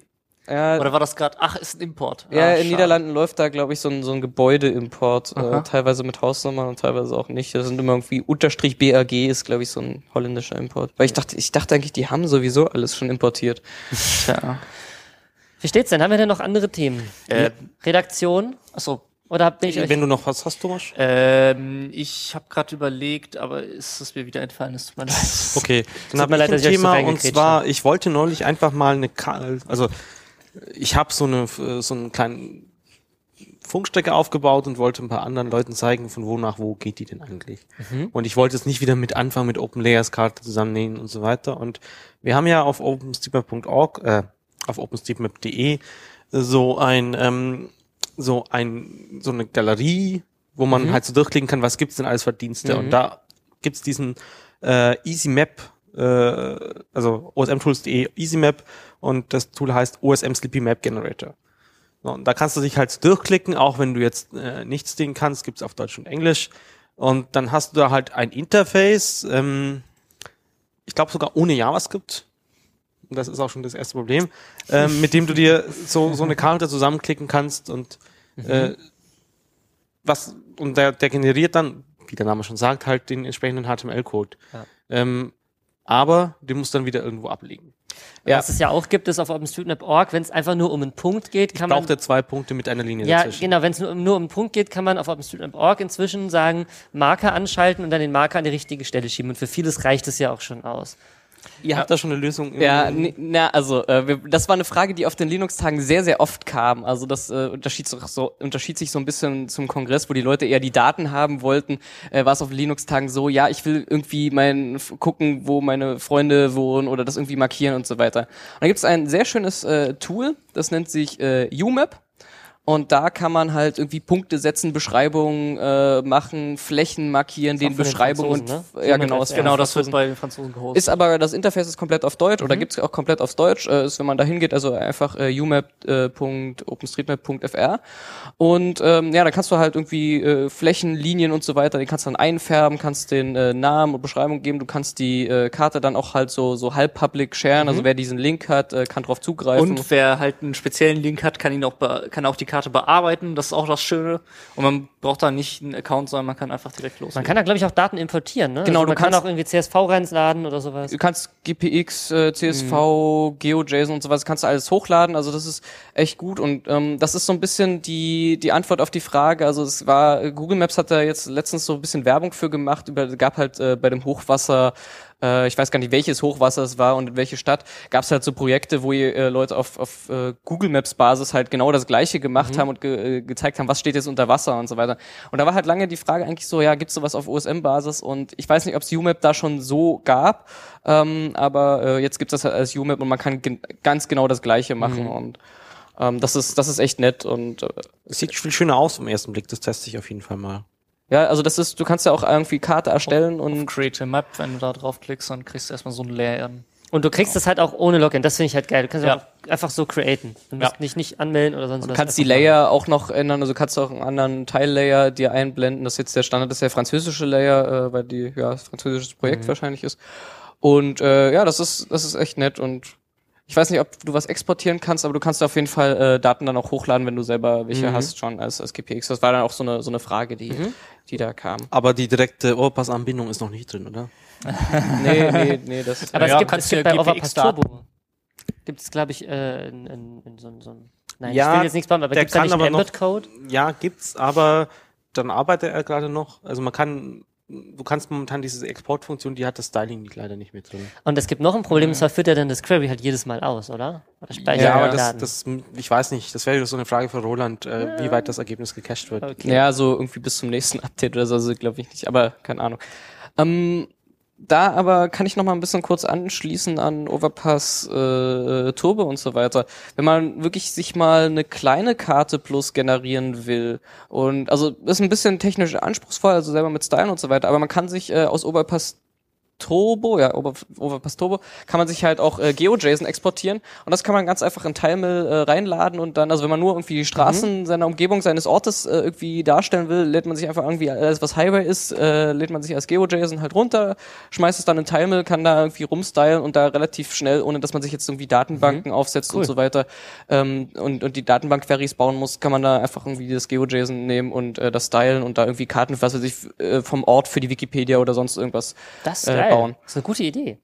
[0.47, 1.38] Ja, Oder war das gerade?
[1.39, 2.26] Ach, ist ein Import.
[2.32, 2.70] ja, ah, in schade.
[2.70, 6.80] Niederlanden läuft da, glaube ich, so ein, so ein Gebäudeimport, äh, teilweise mit Hausnummern und
[6.80, 7.53] teilweise auch nicht.
[7.53, 10.93] Das sind immer irgendwie Unterstrich BAG ist, glaube ich, so ein holländischer Import.
[10.97, 13.62] Weil ich dachte, ich dachte eigentlich, die haben sowieso alles schon importiert.
[14.26, 14.57] Tja.
[15.62, 16.01] Wie steht's denn?
[16.01, 17.07] Haben wir denn noch andere Themen?
[17.28, 17.51] Äh,
[17.84, 18.55] Redaktion?
[18.74, 19.03] achso.
[19.32, 20.82] Oder bin ich Wenn du noch was hast, Thomas?
[20.97, 24.75] Ähm, ich habe gerade überlegt, aber ist es mir wieder entfallen?
[24.75, 25.15] Es tut mir leid.
[25.55, 28.43] Okay, dann habe ich leid, ein dass ich so Thema und zwar, ich wollte neulich
[28.43, 29.88] einfach mal eine, Ka also
[30.75, 32.69] ich habe so eine so einen kleinen
[33.65, 37.05] Funkstrecke aufgebaut und wollte ein paar anderen Leuten zeigen, von wo nach wo geht die
[37.05, 37.61] denn eigentlich.
[38.11, 41.21] Und ich wollte es nicht wieder mit anfangen mit Open Layers Karte zusammennehmen und so
[41.21, 41.57] weiter.
[41.57, 41.79] Und
[42.21, 44.23] wir haben ja auf OpenStreetMap.org, äh,
[44.67, 45.79] auf OpenStreetMap.de
[46.32, 47.69] so ein ähm,
[48.22, 50.24] so ein so eine Galerie,
[50.55, 52.78] wo man halt so durchklicken kann, was gibt's denn alles für Dienste.
[52.78, 53.22] Und da
[53.61, 54.15] gibt's diesen
[54.61, 55.61] äh, Easy Map,
[55.95, 56.01] äh,
[56.93, 58.63] also osmtools.de Easy Map
[58.99, 61.36] und das Tool heißt OSM Slippy Map Generator.
[62.03, 65.13] So, und da kannst du dich halt durchklicken, auch wenn du jetzt äh, nichts sehen
[65.13, 66.49] kannst, gibt's auf Deutsch und Englisch.
[66.95, 69.26] Und dann hast du da halt ein Interface.
[69.30, 69.84] Ähm,
[70.86, 72.26] ich glaube sogar ohne JavaScript.
[73.09, 74.30] Das ist auch schon das erste Problem,
[74.69, 77.99] ähm, mit dem du dir so, so eine Karte zusammenklicken kannst und
[78.38, 78.75] äh,
[80.03, 84.38] was und der, der generiert dann, wie der Name schon sagt, halt den entsprechenden HTML-Code.
[84.53, 84.65] Ja.
[84.89, 85.34] Ähm,
[85.84, 87.73] aber den musst du dann wieder irgendwo ablegen.
[88.25, 88.38] Ja.
[88.38, 91.32] Was es ja auch gibt, ist auf OpenStreetMap.org, wenn es einfach nur um einen Punkt
[91.32, 93.41] geht, kann man Braucht er zwei Punkte mit einer Linie Ja, dazwischen.
[93.41, 93.61] genau.
[93.61, 97.34] Wenn es nur, nur um einen Punkt geht, kann man auf OpenStreetMap.org inzwischen sagen, Marker
[97.34, 99.32] anschalten und dann den Marker an die richtige Stelle schieben.
[99.32, 100.97] Und für vieles reicht es ja auch schon aus.
[101.64, 102.60] Ihr habt da schon eine Lösung.
[102.60, 106.20] Ja, na, also äh, wir, das war eine Frage, die auf den Linux-Tagen sehr, sehr
[106.20, 106.84] oft kam.
[106.84, 110.22] Also das äh, unterschied, sich so, unterschied sich so ein bisschen zum Kongress, wo die
[110.22, 111.80] Leute eher die Daten haben wollten.
[112.10, 116.56] Äh, war es auf Linux-Tagen so, ja, ich will irgendwie mein gucken, wo meine Freunde
[116.56, 118.22] wohnen oder das irgendwie markieren und so weiter.
[118.22, 122.01] Und da gibt es ein sehr schönes äh, Tool, das nennt sich äh, UMap.
[122.64, 127.78] Und da kann man halt irgendwie Punkte setzen, Beschreibungen äh, machen, Flächen markieren, den für
[127.78, 128.47] den Beschreibungen.
[128.47, 128.88] Franzosen, ne?
[128.88, 129.24] Ja, genau.
[129.24, 130.78] ist Genau, das wird bei den Franzosen gehostet.
[130.78, 133.68] Ist aber das Interface ist komplett auf Deutsch oder gibt's auch komplett auf Deutsch.
[133.68, 137.80] Äh, ist, wenn man da hingeht, also einfach äh, umap.openstreetmap.fr
[138.38, 141.88] und ähm, ja, da kannst du halt irgendwie äh, Flächen, Linien und so weiter, die
[141.88, 144.59] kannst du dann einfärben, kannst den äh, Namen und Beschreibung geben.
[144.59, 147.70] Du kannst die äh, Karte dann auch halt so so halb public sharen.
[147.70, 149.72] Also wer diesen Link hat, äh, kann drauf zugreifen.
[149.72, 151.74] Und wer halt einen speziellen Link hat, kann ihn auch
[152.12, 153.36] kann auch die Karte bearbeiten.
[153.36, 154.20] Das ist auch das Schöne.
[154.56, 157.16] Und man braucht da nicht einen Account, sondern man kann einfach direkt los.
[157.16, 158.64] Man kann da, glaube ich, auch Daten importieren, ne?
[158.64, 160.91] Genau, also du man kann auch irgendwie CSV reinladen oder sowas.
[160.91, 163.39] Du kannst GPX, äh, CSV, Mhm.
[163.39, 165.16] GeoJSON und sowas, kannst du alles hochladen.
[165.16, 168.82] Also das ist echt gut und ähm, das ist so ein bisschen die die Antwort
[168.82, 169.45] auf die Frage.
[169.45, 172.49] Also es war äh, Google Maps hat da jetzt letztens so ein bisschen Werbung für
[172.49, 172.88] gemacht.
[172.89, 174.74] Über gab halt äh, bei dem Hochwasser
[175.22, 178.11] äh, ich weiß gar nicht, welches Hochwasser es war und in welche Stadt, gab es
[178.11, 181.88] halt so Projekte, wo äh, Leute auf, auf äh, Google Maps Basis halt genau das
[181.88, 184.78] Gleiche gemacht haben und ge äh, gezeigt haben, was steht jetzt unter Wasser und so
[184.78, 184.97] weiter.
[185.32, 188.01] Und da war halt lange die Frage eigentlich so, ja, gibt's sowas auf OSM-Basis?
[188.01, 190.49] Und ich weiß nicht, ob es UMap da schon so gab,
[190.86, 194.28] ähm, aber äh, jetzt gibt's das halt als UMap und man kann gen ganz genau
[194.28, 195.38] das Gleiche machen und
[195.99, 197.69] ähm, das ist das ist echt nett und äh,
[198.05, 200.65] Es sieht viel schöner aus vom ersten Blick, das teste ich auf jeden Fall mal.
[201.12, 204.26] Ja, also das ist, du kannst ja auch irgendwie Karte erstellen und Create a Map,
[204.38, 206.49] wenn du da draufklickst, dann kriegst du erstmal so ein Layout.
[206.89, 208.22] Und du kriegst das halt auch ohne Login.
[208.22, 208.82] Das finde ich halt geil.
[208.84, 209.26] Du kannst Ja.
[209.47, 210.36] einfach so createn.
[210.49, 210.78] Du musst Ja.
[210.80, 211.97] nicht, nicht anmelden oder sonst Du was.
[211.97, 215.86] kannst die Layer auch noch ändern, also kannst du auch einen anderen Teillayer dir einblenden.
[215.86, 218.64] Das ist jetzt der Standard, das ist der französische Layer, äh, weil die ja das
[218.64, 219.97] französisches Projekt wahrscheinlich ist.
[220.59, 222.97] Und äh, ja, das ist das ist echt nett und
[223.47, 226.20] ich weiß nicht, ob du was exportieren kannst, aber du kannst auf jeden Fall äh,
[226.22, 229.07] Daten dann auch hochladen, wenn du selber welche hast schon als, als GPX.
[229.09, 230.53] Das war dann auch so eine so eine Frage, die
[231.10, 231.60] die da kam.
[231.70, 234.10] Aber die direkte Overpass-Anbindung ist noch nicht drin, oder?
[235.04, 237.62] Nee, nee, nee, das ist Aber Ja, es gibt, es gibt bei Overpass GPX-Daten.
[237.62, 237.86] Turbo.
[238.66, 240.89] Gibt es, glaube ich, äh, in, in, in so, ein- so ein.
[241.20, 242.80] Nein, Ja, ich will jetzt nichts bauen, aber gibt es da nicht einen aber noch-
[242.80, 243.30] Embed-Code?
[243.49, 244.68] Ja, gibt's, aber
[245.14, 246.43] dann arbeitet er gerade noch.
[246.43, 250.54] Also man kann, du kannst momentan diese Exportfunktion, die hat das Styling nicht- leider nicht
[250.54, 250.88] mit drin.
[251.04, 253.26] Und es gibt noch ein Problem, und zwar führt er dann das Query halt jedes
[253.26, 254.04] Mal aus, oder?
[254.22, 255.45] Oder speichert Ja, er aber das, das,
[255.76, 258.74] ich weiß nicht, das wäre so eine Frage für Roland, äh, wie weit das Ergebnis
[258.74, 259.24] gecached wird.
[259.24, 259.54] Okay.
[259.54, 262.62] Ja, so irgendwie bis zum nächsten Update oder so, also glaube ich nicht, aber keine
[262.62, 262.80] Ahnung.
[263.38, 263.88] Ähm,
[264.48, 269.18] da aber kann ich noch mal ein bisschen kurz anschließen an Overpass äh, Turbo und
[269.18, 269.66] so weiter.
[269.96, 273.80] Wenn man wirklich sich mal eine kleine Karte plus generieren will
[274.10, 277.60] und also ist ein bisschen technisch anspruchsvoll, also selber mit Stylen und so weiter, aber
[277.60, 278.98] man kann sich äh, aus Overpass
[279.62, 283.62] Turbo, ja, Over, Overpass Turbo, kann man sich halt auch äh, GeoJSON exportieren.
[283.86, 286.59] Und das kann man ganz einfach in Tilemill äh, reinladen und dann, also wenn man
[286.59, 290.47] nur irgendwie die Straßen seiner Umgebung, seines Ortes äh, irgendwie darstellen will, lädt man sich
[290.47, 293.95] einfach irgendwie alles, was Highway ist, äh, lädt man sich als GeoJSON halt runter,
[294.32, 297.74] schmeißt es dann in Tilemill, kann da irgendwie rumstylen und da relativ schnell, ohne dass
[297.74, 299.86] man sich jetzt irgendwie Datenbanken aufsetzt und so weiter
[300.30, 304.32] ähm, und, und die Datenbank-Queries bauen muss, kann man da einfach irgendwie das GeoJSON nehmen
[304.32, 307.39] und äh, das stylen und da irgendwie Karten, was weiß ich, äh, vom Ort für
[307.39, 309.58] die Wikipedia oder sonst irgendwas Das ist äh, geil.
[309.58, 309.76] bauen.
[309.84, 310.58] Das ist eine gute Idee.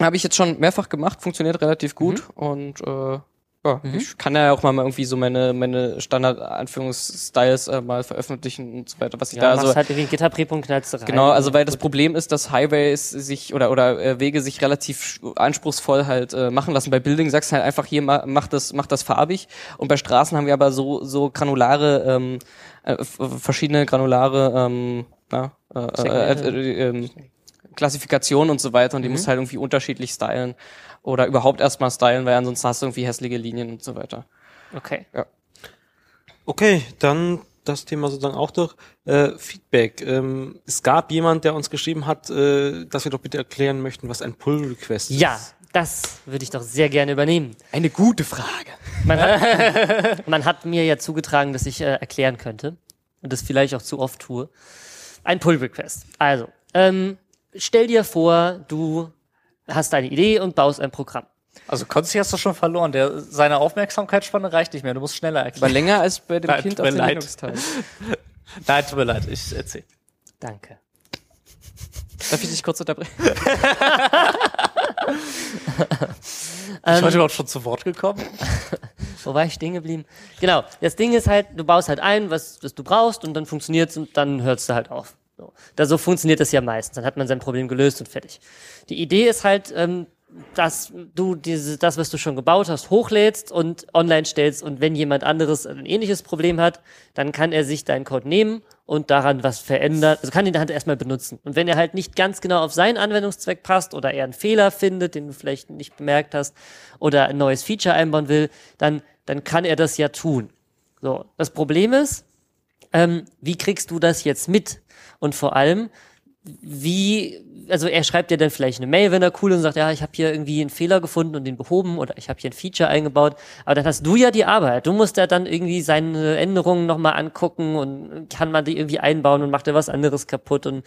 [0.00, 3.18] Habe ich jetzt schon mehrfach gemacht, funktioniert relativ gut und äh,
[3.66, 8.90] ja, ich kann ja auch mal irgendwie so meine meine Standard-Anführungsstyles äh, mal veröffentlichen und
[8.90, 11.06] so weiter, was ich Ja, da machst also halt irgendwie Gitterprep und knallst rein.
[11.06, 11.78] Genau, also weil das.
[11.78, 16.74] Problem ist, dass Highways sich oder oder äh, Wege sich relativ anspruchsvoll halt äh, machen
[16.74, 16.90] lassen.
[16.90, 19.48] Bei Building sagst du halt einfach hier ma, mach das mach das farbig
[19.78, 22.38] und bei Straßen haben wir aber so so granulare ähm,
[22.84, 27.10] äh, verschiedene granulare ähm, na, äh, äh, äh, ähm,
[27.74, 30.54] Klassifikationen und so weiter und die musst halt irgendwie unterschiedlich stylen
[31.02, 34.24] oder überhaupt erstmal stylen, weil ansonsten hast du irgendwie hässliche Linien und so weiter.
[34.74, 35.06] Okay.
[36.46, 38.74] Okay, dann das Thema sozusagen auch durch.
[39.04, 40.02] Äh, Feedback.
[40.02, 44.08] Ähm, es gab jemand, der uns geschrieben hat, äh, dass wir doch bitte erklären möchten,
[44.08, 45.20] was ein Pull-Request ist.
[45.20, 45.40] Ja,
[45.72, 47.56] das würde ich doch sehr gerne übernehmen.
[47.72, 48.70] Eine gute Frage.
[49.04, 52.76] Man hat, man hat mir ja zugetragen, dass ich äh, erklären könnte
[53.22, 54.48] und das vielleicht auch zu oft tue.
[55.24, 56.06] Ein Pull-Request.
[56.18, 57.18] Also, ähm,
[57.56, 59.10] stell dir vor, du
[59.68, 61.26] hast deine Idee und baust ein Programm.
[61.68, 62.92] Also Konzi hast du schon verloren.
[62.92, 64.94] Der, seine Aufmerksamkeitsspanne reicht nicht mehr.
[64.94, 65.72] Du musst schneller War erklären.
[65.72, 66.96] länger als bei dem Nein, Kind auf dem.
[66.96, 67.54] Linux-Teil.
[68.66, 69.84] Nein, tut mir leid, ich erzähl.
[70.40, 70.78] Danke.
[72.30, 73.12] Darf ich dich kurz unterbrechen?
[76.86, 78.22] Ich heute überhaupt schon zu Wort gekommen?
[79.24, 80.04] Wo war ich stehen geblieben?
[80.40, 80.64] Genau.
[80.80, 83.96] Das Ding ist halt, du baust halt ein, was, was du brauchst und dann funktioniert's
[83.96, 85.16] und dann hörst du halt auf.
[85.36, 85.52] So.
[85.76, 86.96] Da, so funktioniert das ja meistens.
[86.96, 88.40] Dann hat man sein Problem gelöst und fertig.
[88.88, 90.06] Die Idee ist halt, ähm,
[90.54, 94.96] dass du diese, das, was du schon gebaut hast, hochlädst und online stellst und wenn
[94.96, 96.80] jemand anderes ein ähnliches Problem hat,
[97.14, 100.70] dann kann er sich deinen Code nehmen und daran was verändern, also kann ihn halt
[100.70, 101.38] erstmal benutzen.
[101.44, 104.70] Und wenn er halt nicht ganz genau auf seinen Anwendungszweck passt oder er einen Fehler
[104.70, 106.56] findet, den du vielleicht nicht bemerkt hast
[106.98, 110.50] oder ein neues Feature einbauen will, dann, dann kann er das ja tun.
[111.00, 111.26] So.
[111.36, 112.24] Das Problem ist,
[112.92, 114.80] ähm, wie kriegst du das jetzt mit?
[115.18, 115.90] Und vor allem,
[116.44, 117.40] wie,
[117.70, 119.90] also er schreibt dir dann vielleicht eine Mail, wenn er cool ist und sagt, ja,
[119.90, 122.54] ich habe hier irgendwie einen Fehler gefunden und den behoben oder ich habe hier ein
[122.54, 123.36] Feature eingebaut.
[123.64, 124.86] Aber dann hast du ja die Arbeit.
[124.86, 129.42] Du musst ja dann irgendwie seine Änderungen nochmal angucken und kann man die irgendwie einbauen
[129.42, 130.84] und macht er was anderes kaputt und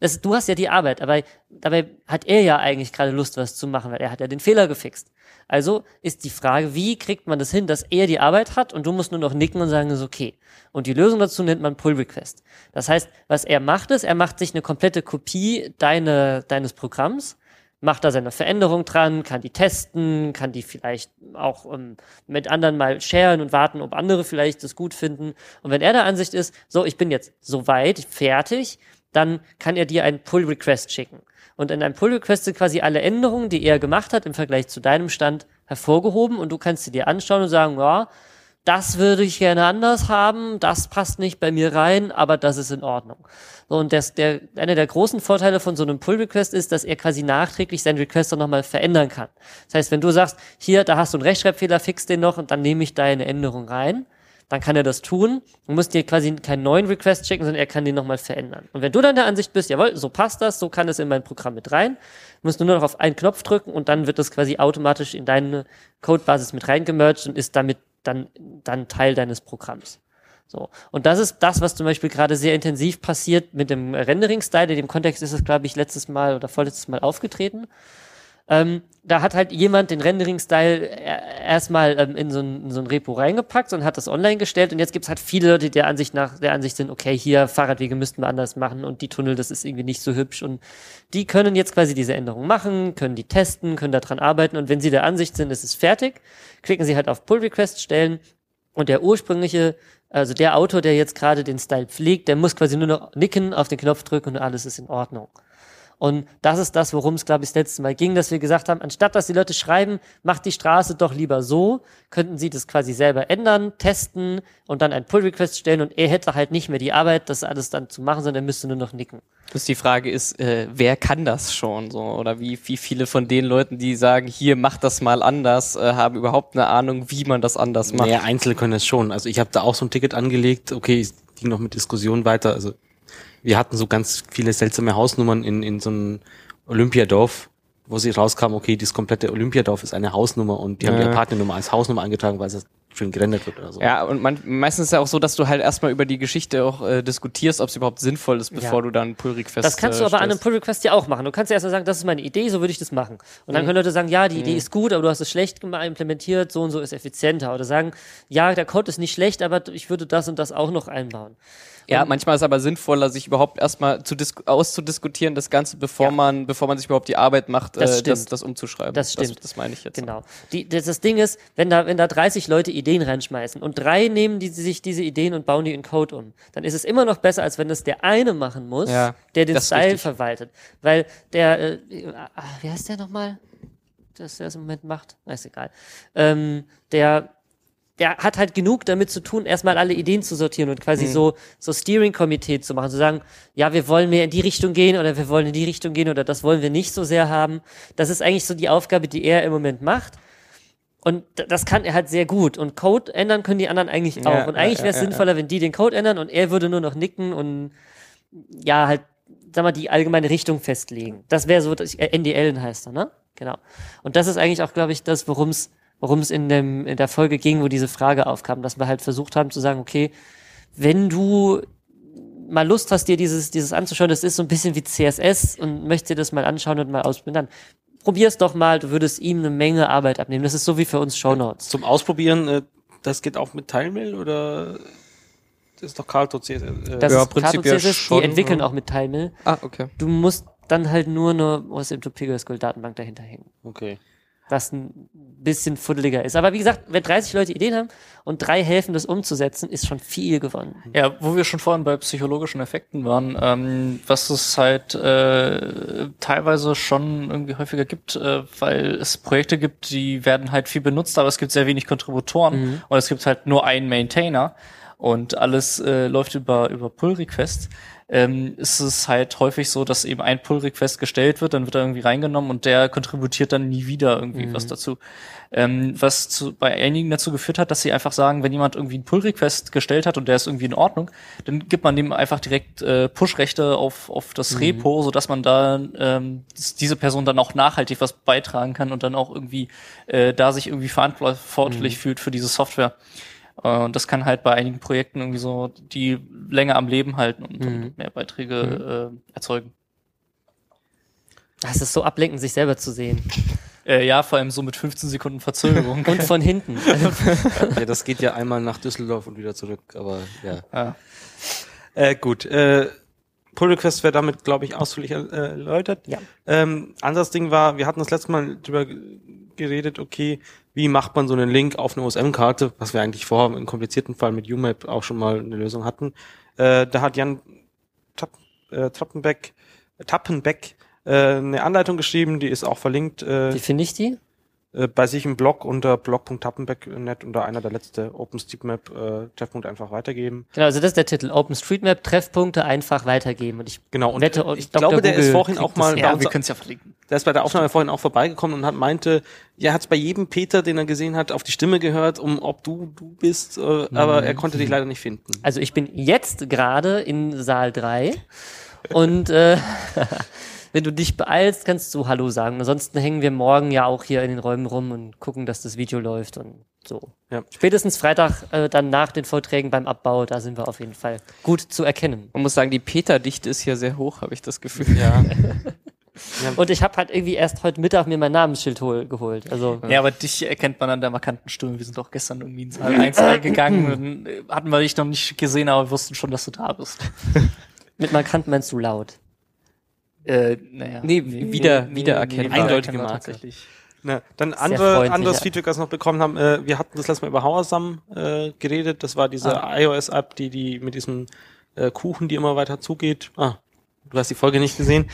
[0.00, 3.56] das, du hast ja die Arbeit, aber dabei hat er ja eigentlich gerade Lust, was
[3.56, 5.10] zu machen, weil er hat ja den Fehler gefixt.
[5.48, 8.86] Also ist die Frage, wie kriegt man das hin, dass er die Arbeit hat und
[8.86, 10.38] du musst nur noch nicken und sagen, ist okay.
[10.72, 12.42] Und die Lösung dazu nennt man Pull Request.
[12.72, 17.38] Das heißt, was er macht ist, er macht sich eine komplette Kopie deine, deines Programms,
[17.80, 21.96] macht da seine Veränderung dran, kann die testen, kann die vielleicht auch ähm,
[22.26, 25.34] mit anderen mal sharen und warten, ob andere vielleicht das gut finden.
[25.62, 28.78] Und wenn er der Ansicht ist, so, ich bin jetzt soweit, fertig,
[29.12, 31.22] dann kann er dir einen Pull Request schicken.
[31.56, 34.68] Und in einem Pull Request sind quasi alle Änderungen, die er gemacht hat, im Vergleich
[34.68, 38.08] zu deinem Stand hervorgehoben und du kannst sie dir anschauen und sagen, ja,
[38.66, 42.72] das würde ich gerne anders haben, das passt nicht bei mir rein, aber das ist
[42.72, 43.16] in Ordnung.
[43.68, 46.96] So, und das, der, einer der großen Vorteile von so einem Pull-Request ist, dass er
[46.96, 49.28] quasi nachträglich seinen Request dann nochmal verändern kann.
[49.66, 52.50] Das heißt, wenn du sagst, hier, da hast du einen Rechtschreibfehler, fix den noch und
[52.50, 54.04] dann nehme ich deine Änderung rein,
[54.48, 55.42] dann kann er das tun.
[55.66, 58.68] Du musst dir quasi keinen neuen Request schicken, sondern er kann den nochmal verändern.
[58.72, 61.08] Und wenn du dann der Ansicht bist, jawohl, so passt das, so kann es in
[61.08, 61.96] mein Programm mit rein,
[62.42, 65.24] musst du nur noch auf einen Knopf drücken und dann wird das quasi automatisch in
[65.24, 65.64] deine
[66.00, 70.00] Codebasis mit reingemerged und ist damit dann, dann Teil deines Programms.
[70.46, 70.68] So.
[70.92, 74.68] Und das ist das, was zum Beispiel gerade sehr intensiv passiert mit dem Rendering-Style.
[74.70, 77.66] In dem Kontext ist es, glaube ich, letztes Mal oder vorletztes Mal aufgetreten.
[78.48, 82.80] Ähm, da hat halt jemand den Rendering-Style er- erstmal ähm, in, so ein, in so
[82.82, 84.72] Repo reingepackt und hat das online gestellt.
[84.72, 87.48] Und jetzt gibt's halt viele Leute, die der Ansicht nach der Ansicht sind, okay, hier
[87.48, 90.42] Fahrradwege müssten wir anders machen und die Tunnel, das ist irgendwie nicht so hübsch.
[90.42, 90.60] Und
[91.12, 94.56] die können jetzt quasi diese Änderungen machen, können die testen, können daran arbeiten.
[94.56, 96.20] Und wenn sie der Ansicht sind, es ist fertig,
[96.62, 98.20] klicken sie halt auf Pull Request stellen.
[98.72, 99.74] Und der ursprüngliche,
[100.10, 103.54] also der Autor, der jetzt gerade den Style pflegt, der muss quasi nur noch nicken,
[103.54, 105.28] auf den Knopf drücken und alles ist in Ordnung.
[105.98, 108.68] Und das ist das, worum es, glaube ich, das letzte Mal ging, dass wir gesagt
[108.68, 112.66] haben, anstatt dass die Leute schreiben, macht die Straße doch lieber so, könnten sie das
[112.66, 116.78] quasi selber ändern, testen und dann einen Pull-Request stellen und er hätte halt nicht mehr
[116.78, 119.20] die Arbeit, das alles dann zu machen, sondern er müsste nur noch nicken.
[119.50, 122.02] Bloß die Frage ist, äh, wer kann das schon so?
[122.02, 125.94] Oder wie, wie viele von den Leuten, die sagen, hier mach das mal anders, äh,
[125.94, 128.08] haben überhaupt eine Ahnung, wie man das anders macht?
[128.08, 129.12] Naja, Einzelne können es schon.
[129.12, 130.72] Also ich habe da auch so ein Ticket angelegt.
[130.72, 132.52] Okay, es ging noch mit Diskussionen weiter.
[132.52, 132.74] Also
[133.46, 136.18] wir hatten so ganz viele seltsame Hausnummern in, in so einem
[136.66, 137.48] Olympiadorf,
[137.86, 141.04] wo sie rauskam, okay, das komplette Olympiadorf ist eine Hausnummer und die haben Ja.
[141.08, 143.80] die Partnernummer als Hausnummer eingetragen, weil es schön gerendert wird oder so.
[143.80, 146.18] Ja, und man, meistens ist es ja auch so, dass du halt erstmal über die
[146.18, 148.82] Geschichte auch äh, diskutierst, ob es überhaupt sinnvoll ist, bevor Ja.
[148.82, 150.38] du dann Pull-Request Das kannst du äh, aber an einem.
[150.40, 151.24] Pull-Request ja auch machen.
[151.24, 153.18] Du kannst ja erstmal sagen, das ist meine Idee, so würde ich das machen.
[153.44, 155.62] Und dann können Leute sagen, ja, die Idee ist gut, aber du hast es schlecht
[155.62, 157.54] implementiert, so und so ist effizienter.
[157.54, 157.92] Oder sagen,
[158.28, 161.36] ja, der Code ist nicht schlecht, aber ich würde das und das auch noch einbauen.
[161.88, 166.06] Ja, manchmal ist es aber sinnvoller, sich überhaupt erstmal zu dis auszudiskutieren, das Ganze, bevor
[166.06, 166.10] Ja.
[166.12, 168.94] man, bevor man sich überhaupt die Arbeit macht, Das äh, das, das umzuschreiben.
[168.94, 169.30] Das stimmt.
[169.30, 169.94] Das, das meine ich jetzt.
[169.96, 170.22] Genau.
[170.52, 174.08] Die, das, das Ding ist, wenn da, wenn da 30 Leute Ideen reinschmeißen und drei
[174.08, 177.04] nehmen die, sich diese Ideen und bauen die in Code um, dann ist es immer
[177.04, 180.00] noch besser, als wenn das der eine machen muss, Ja, der den Style richtig.
[180.00, 180.50] verwaltet.
[180.82, 181.78] Weil der, äh,
[182.34, 183.38] ah, wie heißt der nochmal?
[184.18, 185.16] Das der das im Moment macht?
[185.26, 185.70] Na, ist egal.
[186.14, 187.35] Ähm, der,
[187.98, 190.84] der hat halt genug damit zu tun, erstmal alle Ideen zu sortieren und Mhm.
[190.84, 193.22] quasi so, so Steering-Komitee zu machen, zu sagen,
[193.54, 196.08] ja, wir wollen mehr in die Richtung gehen oder wir wollen in die Richtung gehen
[196.08, 197.62] oder das wollen wir nicht so sehr haben.
[197.96, 200.14] Das ist eigentlich so die Aufgabe, die er im Moment macht.
[201.00, 202.58] Und das kann er halt sehr gut.
[202.58, 204.48] Und Code ändern können die anderen eigentlich Ja, auch.
[204.48, 205.08] Und eigentlich ja, wäre es ja, ja.
[205.08, 207.70] sinnvoller, wenn die den Code ändern und er würde nur noch nicken und
[208.50, 209.02] ja, halt,
[209.54, 211.24] sag mal, die allgemeine Richtung festlegen.
[211.28, 213.10] Das wäre so, äh, NDL heißt er, ne?
[213.36, 213.56] Genau.
[214.02, 215.70] Und das ist eigentlich auch, glaube ich, das, worum es
[216.00, 219.02] worum es in, dem, in der Folge ging, wo diese Frage aufkam, dass wir halt
[219.02, 220.10] versucht haben zu sagen, okay,
[220.76, 221.62] wenn du
[222.48, 225.86] mal Lust hast, dir dieses, dieses anzuschauen, das ist so ein bisschen wie CSS und
[225.86, 227.48] möchtest dir das mal anschauen und mal ausprobieren, dann
[228.04, 230.44] probier's doch mal, du würdest ihm eine Menge Arbeit abnehmen.
[230.44, 231.68] Das ist so wie für uns Shownotes.
[231.68, 232.62] Zum Ausprobieren, äh,
[233.02, 234.78] das geht auch mit Teilmail oder
[235.80, 236.62] das ist doch Carto CSS?
[236.62, 238.66] Äh, Das Ja, ist prinzipiell Carto CSS, schon, die entwickeln ja.
[238.66, 239.32] auch mit Teilmail.
[239.44, 239.88] Ah, okay.
[239.98, 243.50] Du musst dann halt nur eine OSM to PGSQL Datenbank dahinter hängen.
[243.62, 243.98] okay.
[244.48, 246.36] Was ein bisschen fuddeliger ist.
[246.36, 247.88] Aber wie gesagt, wenn 30 Leute Ideen haben
[248.24, 250.82] und drei helfen, das umzusetzen, ist schon viel gewonnen.
[250.94, 256.74] Ja, wo wir schon vorhin bei psychologischen Effekten waren, ähm, was es halt äh, teilweise
[256.74, 261.28] schon irgendwie häufiger gibt, äh, weil es Projekte gibt, die werden halt viel benutzt, aber
[261.28, 264.54] es gibt sehr wenig Kontributoren und es gibt halt nur einen Maintainer
[264.98, 267.68] und alles äh, läuft über über Pull Request.
[268.08, 271.74] Ähm, ist es halt häufig so, dass eben ein Pull Request gestellt wird, dann wird
[271.74, 274.98] er irgendwie reingenommen und der kontributiert dann nie wieder irgendwie was dazu.
[275.50, 278.94] Ähm, was zu, bei einigen dazu geführt hat, dass sie einfach sagen, wenn jemand irgendwie
[278.94, 281.10] einen Pull-Request gestellt hat und der ist irgendwie in Ordnung,
[281.44, 285.42] dann gibt man dem einfach direkt äh, Push-Rechte auf, auf das Repo, so dass man
[285.42, 286.44] da ähm,
[286.78, 289.68] diese Person dann auch nachhaltig was beitragen kann und dann auch irgendwie
[290.06, 292.94] äh, da sich irgendwie verantwortlich fühlt für diese Software.
[293.62, 296.18] Äh, Und das kann halt bei einigen Projekten irgendwie so die
[296.48, 299.72] länger am Leben halten und, und mehr Beiträge äh, erzeugen.
[301.60, 303.22] Das ist so ablenkend, sich selber zu sehen.
[303.86, 306.04] Äh, ja, vor allem so mit 15 Sekunden Verzögerung.
[306.06, 306.78] Und von hinten.
[307.76, 310.60] Ja, das geht ja einmal nach Düsseldorf und wieder zurück, aber ja.
[310.72, 310.96] ja.
[311.94, 312.88] Äh, gut, äh,
[313.54, 316.06] Pull Request wäre damit, glaube ich, ausführlich äh, erläutert.
[316.06, 316.18] Ja.
[316.46, 318.86] Ähm, anderes Ding war, wir hatten das letzte Mal drüber
[319.56, 320.40] geredet, okay,
[320.74, 324.14] wie macht man so einen Link auf eine OSM-Karte, was wir eigentlich vorher im komplizierten
[324.14, 326.12] Fall mit UMAP auch schon mal eine Lösung hatten.
[326.56, 327.40] Äh, da hat Jan
[328.14, 328.30] Tapp,
[328.70, 329.54] äh, Trappenbeck,
[330.06, 334.18] Tappenbeck äh, eine Anleitung geschrieben, die ist auch verlinkt äh, Wie finde ich die?
[334.76, 339.90] Äh, bei sich im Blog unter blog.tappenbeck.net unter einer der letzte OpenStreetMap äh, Treffpunkt einfach
[339.90, 340.46] weitergeben.
[340.54, 341.30] Genau, also das ist der Titel.
[341.30, 343.58] OpenStreetMap, Treffpunkte einfach weitergeben.
[343.60, 344.88] Und ich Genau, und wette, ich Dr.
[344.88, 346.94] glaube, der ist vorhin auch mal Ja, wir können es ja verlinken.
[347.08, 349.22] der ist bei der Aufnahme vorhin auch vorbeigekommen und hat meinte,
[349.56, 352.62] ja, hat bei jedem Peter, den er gesehen hat, auf die Stimme gehört, um ob
[352.62, 353.62] du du bist, äh,
[353.94, 355.24] aber er konnte dich leider nicht finden.
[355.42, 358.14] Also ich bin jetzt gerade in Saal 3
[358.92, 359.56] und äh,
[360.76, 362.58] wenn du dich beeilst, kannst du Hallo sagen.
[362.58, 365.78] Ansonsten hängen wir morgen ja auch hier in den Räumen rum und gucken, dass das
[365.78, 367.00] Video läuft und so.
[367.30, 367.44] Ja.
[367.48, 371.16] Spätestens Freitag äh, dann nach den Vorträgen beim Abbau, da sind wir auf jeden Fall
[371.42, 372.28] gut zu erkennen.
[372.34, 374.98] Man muss sagen, die Peter-Dichte ist hier sehr hoch, habe ich das Gefühl.
[374.98, 375.24] Ja.
[376.56, 379.50] Und ich habe halt irgendwie erst heute Mittag mir mein Namensschild hol geholt.
[379.50, 381.78] Also Ja, aber dich erkennt man an der markanten Stimme.
[381.78, 383.92] Wir sind doch gestern irgendwie ins Saal 1 reingegangen.
[383.94, 386.70] und, äh, Hatten wir dich noch nicht gesehen, aber wir wussten schon, dass du da
[386.74, 386.98] bist.
[387.96, 389.14] mit markant meinst du laut.
[390.26, 391.00] Äh, naja.
[391.02, 392.58] Nee, wieder- wiedererkennbar.
[392.58, 393.24] Eindeutige wiedererkennbar Marke.
[393.26, 393.64] tatsächlich.
[394.02, 395.40] Na, dann Sehr andere, anderes.
[395.40, 398.52] Feedback, das wir noch bekommen haben, äh, wir hatten das letzte Mal über Hauersam äh,
[398.58, 401.26] geredet, das war diese iOS-App, die, die mit diesem
[401.74, 403.32] äh, Kuchen, die immer weiter zugeht.
[403.36, 403.54] Ah,
[404.08, 405.10] du hast die Folge nicht gesehen?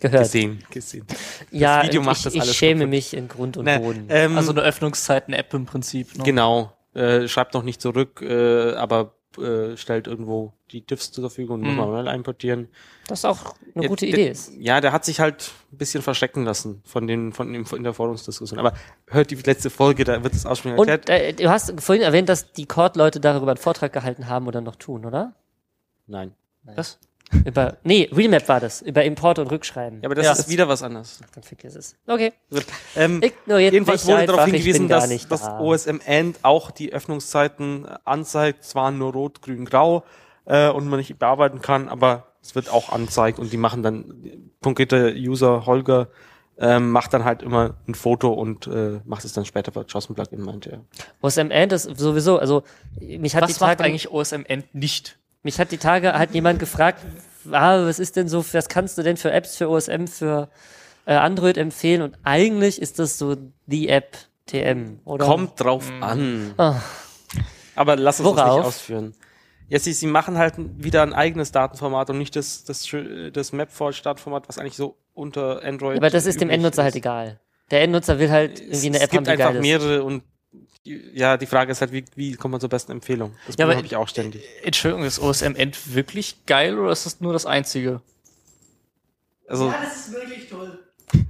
[0.00, 0.24] Gehört.
[0.24, 1.06] Gesehen, gesehen.
[1.50, 2.90] ja, Video macht ich, das ich alles schäme kaputt.
[2.90, 4.06] mich in Grund und Na, Boden.
[4.10, 6.16] ähm, Also eine Öffnungszeiten-App im Prinzip.
[6.18, 6.24] Ne?
[6.24, 6.72] Genau.
[6.94, 11.60] Äh, schreibt noch nicht zurück, äh, aber äh, stellt irgendwo die Diffs zur Verfügung und
[11.62, 11.76] muss Mhm.
[11.78, 12.68] man mal importieren.
[13.08, 14.52] das auch eine Ja, gute Idee ist.
[14.58, 17.92] Ja, der hat sich halt ein bisschen verstecken lassen von den von dem in der
[17.94, 18.58] Forumsdiskussion.
[18.58, 18.72] Aber
[19.06, 21.08] hört die letzte Folge, da wird es Und erklärt.
[21.08, 24.76] äh, du hast vorhin erwähnt, dass die Cord-Leute darüber einen Vortrag gehalten haben oder noch
[24.76, 25.34] tun, oder?
[26.06, 26.32] Nein.
[26.64, 26.98] Was?
[27.44, 30.00] Über, nee, Remap war das, über Import und Rückschreiben.
[30.00, 30.32] Ja, aber das Ja.
[30.32, 31.20] ist wieder was anderes.
[31.34, 31.96] Dann vergiss es.
[32.06, 32.32] Okay.
[32.94, 35.58] Ähm, Ignoriert jedenfalls wurde darauf hingewiesen, dass nicht das da.
[35.58, 40.04] OSM End auch die Öffnungszeiten anzeigt, zwar nur rot, grün, grau
[40.44, 44.50] äh, und man nicht bearbeiten kann, aber es wird auch anzeigt und die machen dann
[44.62, 46.08] konkrete User Holger
[46.58, 50.14] ähm, macht dann halt immer ein Foto und äh, macht es dann später bei JOSM
[50.14, 50.80] Plugin, meinte er.
[51.20, 52.62] OSM End ist sowieso, also
[52.98, 55.18] mich hat Was die macht Tage, eigentlich OSM End nicht?
[55.46, 57.06] Mich hat die Tage halt jemand gefragt,
[57.52, 60.48] ah, was ist denn so, was kannst du denn für Apps für OSM für
[61.06, 62.02] äh, Android empfehlen?
[62.02, 63.36] Und eigentlich ist das so
[63.66, 64.16] die App
[64.46, 65.24] TM, oder?
[65.24, 66.54] Kommt drauf an.
[66.58, 66.80] Ah.
[67.76, 68.56] Aber lass uns das Worauf?
[68.56, 69.14] nicht ausführen.
[69.68, 72.88] Ja, sie, sie machen halt wieder ein eigenes Datenformat und nicht das, das,
[73.32, 75.96] das Mapforge-Datenformat, was eigentlich so unter Android.
[75.96, 76.98] Aber das ist dem Endnutzer halt ist.
[76.98, 77.40] egal.
[77.70, 79.62] Der Endnutzer will halt Es, irgendwie eine es App haben, gibt die einfach geil ist.
[79.62, 80.22] mehrere und
[80.84, 83.34] ja, die Frage ist halt, wie, wie kommt man zur besten Empfehlung?
[83.46, 84.42] Das Ja, ja, habe ich auch ständig.
[84.62, 88.00] Entschuldigung, ist OSM End wirklich geil oder ist das nur das einzige?
[89.48, 90.78] Also, das ist wirklich toll.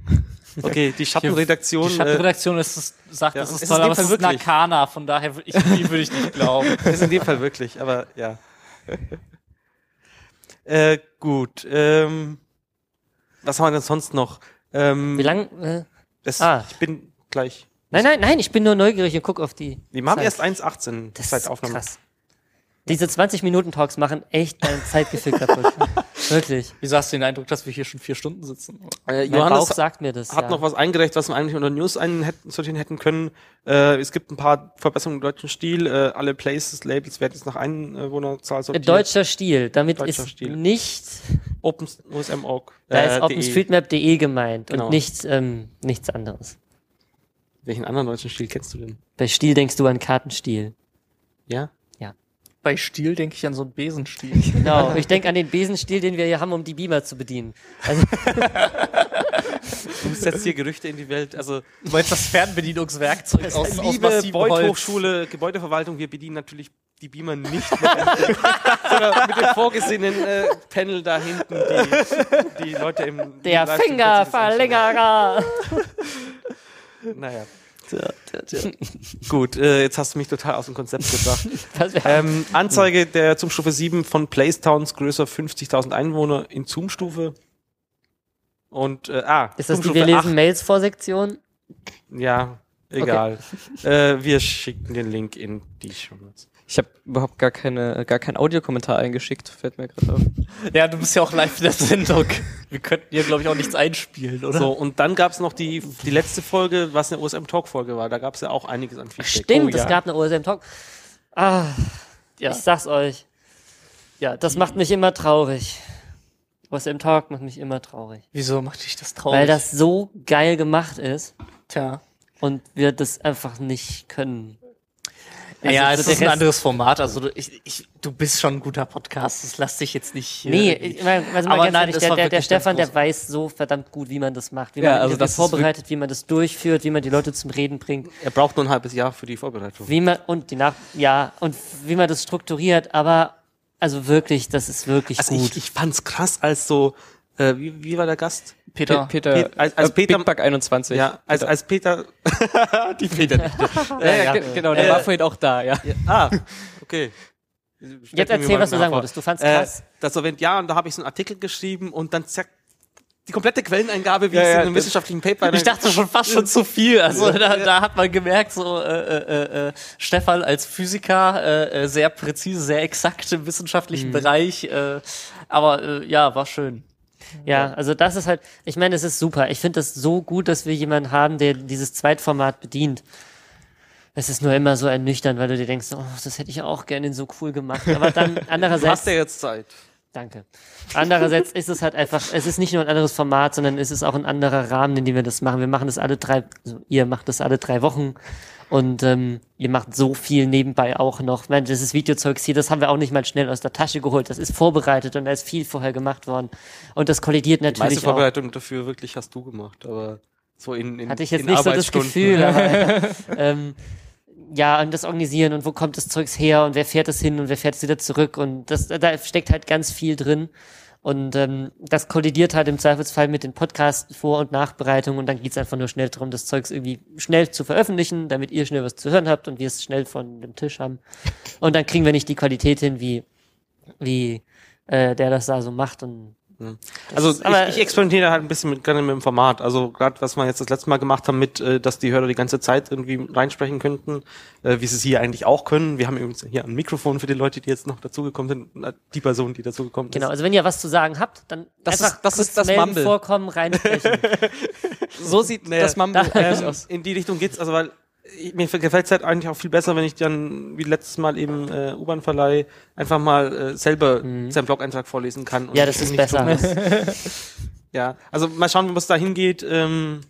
[0.61, 1.87] okay, die Schattenredaktion.
[1.87, 3.91] Die äh, Schattenredaktion ist es, sagt, ja, das es ist ist toll, in dem aber
[3.91, 4.39] es Fall ist wirklich.
[4.39, 6.67] Nakana, von daher ich, würde ich nicht glauben.
[6.85, 8.37] äh, ist in dem Fall wirklich, aber ja.
[10.65, 11.67] äh, gut.
[11.69, 12.39] Ähm,
[13.43, 14.39] was haben wir denn sonst noch?
[14.73, 15.61] Ähm, Wie lang?
[15.61, 15.83] Äh,
[16.39, 16.65] Ah.
[16.69, 17.66] Ich bin gleich.
[17.89, 19.79] Nein, nein, nein, ich bin nur neugierig und guck auf die.
[19.91, 20.25] Wir haben Zeit.
[20.25, 21.75] erst 1,18 Das seit ist Aufnahme.
[21.75, 21.99] krass.
[22.89, 25.73] Diese 20-Minuten-Talks machen echt dein Zeitgefühl kaputt.
[26.29, 26.73] Wirklich.
[26.79, 28.79] Wieso hast du den Eindruck, dass wir hier schon vier Stunden sitzen?
[29.07, 30.33] Äh, Mein Bauch Johannes sagt mir das.
[30.33, 30.49] hat ja.
[30.49, 33.31] noch was eingereicht, was wir eigentlich unter News einsortieren hätten können.
[33.65, 35.85] Äh, es gibt ein paar Verbesserungen im deutschen Stil.
[35.85, 38.87] Äh, alle Places, Labels werden jetzt nach Einwohnerzahl Äh, sortiert.
[38.87, 39.69] Deutscher Stil.
[39.69, 40.55] Damit Deutscher ist Stil.
[40.55, 41.03] nicht,
[41.61, 42.71] Open OSM.org.
[42.87, 43.21] da ist äh, de.
[43.23, 44.85] OpenStreetMap.de gemeint Genau.
[44.85, 46.57] und nicht, ähm, nichts anderes.
[47.67, 48.97] Welchen anderen deutschen Stil kennst du denn?
[49.17, 50.73] Bei Stil denkst du an Kartenstil.
[51.47, 51.69] Ja?
[52.63, 54.41] Bei Stiel denke ich an so einen Besenstiel.
[54.53, 54.93] Genau.
[54.95, 57.53] ich denke an den Besenstiel, den wir hier haben, um die Beamer zu bedienen.
[57.81, 58.03] Also,
[60.03, 61.35] Du setzt hier Gerüchte in die Welt.
[61.35, 64.67] Also, Du meinst das Fernbedienungswerkzeug aus, aus liebe massivem Beuth Holz.
[64.69, 66.69] Hochschule Gebäudeverwaltung, wir bedienen natürlich
[67.01, 67.71] die Beamer nicht mit,
[68.89, 71.55] sondern mit dem vorgesehenen äh, Panel da hinten,
[72.59, 73.65] die, die Leute im der
[77.03, 77.19] im Livestream Fingerverlängerer.
[77.19, 77.45] Naja.
[79.29, 81.47] Gut, äh, jetzt hast du mich total aus dem Konzept gebracht.
[82.05, 87.33] Ähm, Anzeige der Zoom-Stufe 7 von Placetowns größer 50.000 Einwohner in Zoom-Stufe.
[88.69, 90.35] Und, äh, ah, Ist das die Wir lesen 8.
[90.35, 91.37] Mails Vorsektion?
[92.09, 92.59] Ja,
[92.89, 93.39] egal.
[93.83, 96.49] Äh, wir schicken den Link in die Show Notes.
[96.69, 100.21] Ich habe überhaupt gar keine, gar keinen Audiokommentar eingeschickt, fällt mir gerade auf.
[100.73, 102.25] Ja, du bist ja auch live in der Sendung.
[102.69, 104.57] Wir könnten hier, glaube ich, auch nichts einspielen, oder?
[104.59, 108.09] So, und dann gab's noch die, die letzte Folge, was eine OSM-Talk-Folge war.
[108.09, 109.27] Da gab's ja auch einiges an Feedback.
[109.27, 109.85] Stimmt, Oh, es ja.
[109.87, 110.61] gab eine OSM-Talk.
[111.35, 111.67] Ah,
[112.39, 112.51] ja.
[112.51, 113.25] ich sag's euch.
[114.19, 115.79] ja, Das macht mich immer traurig.
[116.69, 118.23] OSM-Talk macht mich immer traurig.
[118.33, 119.39] Wieso macht dich das traurig?
[119.39, 121.33] Weil das so geil gemacht ist
[121.69, 122.01] Tja.
[122.41, 124.57] und wir das einfach nicht können.
[125.61, 126.99] Also ja, der ist ein Rest- anderes Format.
[126.99, 129.43] Also du, ich, ich, du bist schon ein guter Podcast.
[129.43, 130.45] Das lass dich jetzt nicht.
[130.45, 132.93] äh, Nee, ich meine, also mal ganz nein, ehrlich, das der, der, der Stefan, der
[132.93, 135.95] weiß so verdammt gut, wie man das macht, wie Ja, man also das vorbereitet, wie
[135.95, 138.93] man das durchführt, wie man die Leute zum Reden bringt, Er braucht nur ein halbes
[138.93, 139.89] Jahr für die Vorbereitung.
[139.89, 141.55] wie man und die nach ja und
[141.85, 143.33] wie man das strukturiert, aber
[143.79, 145.51] also wirklich, das ist wirklich Also gut.
[145.51, 146.95] ich, ich fand's krass, als so,
[147.37, 148.55] äh, wie, wie war der Gast?
[148.73, 149.07] Peter.
[149.09, 150.97] Peter, Pet- als- als äh, Peter- Big Bug 21.
[150.97, 151.49] Ja, als, Peter.
[151.49, 153.55] als Peter, die Peter nicht.
[154.01, 154.33] ja, ja, ja.
[154.33, 155.79] ge- genau, der Äh, war vorhin auch da, ja.
[155.83, 156.29] Ja, ah,
[156.81, 157.11] okay.
[157.79, 159.15] Jetzt erzähl, was du sagen wolltest.
[159.17, 159.79] Du fandst krass.
[159.79, 162.49] Äh, das Event, ja, und da habe ich so einen Artikel geschrieben und dann zack,
[163.27, 166.31] die komplette Quelleneingabe, wie Ja, es ja, in einem wissenschaftlichen Paper Ich dachte schon fast
[166.31, 167.01] schon zu viel.
[167.01, 171.87] Also da, da hat man gemerkt, so äh, äh, äh, Stefan als Physiker äh, äh,
[171.87, 174.63] sehr präzise, sehr exakt im wissenschaftlichen Bereich.
[174.63, 175.01] Äh,
[175.49, 176.83] aber äh, ja, war schön.
[177.45, 179.49] Ja, also das ist halt, ich meine, es ist super.
[179.49, 183.03] Ich finde das so gut, dass wir jemanden haben, der dieses Zweitformat bedient.
[184.15, 186.85] Es ist nur immer so ernüchternd, weil du dir denkst, oh, das hätte ich auch
[186.87, 187.87] gerne so cool gemacht.
[187.89, 189.65] Aber dann Du andererseits, hast ja jetzt Zeit.
[190.11, 190.45] danke.
[190.93, 194.03] Andererseits ist es halt einfach, es ist nicht nur ein anderes Format, sondern es ist
[194.03, 195.59] auch ein anderer Rahmen, in dem wir das machen.
[195.59, 198.15] Wir machen das alle drei, also ihr macht das alle drei Wochen
[198.69, 201.43] und ähm, ihr macht so viel nebenbei auch noch.
[201.43, 204.01] Ich meine, dieses Videozeugs hier, das haben wir auch nicht mal schnell aus der Tasche
[204.01, 204.29] geholt.
[204.29, 206.49] Das ist vorbereitet und da ist viel vorher gemacht worden.
[206.93, 208.11] Und das kollidiert Die meiste natürlich auch.
[208.11, 210.19] Vorbereitung dafür wirklich hast du gemacht, aber
[210.57, 211.91] so in, in Hatte ich jetzt nicht so das.
[211.91, 213.75] Gefühl, aber ähm,
[214.53, 217.39] ja, und das Organisieren und wo kommt das Zeugs her und wer fährt es hin
[217.39, 220.49] und wer fährt es wieder zurück und das, da steckt halt ganz viel drin.
[221.01, 225.57] Und ähm, das kollidiert halt im Zweifelsfall mit den Podcast-Vor- und Nachbereitungen und dann geht's
[225.57, 229.09] einfach nur schnell darum, das Zeugs irgendwie schnell zu veröffentlichen, damit ihr schnell was zu
[229.09, 230.99] hören habt und wir es schnell von dem Tisch haben.
[231.59, 233.23] Und dann kriegen wir nicht die Qualität hin, wie,
[233.99, 234.43] wie
[234.87, 236.03] äh, der das da so macht.
[236.03, 236.35] Und
[237.15, 239.61] Also ist- aber- ich, ich experimentiere halt ein bisschen mit, gerne mit dem Format.
[239.61, 242.27] Also gerade was wir jetzt das letzte Mal gemacht haben mit, äh, dass die Hörer
[242.27, 244.23] die ganze Zeit irgendwie reinsprechen könnten,
[244.63, 245.97] äh, wie sie es hier eigentlich auch können.
[245.99, 249.21] Wir haben übrigens hier ein Mikrofon für die Leute, die jetzt noch dazugekommen sind, die
[249.21, 250.31] Person, die dazugekommen genau, ist.
[250.31, 252.67] also wenn ihr was zu sagen habt, dann Das einfach ist- das kurz ist das
[252.67, 253.03] melden, Mumble.
[253.03, 254.11] vorkommen, reinsprechen.
[255.21, 256.85] So sieht Naja, das eigentlich Ähm, aus.
[256.85, 257.91] in die Richtung geht's, also weil
[258.53, 261.69] mir gefällt es halt eigentlich auch viel besser, wenn ich dann, wie letztes Mal eben
[261.71, 265.63] äh, U-Bahn-Verleih, einfach mal äh, selber seinen Blog-Eintrag vorlesen kann.
[265.63, 265.75] und Mhm.
[265.75, 266.45] Ja, das ist besser.
[267.91, 269.65] ja, also mal schauen, wo es da hingeht.
[269.67, 270.21] Ähm,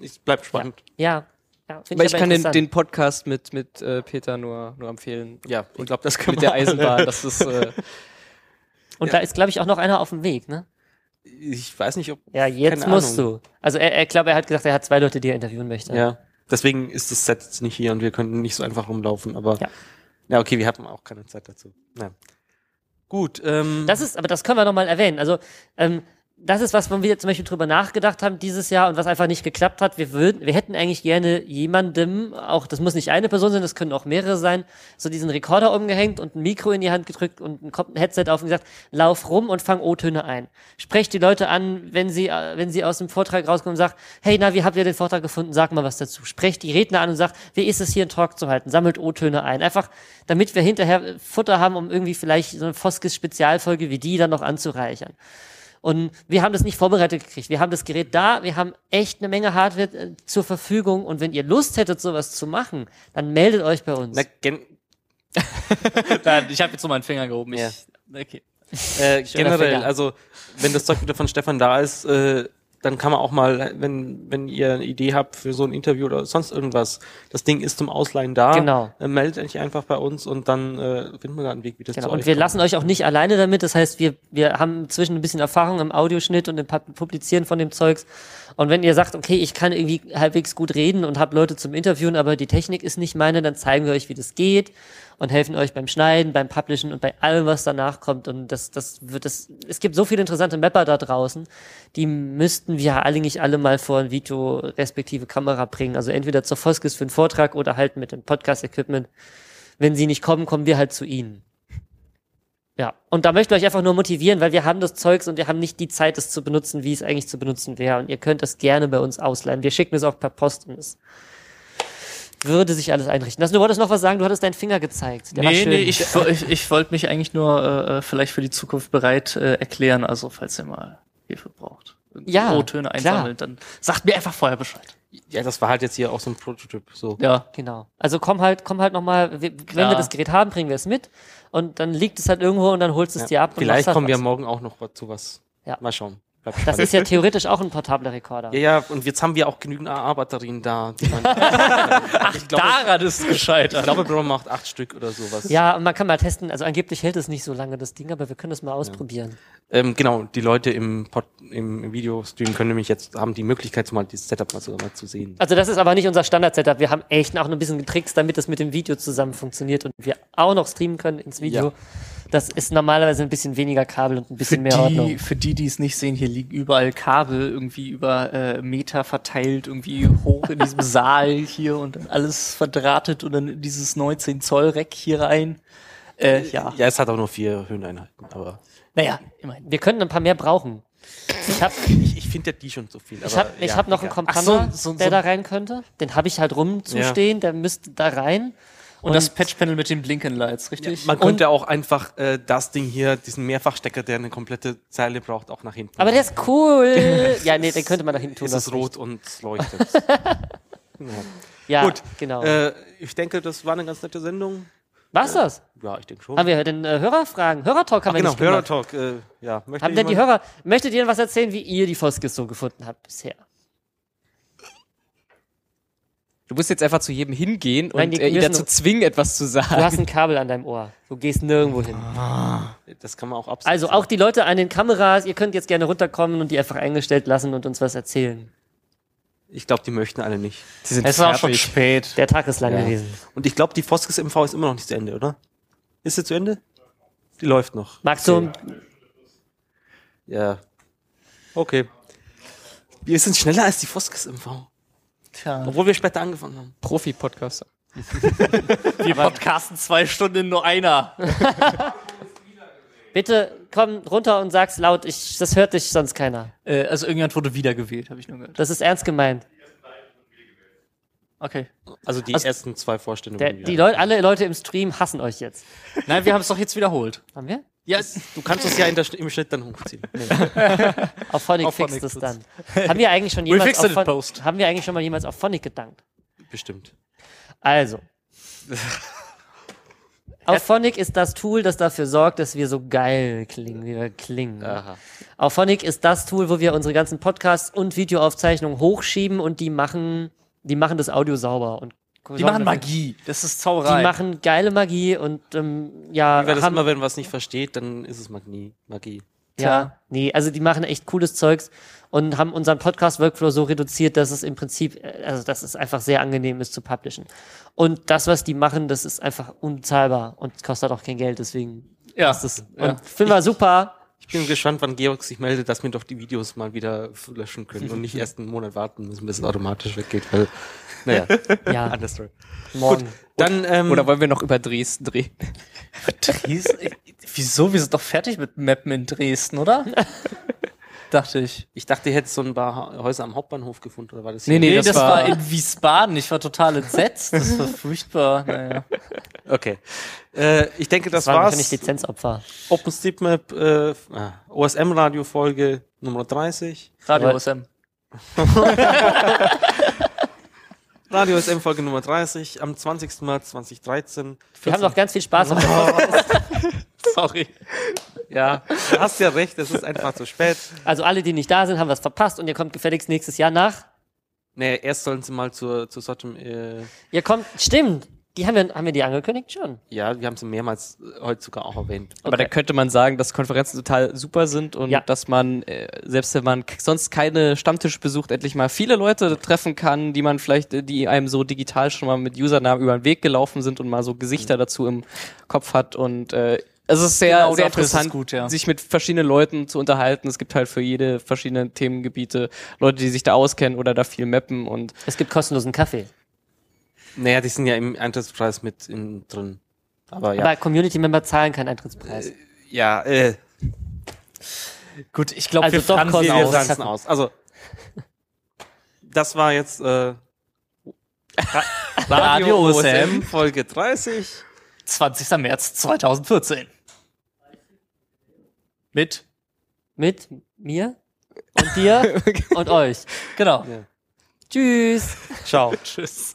[0.00, 0.82] ich bleib spannend.
[0.96, 1.26] Ja.
[1.68, 4.88] ja find Aber ich aber kann den, den Podcast mit, mit äh, Peter nur, nur
[4.88, 5.40] empfehlen.
[5.46, 7.04] Ja, ich glaube, das können Mit der Eisenbahn.
[7.04, 7.72] Das ist äh,
[8.98, 10.64] Und da ist, glaube ich, auch noch einer auf dem Weg, ne?
[11.24, 12.20] Ich weiß nicht, ob.
[12.32, 13.40] Ja, jetzt Keine musst Ahnung.
[13.42, 13.48] du.
[13.60, 15.94] Also er, er glaube, er hat gesagt, er hat zwei Leute, die er interviewen möchte.
[15.94, 16.18] Ja.
[16.50, 19.58] Deswegen ist das Set jetzt nicht hier und wir können nicht so einfach rumlaufen, aber.
[19.58, 19.68] Ja.
[20.28, 21.74] Ja, okay, wir hatten auch keine Zeit dazu.
[21.98, 22.10] Ja.
[23.08, 23.84] Gut, ähm.
[23.86, 25.18] Das ist, aber das können wir noch mal erwähnen.
[25.18, 25.38] Also
[25.76, 26.02] ähm,
[26.44, 29.28] das ist was, wo wir zum Beispiel drüber nachgedacht haben dieses Jahr und was einfach
[29.28, 29.96] nicht geklappt hat.
[29.96, 33.76] Wir würden, wir hätten eigentlich gerne jemandem, auch das muss nicht eine Person sein, das
[33.76, 34.64] können auch mehrere sein,
[34.96, 38.42] so diesen Rekorder umgehängt und ein Mikro in die Hand gedrückt und ein, Headset auf
[38.42, 40.48] und gesagt, lauf rum und fang O-Töne ein.
[40.78, 44.36] Sprecht die Leute an, wenn sie, wenn sie aus dem Vortrag rauskommen und sagt, hey,
[44.40, 45.52] na, wie habt ihr den Vortrag gefunden?
[45.52, 46.24] Sag mal was dazu.
[46.24, 48.68] Sprecht die Redner an und sagt, wie ist es hier einen Talk zu halten?
[48.68, 49.62] Sammelt O-Töne ein.
[49.62, 49.90] Einfach,
[50.26, 54.42] damit wir hinterher Futter haben, um irgendwie vielleicht so eine Foskis-Spezialfolge wie die dann noch
[54.42, 55.12] anzureichern.
[55.82, 57.48] Und wir haben das nicht vorbereitet gekriegt.
[57.50, 61.04] Wir haben das Gerät da, wir haben echt eine Menge Hardware äh, zur Verfügung.
[61.04, 64.16] Und wenn ihr Lust hättet, sowas zu machen, dann meldet euch bei uns.
[64.16, 64.60] Na, gen
[66.24, 67.54] Nein, ich habe jetzt nur meinen Finger gehoben.
[67.54, 67.70] Ich, Ja.
[68.14, 68.42] Okay.
[69.00, 69.84] äh, generell, Finger.
[69.84, 70.12] also
[70.58, 72.48] wenn das Zeug wieder von Stefan da ist, äh,
[72.82, 76.06] dann kann man auch mal, wenn, wenn ihr eine Idee habt für so ein Interview
[76.06, 76.98] oder sonst irgendwas,
[77.30, 78.52] das Ding ist zum Ausleihen da.
[78.52, 78.90] Genau.
[79.00, 81.84] Äh, meldet euch einfach bei uns und dann äh, finden wir da einen Weg, wie
[81.84, 82.08] das Genau.
[82.08, 82.40] zu Und wir kommt.
[82.40, 83.62] lassen euch auch nicht alleine damit.
[83.62, 87.44] Das heißt, wir, wir haben zwischen ein bisschen Erfahrung im Audioschnitt und im Pub- Publizieren
[87.44, 88.04] von dem Zeugs.
[88.56, 91.72] Und wenn ihr sagt, okay, ich kann irgendwie halbwegs gut reden und habe Leute zum
[91.74, 94.72] Interviewen, aber die Technik ist nicht meine, dann zeigen wir euch, wie das geht
[95.22, 98.26] und helfen euch beim Schneiden, beim Publishen und bei allem, was danach kommt.
[98.26, 99.52] Und das, das wird das.
[99.68, 101.46] Es gibt so viele interessante Mapper da draußen,
[101.94, 105.94] die müssten wir eigentlich alle mal vor ein Video respektive Kamera bringen.
[105.94, 109.08] Also entweder zur Foskis für einen Vortrag oder halt mit dem Podcast-Equipment.
[109.78, 111.44] Wenn sie nicht kommen, kommen wir halt zu ihnen.
[112.76, 115.36] Ja, und da möchte ich euch einfach nur motivieren, weil wir haben das Zeugs und
[115.36, 118.00] wir haben nicht die Zeit, es zu benutzen, wie es eigentlich zu benutzen wäre.
[118.00, 119.62] Und ihr könnt das gerne bei uns ausleihen.
[119.62, 120.98] Wir schicken es auch per Post und es
[122.44, 123.42] würde sich alles einrichten.
[123.42, 125.36] Also, du wolltest noch was sagen, du hattest deinen Finger gezeigt.
[125.36, 125.70] Der war nee, schön.
[125.70, 129.36] nee, ich, ich, ich wollte mich eigentlich nur äh, äh, vielleicht für die Zukunft bereit
[129.36, 131.96] äh, erklären, also falls ihr mal Hilfe braucht.
[132.26, 132.94] Ja, O-Töne klar.
[132.94, 134.96] einsammeln, dann sagt mir einfach vorher Bescheid.
[135.28, 136.90] Ja, das war halt jetzt hier auch so ein Prototyp.
[136.94, 137.16] So.
[137.20, 137.46] Ja.
[137.54, 137.86] Genau.
[137.98, 139.90] Also komm halt, komm halt nochmal, wenn Klar.
[139.90, 141.10] wir das Gerät haben, bringen wir es mit
[141.50, 143.50] und dann liegt es halt irgendwo und dann holst du es dir ab.
[143.50, 144.22] und Vielleicht machst halt kommen wir was.
[144.22, 145.42] morgen auch noch zu was.
[145.66, 145.76] Ja.
[145.80, 146.16] Mal schauen.
[146.42, 146.80] Bleibt Das spannend.
[146.80, 148.52] ist ja theoretisch auch ein portabler Rekorder.
[148.52, 150.92] ja, ja, und jetzt haben wir auch genügend AA-Batterien da.
[150.98, 151.20] Die man,
[152.34, 153.80] ich glaube, Daran ist es gescheitert.
[153.80, 155.48] ich glaube, Bro macht acht Stück oder sowas.
[155.48, 158.10] Ja, und man kann mal testen, also angeblich hält es nicht so lange, das Ding,
[158.10, 159.38] aber wir können das mal ausprobieren.
[159.70, 164.04] Ähm, genau, die Leute im, Pod, im, Videostream können nämlich jetzt, haben die Möglichkeit, mal
[164.04, 165.36] dieses Setup mal, so, mal zu sehen.
[165.38, 166.78] Also das ist aber nicht unser Standard-Setup.
[166.78, 169.84] Wir haben echt auch noch ein bisschen Tricks, damit das mit dem Video zusammen funktioniert
[169.84, 171.66] und wir auch noch streamen können ins Video.
[171.66, 171.72] Ja.
[172.32, 175.18] Das ist normalerweise ein bisschen weniger Kabel und ein Für bisschen mehr die, Ordnung.
[175.18, 179.66] für die, die es nicht sehen, hier liegen überall Kabel irgendwie über äh, Meter verteilt,
[179.68, 184.40] irgendwie hoch in diesem Saal hier und dann alles verdrahtet und dann in dieses 19
[184.40, 185.60] Zoll Rack hier rein.
[186.16, 186.72] Äh, ja.
[186.76, 188.58] Ja, es hat auch nur vier Höheneinheiten, aber
[188.94, 189.70] Naja, immerhin.
[189.70, 190.82] Wir könnten ein paar mehr brauchen.
[191.48, 193.18] Ich habe ich, ich finde ja die schon zu viel.
[193.18, 194.24] ich aber hab, ich ja, hab noch einen egal.
[194.24, 195.82] Kompander, Ach so, so- der so- da rein könnte.
[196.00, 198.52] Den habe ich halt rumzustehen, der müsste da rein.
[199.02, 201.06] Und, das Patchpanel mit den Blinkenlights, richtig?
[201.06, 205.50] Man könnte auch einfach äh, das Ding hier, diesen Mehrfachstecker, der eine komplette Zeile braucht,
[205.50, 206.00] auch nach hinten.
[206.00, 207.36] Aber der ist cool.
[207.44, 208.46] ja, nee, den könnte man da hinten tun.
[208.46, 208.76] ist es recht.
[208.76, 209.88] rot und leuchtet.
[211.68, 212.42] Ja, Gut, genau.
[212.42, 214.66] äh, ich denke, das war eine ganz nette Sendung.
[215.12, 215.62] Was das?
[215.82, 216.38] Ja, ich denke schon.
[216.38, 217.64] Haben wir denn äh, Hörerfragen?
[217.64, 218.40] Hörertalk haben Ach, wir genau, nicht.
[218.40, 218.92] Hörertalk.
[218.94, 222.34] Äh, ja, möchte Haben denn die Hörer, möchtet ihr was erzählen, wie ihr die Foskis
[222.34, 223.34] so gefunden habt bisher?
[226.52, 229.00] Du musst jetzt einfach zu jedem hingehen Nein, und die äh, ihn müssen- dazu zwingen,
[229.00, 229.70] etwas zu Du sagen.
[229.76, 230.92] hast ein Kabel an deinem Ohr.
[231.08, 231.96] Du gehst nirgendwo hin.
[233.00, 233.70] Das kann man auch absetzen.
[233.70, 236.76] Also auch die Leute an den Kameras, ihr könnt jetzt gerne runterkommen und die einfach
[236.76, 238.50] eingestellt lassen und uns was erzählen.
[239.48, 240.58] Ich glaube, die möchten alle nicht.
[240.90, 241.62] Die sind es war auch schon fertig.
[241.62, 242.14] spät.
[242.18, 242.80] Der Tag ist lang Ja.
[242.84, 243.06] gewesen.
[243.34, 245.36] Und ich glaube, die Foskis MV ist immer noch nicht zu Ende, oder?
[246.04, 246.58] Ist sie zu Ende?
[247.40, 248.02] Die läuft noch.
[248.04, 248.52] Magst du,
[250.26, 250.58] Ja.
[251.54, 251.88] Okay.
[253.04, 254.66] Wir sind schneller als die Foskis MV.
[255.32, 255.64] Tja.
[255.66, 256.74] Obwohl wir später angefangen haben.
[256.80, 257.66] Profi-Podcaster.
[259.04, 261.14] Wir podcasten zwei Stunden in nur einer.
[263.12, 266.50] bitte komm runter und sag's laut, ich, das hört dich sonst keiner.
[266.64, 268.58] Äh, also irgendjemand wurde wiedergewählt, habe ich nur gehört.
[268.58, 269.46] Das ist ernst gemeint.
[271.38, 271.66] Okay.
[272.06, 273.38] Also die Also- ersten zwei Vorstellungen.
[273.38, 275.66] Der, die Leute, alle Leute im Stream hassen euch jetzt.
[276.06, 277.22] Nein, wir haben es doch jetzt wiederholt.
[277.34, 277.64] Haben wir?
[277.84, 277.98] Ja,
[278.36, 280.02] Du kannst es ja in der, im Schnitt dann hochziehen.
[281.32, 282.20] Auf Phonic Auf fixt Phonic es tut's.
[282.74, 282.88] dann.
[282.88, 284.44] Haben wir eigentlich schon jemals fix auf it in Phon- post.
[284.44, 286.04] haben wir eigentlich schon mal jemals auf Phonic gedankt?
[286.50, 286.94] Bestimmt.
[287.60, 287.98] Also.
[290.44, 294.10] Auf Phonic ist das Tool, das dafür sorgt, dass wir so geil klingen, wie wir
[294.10, 294.64] klingen.
[294.64, 294.96] Aha.
[295.36, 299.70] Auf Phonic ist das Tool, wo wir unsere ganzen Podcasts und Videoaufzeichnungen hochschieben und die
[299.70, 300.32] machen,
[300.64, 301.94] die machen das Audio sauber und
[302.36, 303.16] die machen Magie.
[303.26, 303.98] Das ist Zauberei.
[303.98, 307.16] Die machen geile Magie und ähm, ja, Wie war das haben, immer, wenn man was
[307.16, 308.74] nicht versteht, dann ist es Magie.
[308.86, 309.22] Magie.
[309.58, 311.70] ja, nee, also die machen echt cooles Zeugs
[312.10, 316.00] und haben unseren Podcast-Workflow so reduziert, dass es im Prinzip, äh, also dass es einfach
[316.00, 317.24] sehr angenehm ist zu publishen.
[317.74, 321.96] Und das, was die machen, das ist einfach unzahlbar und kostet auch kein Geld, deswegen
[322.14, 322.30] ja.
[322.30, 322.64] ist es.
[322.76, 322.90] ja.
[322.90, 323.94] Und finden wir super.
[324.32, 327.66] Ich bin gespannt, wann Georg sich meldet, dass wir doch die Videos mal wieder löschen
[327.66, 330.22] können und nicht erst einen Monat warten müssen, bis es automatisch weggeht.
[330.32, 330.48] Weil,
[331.04, 331.26] naja,
[331.70, 332.30] Ja, andere Story.
[332.72, 333.06] morgen.
[333.36, 335.32] Dann, ähm, Oder wollen wir noch über Dresden drehen?
[336.22, 336.78] Dresden?
[337.34, 337.74] Wieso?
[337.74, 339.84] Wir sind doch fertig mit Mappen in Dresden, oder?
[341.12, 341.68] Dachte ich.
[341.74, 344.54] ich dachte, ihr hättet so ein paar Häuser am Hauptbahnhof gefunden, oder war das Nee,
[344.54, 344.60] hier?
[344.60, 346.16] nee, Nee, das das, war- war, in Wiesbaden.
[346.16, 347.34] Ich war total entsetzt.
[347.34, 348.44] Das war furchtbar.
[348.46, 348.84] Naja.
[349.46, 349.78] Okay.
[350.34, 351.44] Äh, ich denke, das, Das waren war's.
[351.52, 352.40] wahrscheinlich Lizenzopfer.
[352.70, 356.92] OpenStreetMap, äh, ah, OSM-Radio-Folge Nummer 30.
[357.06, 357.64] Radio Aber- OSM.
[361.10, 363.20] Radio OSM Folge Nummer 30 am 20.
[363.20, 364.38] März 2013.
[364.62, 365.48] Wir haben noch ganz viel Spaß.
[367.14, 367.46] Sorry.
[368.34, 370.56] Ja, du hast ja recht, es ist einfach zu spät.
[370.84, 373.50] Also alle, die nicht da sind, haben was verpasst und ihr kommt gefälligst nächstes Jahr
[373.50, 373.84] nach.
[374.54, 378.08] Nee, erst sollen sie mal zur, zur Sodom, äh, Ihr kommt, stimmt.
[378.38, 379.78] Die haben wir, haben wir die angekündigt schon.
[379.90, 382.14] ja, wir haben sie mehrmals äh, heute sogar auch erwähnt.
[382.22, 385.00] Aber da könnte man sagen, dass Konferenzen total super sind und Ja.
[385.00, 389.76] dass man, äh, selbst wenn man sonst keine Stammtische besucht, endlich mal viele Leute treffen
[389.76, 393.04] kann, die man vielleicht, äh, die einem so digital schon mal mit Usernamen über den
[393.04, 395.04] Weg gelaufen sind und mal so Gesichter dazu im
[395.46, 396.56] Kopf hat und äh,
[396.86, 398.48] es ist sehr, Genau sehr interessant, gut, ja.
[398.48, 400.28] sich mit verschiedenen Leuten zu unterhalten.
[400.28, 402.50] Es gibt halt für jede verschiedene Themengebiete
[402.80, 406.06] Leute, die sich da auskennen oder da viel mappen und Es gibt kostenlosen Kaffee.
[407.16, 409.60] Naja, die sind ja im Eintrittspreis mit in, drin.
[410.10, 410.42] Aber ja.
[410.42, 412.32] Aber Community-Member zahlen keinen Eintrittspreis.
[412.70, 413.34] ja, äh,
[415.12, 416.40] Gut, ich glaube, Also wir doch fransen kostenlos.
[416.40, 416.54] wir aus.
[416.54, 416.66] aus.
[416.66, 417.06] tanzen aus.
[417.06, 417.30] Also,
[419.02, 420.14] das war jetzt äh,
[422.08, 424.26] Radio OSM, Folge 30.
[424.84, 425.38] 20.
[425.38, 426.66] März 2014.
[428.92, 429.24] Mit?
[429.96, 430.96] Mit mir
[431.54, 432.22] und dir
[432.54, 432.98] und euch.
[433.36, 433.64] Genau.
[433.64, 433.84] Ja.
[434.50, 435.16] Tschüss.
[435.44, 435.74] Ciao.
[435.82, 436.31] Tschüss.